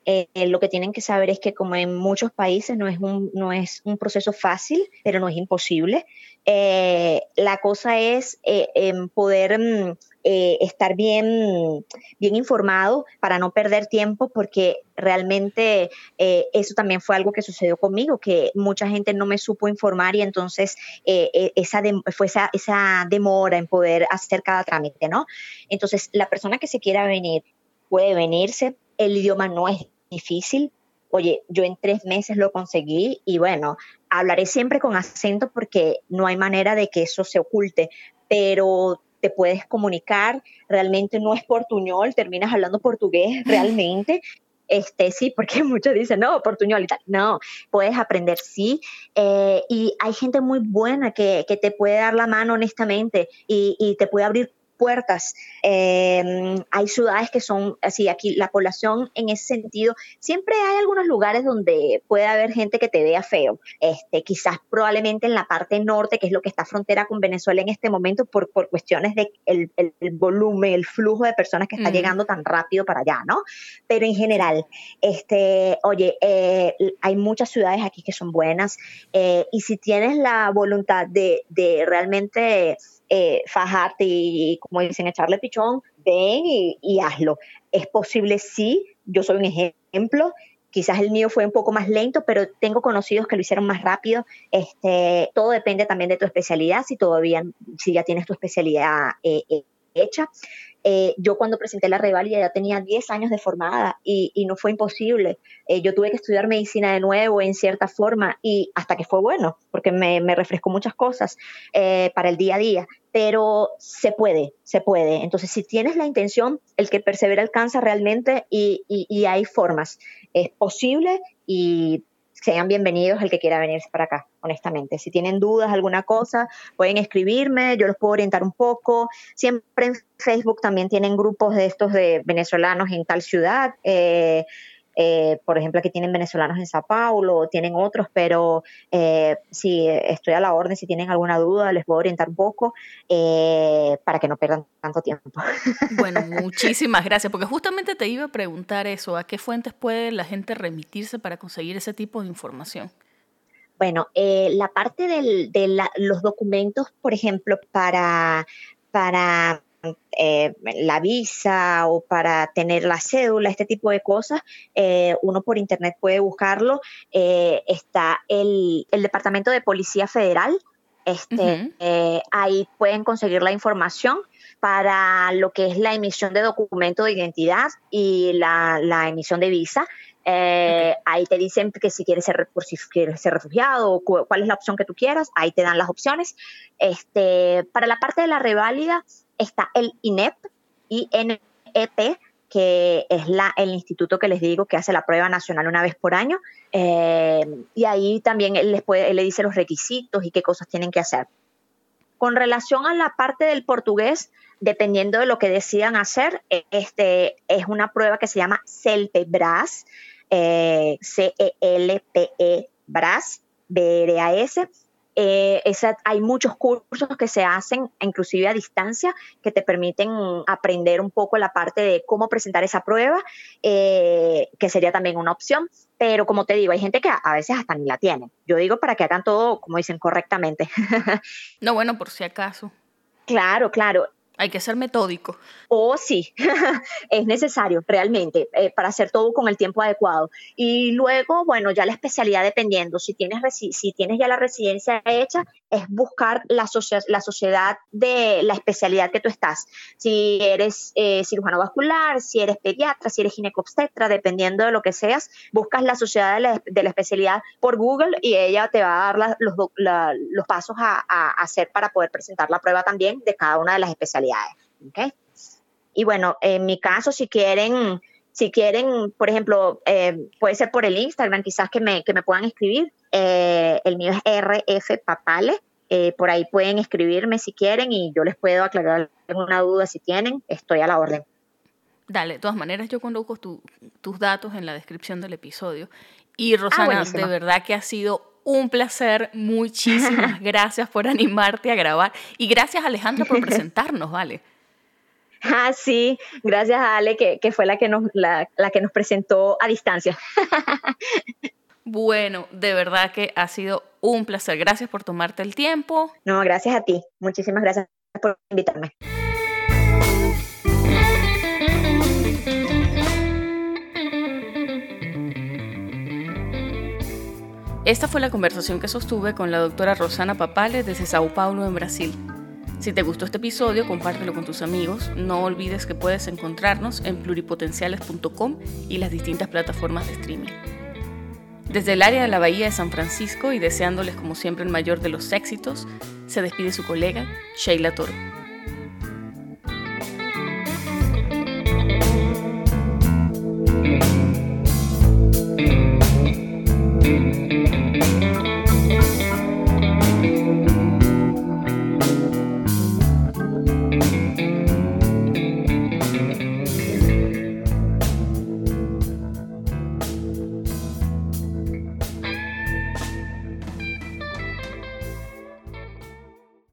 Eh, 0.05 0.27
lo 0.47 0.59
que 0.59 0.69
tienen 0.69 0.93
que 0.93 1.01
saber 1.01 1.31
es 1.31 1.39
que 1.39 1.55
como 1.55 1.75
en 1.75 1.95
muchos 1.95 2.31
países 2.31 2.77
no 2.77 2.87
es 2.87 2.99
un, 2.99 3.31
no 3.33 3.51
es 3.51 3.81
un 3.85 3.97
proceso 3.97 4.33
fácil, 4.33 4.87
pero 5.03 5.19
no 5.19 5.27
es 5.27 5.35
imposible. 5.35 6.05
Eh, 6.45 7.23
la 7.35 7.57
cosa 7.57 7.99
es 7.99 8.39
eh, 8.43 8.93
poder 9.15 9.57
mm, 9.59 9.97
estar 10.23 10.95
bien, 10.95 11.83
bien 12.19 12.35
informado 12.35 13.05
para 13.19 13.39
no 13.39 13.51
perder 13.51 13.87
tiempo, 13.87 14.29
porque 14.29 14.77
realmente 14.95 15.89
eso 16.17 16.73
también 16.73 17.01
fue 17.01 17.15
algo 17.15 17.31
que 17.31 17.41
sucedió 17.41 17.77
conmigo, 17.77 18.17
que 18.17 18.51
mucha 18.55 18.87
gente 18.87 19.13
no 19.13 19.25
me 19.25 19.37
supo 19.37 19.67
informar 19.67 20.15
y 20.15 20.21
entonces 20.21 20.77
esa 21.05 21.81
fue 22.15 22.25
esa, 22.25 22.49
esa 22.53 23.05
demora 23.07 23.57
en 23.57 23.67
poder 23.67 24.07
hacer 24.09 24.41
cada 24.41 24.63
trámite, 24.63 25.09
¿no? 25.09 25.27
Entonces, 25.69 26.09
la 26.11 26.27
persona 26.27 26.57
que 26.57 26.67
se 26.67 26.79
quiera 26.79 27.05
venir 27.05 27.43
puede 27.87 28.15
venirse, 28.15 28.77
el 28.97 29.17
idioma 29.17 29.47
no 29.47 29.67
es 29.67 29.87
difícil. 30.09 30.71
Oye, 31.09 31.43
yo 31.47 31.63
en 31.63 31.77
tres 31.79 32.05
meses 32.05 32.35
lo 32.35 32.51
conseguí 32.51 33.21
y 33.25 33.37
bueno, 33.37 33.77
hablaré 34.09 34.45
siempre 34.45 34.79
con 34.79 34.95
acento 34.95 35.49
porque 35.49 35.99
no 36.09 36.27
hay 36.27 36.35
manera 36.35 36.75
de 36.75 36.89
que 36.89 37.03
eso 37.03 37.23
se 37.23 37.39
oculte, 37.39 37.89
pero 38.27 39.01
te 39.21 39.29
puedes 39.29 39.65
comunicar, 39.65 40.43
realmente 40.67 41.19
no 41.19 41.33
es 41.33 41.43
portuñol, 41.43 42.13
terminas 42.13 42.53
hablando 42.53 42.79
portugués 42.79 43.43
realmente. 43.45 44.21
Este, 44.67 45.11
sí, 45.11 45.31
porque 45.35 45.63
muchos 45.63 45.93
dicen, 45.93 46.19
no, 46.19 46.41
portuñol 46.41 46.83
y 46.83 46.87
tal. 46.87 46.99
No, 47.05 47.39
puedes 47.69 47.97
aprender, 47.97 48.37
sí. 48.37 48.81
Eh, 49.15 49.63
y 49.69 49.95
hay 49.99 50.13
gente 50.13 50.41
muy 50.41 50.59
buena 50.59 51.11
que, 51.11 51.45
que, 51.47 51.57
te 51.57 51.71
puede 51.71 51.95
dar 51.95 52.13
la 52.13 52.27
mano 52.27 52.53
honestamente 52.53 53.29
y, 53.47 53.75
y 53.79 53.95
te 53.95 54.07
puede 54.07 54.25
abrir 54.25 54.53
puertas. 54.77 55.33
Em, 55.63 56.63
hay 56.71 56.87
ciudades 56.87 57.29
que 57.31 57.41
son 57.41 57.77
así, 57.81 58.07
aquí 58.07 58.35
la 58.35 58.49
población 58.49 59.09
en 59.15 59.29
ese 59.29 59.45
sentido, 59.45 59.95
siempre 60.19 60.55
hay 60.55 60.77
algunos 60.77 61.05
lugares 61.05 61.43
donde 61.43 62.03
puede 62.07 62.25
haber 62.25 62.51
gente 62.53 62.79
que 62.79 62.87
te 62.87 63.03
vea 63.03 63.23
feo. 63.23 63.59
Este, 63.79 64.23
quizás 64.23 64.57
probablemente 64.69 65.27
en 65.27 65.33
la 65.33 65.45
parte 65.45 65.79
norte, 65.79 66.19
que 66.19 66.27
es 66.27 66.31
lo 66.31 66.41
que 66.41 66.49
está 66.49 66.65
frontera 66.65 67.05
con 67.05 67.19
Venezuela 67.19 67.61
en 67.61 67.69
este 67.69 67.89
momento, 67.89 68.25
por, 68.25 68.51
por 68.51 68.69
cuestiones 68.69 69.15
de 69.15 69.31
el, 69.45 69.71
volumen, 70.13 70.73
el 70.73 70.85
flujo 70.85 71.23
de 71.23 71.33
personas 71.33 71.67
que 71.67 71.75
está 71.75 71.89
llegando 71.89 72.25
tan 72.25 72.43
rápido 72.43 72.85
para 72.85 73.01
allá, 73.01 73.23
¿no? 73.25 73.43
Pero 73.87 74.05
en 74.05 74.15
general, 74.15 74.65
este, 75.01 75.77
oye, 75.83 76.17
eh, 76.21 76.75
hay 77.01 77.15
muchas 77.15 77.49
ciudades 77.49 77.81
aquí 77.83 78.01
que 78.01 78.11
son 78.11 78.31
buenas 78.31 78.77
eh, 79.13 79.45
y 79.51 79.61
si 79.61 79.77
tienes 79.77 80.17
la 80.17 80.51
voluntad 80.51 81.07
de, 81.07 81.43
de 81.49 81.85
realmente 81.85 82.77
eh, 83.09 83.43
fajarte 83.47 84.03
y, 84.07 84.57
como 84.59 84.81
dicen, 84.81 85.07
echarle 85.07 85.37
pichón, 85.37 85.81
ven 85.97 86.43
y, 86.45 86.99
hazlo. 87.03 87.37
Es 87.71 87.87
posible, 87.87 88.39
sí, 88.39 88.85
yo 89.05 89.23
soy 89.23 89.37
un 89.37 89.45
ejemplo, 89.45 90.33
quizás 90.69 90.99
el 90.99 91.11
mío 91.11 91.29
fue 91.29 91.45
un 91.45 91.51
poco 91.51 91.71
más 91.71 91.87
lento, 91.87 92.23
pero 92.25 92.47
tengo 92.59 92.81
conocidos 92.81 93.27
que 93.27 93.35
lo 93.35 93.41
hicieron 93.41 93.65
más 93.65 93.81
rápido. 93.81 94.25
Este, 94.51 95.29
todo 95.33 95.51
depende 95.51 95.85
también 95.85 96.09
de 96.09 96.17
tu 96.17 96.25
especialidad, 96.25 96.83
si 96.85 96.97
todavía, 96.97 97.43
si 97.77 97.93
ya 97.93 98.03
tienes 98.03 98.25
tu 98.25 98.33
especialidad 98.33 99.11
eh, 99.23 99.43
eh, 99.49 99.63
hecha. 99.95 100.29
Eh, 100.87 101.15
yo 101.17 101.35
cuando 101.35 101.57
presenté 101.57 101.89
la 101.89 101.97
revalida 101.97 102.37
ya 102.37 102.51
tenía 102.51 102.79
10 102.79 103.09
años 103.09 103.31
de 103.31 103.39
formada 103.39 103.99
y, 104.03 104.45
no 104.47 104.55
fue 104.55 104.69
imposible. 104.69 105.39
Eh, 105.67 105.81
yo 105.81 105.95
tuve 105.95 106.11
que 106.11 106.17
estudiar 106.17 106.47
medicina 106.47 106.93
de 106.93 106.99
nuevo 106.99 107.41
en 107.41 107.55
cierta 107.55 107.87
forma 107.87 108.37
y 108.43 108.71
hasta 108.75 108.95
que 108.95 109.03
fue 109.03 109.19
bueno, 109.19 109.57
porque 109.71 109.91
me, 109.91 110.19
refrescó 110.35 110.69
muchas 110.69 110.93
cosas 110.93 111.37
eh, 111.73 112.11
para 112.13 112.29
el 112.29 112.37
día 112.37 112.55
a 112.55 112.59
día. 112.59 112.87
Pero 113.11 113.69
se 113.79 114.11
puede, 114.11 114.53
se 114.61 114.81
puede. 114.81 115.23
Entonces, 115.23 115.49
si 115.49 115.63
tienes 115.63 115.95
la 115.95 116.05
intención, 116.05 116.59
el 116.77 116.89
que 116.89 116.99
persevera 116.99 117.41
alcanza 117.41 117.81
realmente 117.81 118.45
y, 118.51 118.83
y 118.87 119.25
hay 119.25 119.45
formas. 119.45 119.97
Es 120.33 120.49
posible 120.49 121.19
y 121.47 122.03
sean 122.45 122.67
bienvenidos 122.67 123.23
el 123.23 123.31
que 123.31 123.39
quiera 123.39 123.57
venirse 123.57 123.89
para 123.91 124.03
acá, 124.03 124.27
honestamente. 124.41 124.99
Si 124.99 125.09
tienen 125.09 125.39
dudas, 125.39 125.71
alguna 125.71 126.03
cosa, 126.03 126.47
pueden 126.77 126.97
escribirme, 126.97 127.75
yo 127.75 127.87
los 127.87 127.95
puedo 127.97 128.11
orientar 128.11 128.43
un 128.43 128.51
poco. 128.51 129.09
Siempre 129.33 129.87
en 129.87 129.95
Facebook 130.19 130.61
también 130.61 130.87
tienen 130.87 131.17
grupos 131.17 131.55
de 131.55 131.65
estos 131.65 131.91
de 131.91 132.21
venezolanos 132.23 132.91
en 132.91 133.03
tal 133.03 133.23
ciudad. 133.23 133.73
Eh, 133.83 134.45
eh, 134.95 135.39
por 135.45 135.57
ejemplo, 135.57 135.79
aquí 135.79 135.89
tienen 135.89 136.11
venezolanos 136.11 136.57
en 136.57 136.67
Sao 136.67 136.85
Paulo, 136.85 137.47
tienen 137.49 137.73
otros, 137.75 138.07
pero 138.13 138.63
eh, 138.91 139.37
si 139.51 139.87
estoy 139.87 140.33
a 140.33 140.39
la 140.39 140.53
orden, 140.53 140.75
si 140.75 140.87
tienen 140.87 141.09
alguna 141.09 141.37
duda, 141.37 141.73
les 141.73 141.85
puedo 141.85 141.99
orientar 141.99 142.29
un 142.29 142.35
poco 142.35 142.73
eh, 143.09 143.97
para 144.03 144.19
que 144.19 144.27
no 144.27 144.37
pierdan 144.37 144.65
tanto 144.81 145.01
tiempo. 145.01 145.31
Bueno, 145.97 146.21
muchísimas 146.41 147.03
gracias, 147.05 147.31
porque 147.31 147.45
justamente 147.45 147.95
te 147.95 148.07
iba 148.07 148.25
a 148.25 148.27
preguntar 148.27 148.87
eso, 148.87 149.17
¿a 149.17 149.23
qué 149.23 149.37
fuentes 149.37 149.73
puede 149.73 150.11
la 150.11 150.23
gente 150.23 150.53
remitirse 150.53 151.19
para 151.19 151.37
conseguir 151.37 151.77
ese 151.77 151.93
tipo 151.93 152.21
de 152.21 152.27
información? 152.27 152.91
Bueno, 153.77 154.07
la 154.15 154.67
parte 154.69 155.07
de 155.07 155.79
los 155.97 156.21
documentos, 156.21 156.93
por 157.01 157.13
ejemplo, 157.13 157.57
para, 157.71 158.45
para 158.91 159.61
eh, 160.17 160.55
la 160.61 160.99
visa 160.99 161.87
o 161.87 162.01
para 162.01 162.51
tener 162.53 162.83
la 162.83 162.99
cédula, 162.99 163.49
este 163.49 163.65
tipo 163.65 163.89
de 163.89 164.01
cosas, 164.01 164.41
eh, 164.73 165.15
uno 165.21 165.41
por 165.41 165.57
internet 165.57 165.95
puede 165.99 166.19
buscarlo. 166.19 166.81
Eh, 167.11 167.63
está 167.67 168.19
el, 168.27 168.87
Departamento 168.91 169.51
de 169.51 169.61
Policía 169.61 170.07
Federal, 170.07 170.57
este, 171.05 171.71
ahí 172.31 172.67
pueden 172.79 173.03
conseguir 173.03 173.43
la 173.43 173.51
información 173.51 174.17
para 174.59 175.31
lo 175.33 175.51
que 175.51 175.67
es 175.67 175.77
la 175.77 175.93
emisión 175.93 176.33
de 176.33 176.41
documento 176.41 177.03
de 177.03 177.11
identidad 177.11 177.67
y 177.91 178.31
la, 178.33 179.07
emisión 179.07 179.39
de 179.39 179.49
visa. 179.49 179.87
Ahí 180.25 181.25
te 181.29 181.37
dicen 181.37 181.71
que 181.71 181.91
si 181.91 182.03
quieres 182.03 182.25
ser, 182.25 182.49
por 182.51 182.63
si 182.63 182.75
quieres 182.89 183.21
ser 183.21 183.33
refugiado, 183.33 184.01
cuál 184.03 184.41
es 184.41 184.47
la 184.47 184.55
opción 184.55 184.75
que 184.75 184.85
tú 184.85 184.95
quieras, 184.95 185.29
ahí 185.35 185.51
te 185.51 185.61
dan 185.61 185.77
las 185.77 185.89
opciones. 185.89 186.35
Este, 186.79 187.65
para 187.71 187.85
la 187.85 187.97
parte 187.99 188.21
de 188.21 188.27
la 188.27 188.39
reválida, 188.39 189.05
está 189.37 189.69
el 189.73 189.93
INEP, 190.01 190.35
INEP, 190.89 192.19
que 192.49 193.05
es 193.09 193.27
la, 193.27 193.53
el 193.57 193.69
instituto 193.69 194.19
que 194.19 194.27
les 194.27 194.39
digo 194.39 194.65
que 194.65 194.77
hace 194.77 194.93
la 194.93 195.05
prueba 195.05 195.27
nacional 195.29 195.67
una 195.67 195.81
vez 195.81 195.95
por 195.95 196.13
año. 196.13 196.39
Eh, 196.71 197.41
y 197.73 197.85
ahí 197.85 198.21
también 198.21 198.55
él 198.55 198.71
les 198.71 198.81
puede, 198.81 199.13
le 199.13 199.23
dice 199.23 199.43
los 199.43 199.55
requisitos 199.55 200.23
y 200.23 200.31
qué 200.31 200.41
cosas 200.41 200.67
tienen 200.67 200.91
que 200.91 200.99
hacer. 200.99 201.27
Con 202.17 202.35
relación 202.35 202.85
a 202.85 202.93
la 202.93 203.13
parte 203.17 203.45
del 203.45 203.65
portugués, 203.65 204.31
dependiendo 204.59 205.19
de 205.19 205.25
lo 205.25 205.37
que 205.37 205.49
decidan 205.49 205.95
hacer, 205.97 206.43
este, 206.71 207.35
es 207.47 207.67
una 207.67 207.91
prueba 207.91 208.17
que 208.17 208.27
se 208.27 208.39
llama 208.39 208.61
CELPE-BRAS, 208.65 209.85
eh, 210.29 210.97
C-E-L-P-E-BRAS, 211.01 212.21
B-R-A-S. 213.67 214.69
Eh, 215.15 215.61
hay 216.03 216.21
muchos 216.21 216.55
cursos 216.57 217.09
que 217.17 217.27
se 217.27 217.43
hacen, 217.43 217.89
inclusive 217.99 218.47
a 218.47 218.53
distancia, 218.53 219.15
que 219.41 219.51
te 219.51 219.61
permiten 219.61 220.09
aprender 220.47 221.01
un 221.01 221.11
poco 221.11 221.37
la 221.37 221.53
parte 221.53 221.81
de 221.81 222.03
cómo 222.05 222.27
presentar 222.27 222.63
esa 222.63 222.81
prueba, 222.81 223.23
eh, 223.63 224.49
que 224.59 224.69
sería 224.69 224.91
también 224.91 225.17
una 225.17 225.31
opción. 225.31 225.69
Pero 225.97 226.25
como 226.25 226.45
te 226.45 226.55
digo, 226.55 226.73
hay 226.73 226.79
gente 226.79 226.99
que 226.99 227.09
a, 227.09 227.33
veces 227.33 227.57
hasta 227.57 227.75
ni 227.75 227.85
la 227.85 227.97
tiene. 227.97 228.29
Yo 228.45 228.57
digo 228.57 228.77
para 228.77 228.95
que 228.95 229.05
hagan 229.05 229.23
todo, 229.23 229.61
como 229.61 229.77
dicen, 229.77 229.97
correctamente. 229.97 230.69
no, 231.61 231.73
bueno, 231.73 231.97
por 231.97 232.09
si 232.09 232.25
acaso. 232.25 232.71
Claro, 233.25 233.71
claro. 233.71 234.09
Hay 234.37 234.49
que 234.49 234.59
ser 234.59 234.75
metódico. 234.75 235.37
O 235.67 235.97
sí, 235.97 236.33
es 237.09 237.25
necesario 237.25 237.83
realmente 237.87 238.49
eh, 238.53 238.71
para 238.75 238.89
hacer 238.89 239.11
todo 239.11 239.33
con 239.33 239.47
el 239.47 239.57
tiempo 239.57 239.81
adecuado. 239.81 240.29
Y 240.55 240.91
luego, 240.91 241.45
bueno, 241.45 241.71
ya 241.71 241.85
la 241.85 241.93
especialidad 241.93 242.43
dependiendo, 242.43 242.99
si 242.99 243.13
tienes, 243.13 243.41
si 243.55 243.93
tienes 243.93 244.19
ya 244.19 244.27
la 244.27 244.37
residencia 244.37 245.01
hecha, 245.05 245.45
es 245.69 245.87
buscar 245.89 246.43
la, 246.47 246.67
la 247.07 247.21
sociedad 247.21 247.77
de 247.91 248.43
la 248.43 248.53
especialidad 248.53 249.11
que 249.11 249.19
tú 249.19 249.29
estás. 249.29 249.67
Si 249.97 250.39
eres 250.41 250.91
eh, 250.95 251.23
cirujano 251.23 251.57
vascular, 251.57 252.21
si 252.21 252.41
eres 252.41 252.57
pediatra, 252.57 253.09
si 253.09 253.21
eres 253.21 253.33
ginecobstetra, 253.33 254.09
dependiendo 254.09 254.65
de 254.65 254.71
lo 254.71 254.81
que 254.81 254.91
seas, 254.91 255.29
buscas 255.51 255.81
la 255.83 255.95
sociedad 255.95 256.35
de 256.65 256.83
la, 256.83 256.89
especialidad 256.89 257.41
por 257.59 257.77
Google 257.77 258.17
y 258.21 258.35
ella 258.35 258.69
te 258.71 258.81
va 258.81 259.09
a 259.09 259.13
dar 259.13 259.37
los, 259.39 259.55
los, 259.75 260.47
pasos 260.47 260.75
a, 260.79 261.03
a 261.07 261.31
hacer 261.31 261.71
para 261.73 261.89
poder 261.89 262.11
presentar 262.11 262.49
la 262.49 262.59
prueba 262.59 262.83
también 262.83 263.21
de 263.25 263.35
cada 263.35 263.57
una 263.57 263.73
de 263.73 263.79
las 263.79 263.89
especialidades. 263.89 264.24
Y 265.93 266.03
bueno, 266.03 266.37
en 266.41 266.65
mi 266.65 266.79
caso, 266.79 267.11
si 267.11 267.27
quieren, 267.27 268.01
si 268.31 268.51
quieren, 268.51 269.11
por 269.17 269.29
ejemplo, 269.29 269.81
eh, 269.85 270.29
puede 270.39 270.55
ser 270.55 270.71
por 270.71 270.85
el 270.85 270.97
Instagram, 270.97 271.41
quizás 271.41 271.69
que 271.69 271.79
me, 271.79 272.03
que 272.03 272.13
me 272.13 272.21
puedan 272.21 272.43
escribir. 272.43 272.91
Eh, 273.11 273.79
el 273.85 273.97
mío 273.97 274.11
es 274.11 274.21
RF 274.25 274.99
Papale. 275.05 275.59
Eh, 275.89 276.13
por 276.17 276.29
ahí 276.29 276.45
pueden 276.51 276.79
escribirme 276.79 277.37
si 277.37 277.53
quieren 277.53 277.91
y 277.91 278.11
yo 278.15 278.23
les 278.23 278.35
puedo 278.35 278.63
aclarar 278.63 279.09
alguna 279.27 279.61
duda 279.61 279.85
si 279.85 279.99
tienen. 279.99 280.43
Estoy 280.47 280.81
a 280.81 280.87
la 280.87 280.99
orden. 280.99 281.23
Dale, 282.07 282.35
de 282.35 282.39
todas 282.39 282.57
maneras 282.57 282.89
yo 282.89 282.99
coloco 282.99 283.37
tus 283.37 284.19
datos 284.19 284.53
en 284.53 284.65
la 284.65 284.73
descripción 284.73 285.21
del 285.21 285.33
episodio. 285.33 285.89
Y 286.37 286.53
ah, 286.55 286.57
Rosana, 286.57 287.03
de 287.03 287.25
verdad 287.25 287.63
que 287.63 287.73
ha 287.73 287.81
sido 287.81 288.34
un 288.45 288.69
placer. 288.69 289.29
Muchísimas 289.33 290.39
gracias 290.41 290.89
por 290.89 291.07
animarte 291.09 291.69
a 291.69 291.75
grabar. 291.75 292.13
Y 292.37 292.47
gracias, 292.47 292.85
Alejandra, 292.85 293.25
por 293.25 293.41
presentarnos, 293.45 294.09
¿vale? 294.09 294.39
Ah, 295.41 295.73
sí, 295.73 296.17
gracias 296.43 296.79
a 296.79 296.97
Ale, 296.97 297.17
que, 297.17 297.51
fue 297.51 297.65
la 297.65 297.77
que, 297.77 297.89
nos, 297.89 298.03
la, 298.13 298.47
que 298.71 298.81
nos 298.81 298.91
presentó 298.91 299.57
a 299.59 299.67
distancia. 299.67 300.17
Bueno, 301.87 302.47
de 302.49 302.73
verdad 302.73 303.11
que 303.11 303.31
ha 303.35 303.47
sido 303.47 303.83
un 304.01 304.25
placer. 304.25 304.57
Gracias 304.57 304.89
por 304.89 305.03
tomarte 305.03 305.43
el 305.43 305.53
tiempo. 305.53 306.11
No, 306.25 306.39
gracias 306.39 306.75
a 306.75 306.81
ti. 306.81 307.03
Muchísimas 307.19 307.61
gracias 307.61 307.85
por 308.19 308.39
invitarme. 308.49 308.95
Esta 317.85 318.07
fue 318.07 318.19
la 318.19 318.31
conversación 318.31 318.79
que 318.79 318.87
sostuve 318.87 319.35
con 319.35 319.51
la 319.51 319.59
doctora 319.59 319.93
Rosana 319.93 320.33
Papale 320.33 320.81
desde 320.81 321.05
Sao 321.05 321.31
Paulo, 321.35 321.67
en 321.67 321.75
Brasil. 321.75 322.15
Si 322.79 322.91
te 322.93 323.03
gustó 323.03 323.25
este 323.25 323.37
episodio, 323.37 323.87
compártelo 323.87 324.33
con 324.33 324.43
tus 324.43 324.63
amigos. 324.63 325.11
No 325.15 325.43
olvides 325.43 325.85
que 325.85 325.93
puedes 325.93 326.27
encontrarnos 326.27 327.01
en 327.05 327.17
pluripotenciales.com 327.17 328.57
y 328.89 328.97
las 328.97 329.11
distintas 329.11 329.49
plataformas 329.49 330.07
de 330.07 330.13
streaming. 330.13 330.51
Desde 331.69 331.93
el 331.93 332.01
área 332.01 332.23
de 332.23 332.27
la 332.27 332.39
Bahía 332.39 332.65
de 332.65 332.71
San 332.71 332.89
Francisco 332.89 333.53
y 333.53 333.59
deseándoles 333.59 334.15
como 334.15 334.33
siempre 334.33 334.65
el 334.65 334.71
mayor 334.71 334.99
de 334.99 335.09
los 335.09 335.31
éxitos, 335.31 335.87
se 336.25 336.41
despide 336.41 336.71
su 336.71 336.83
colega 336.87 337.27
Sheila 337.55 337.93
Toro. 337.93 338.13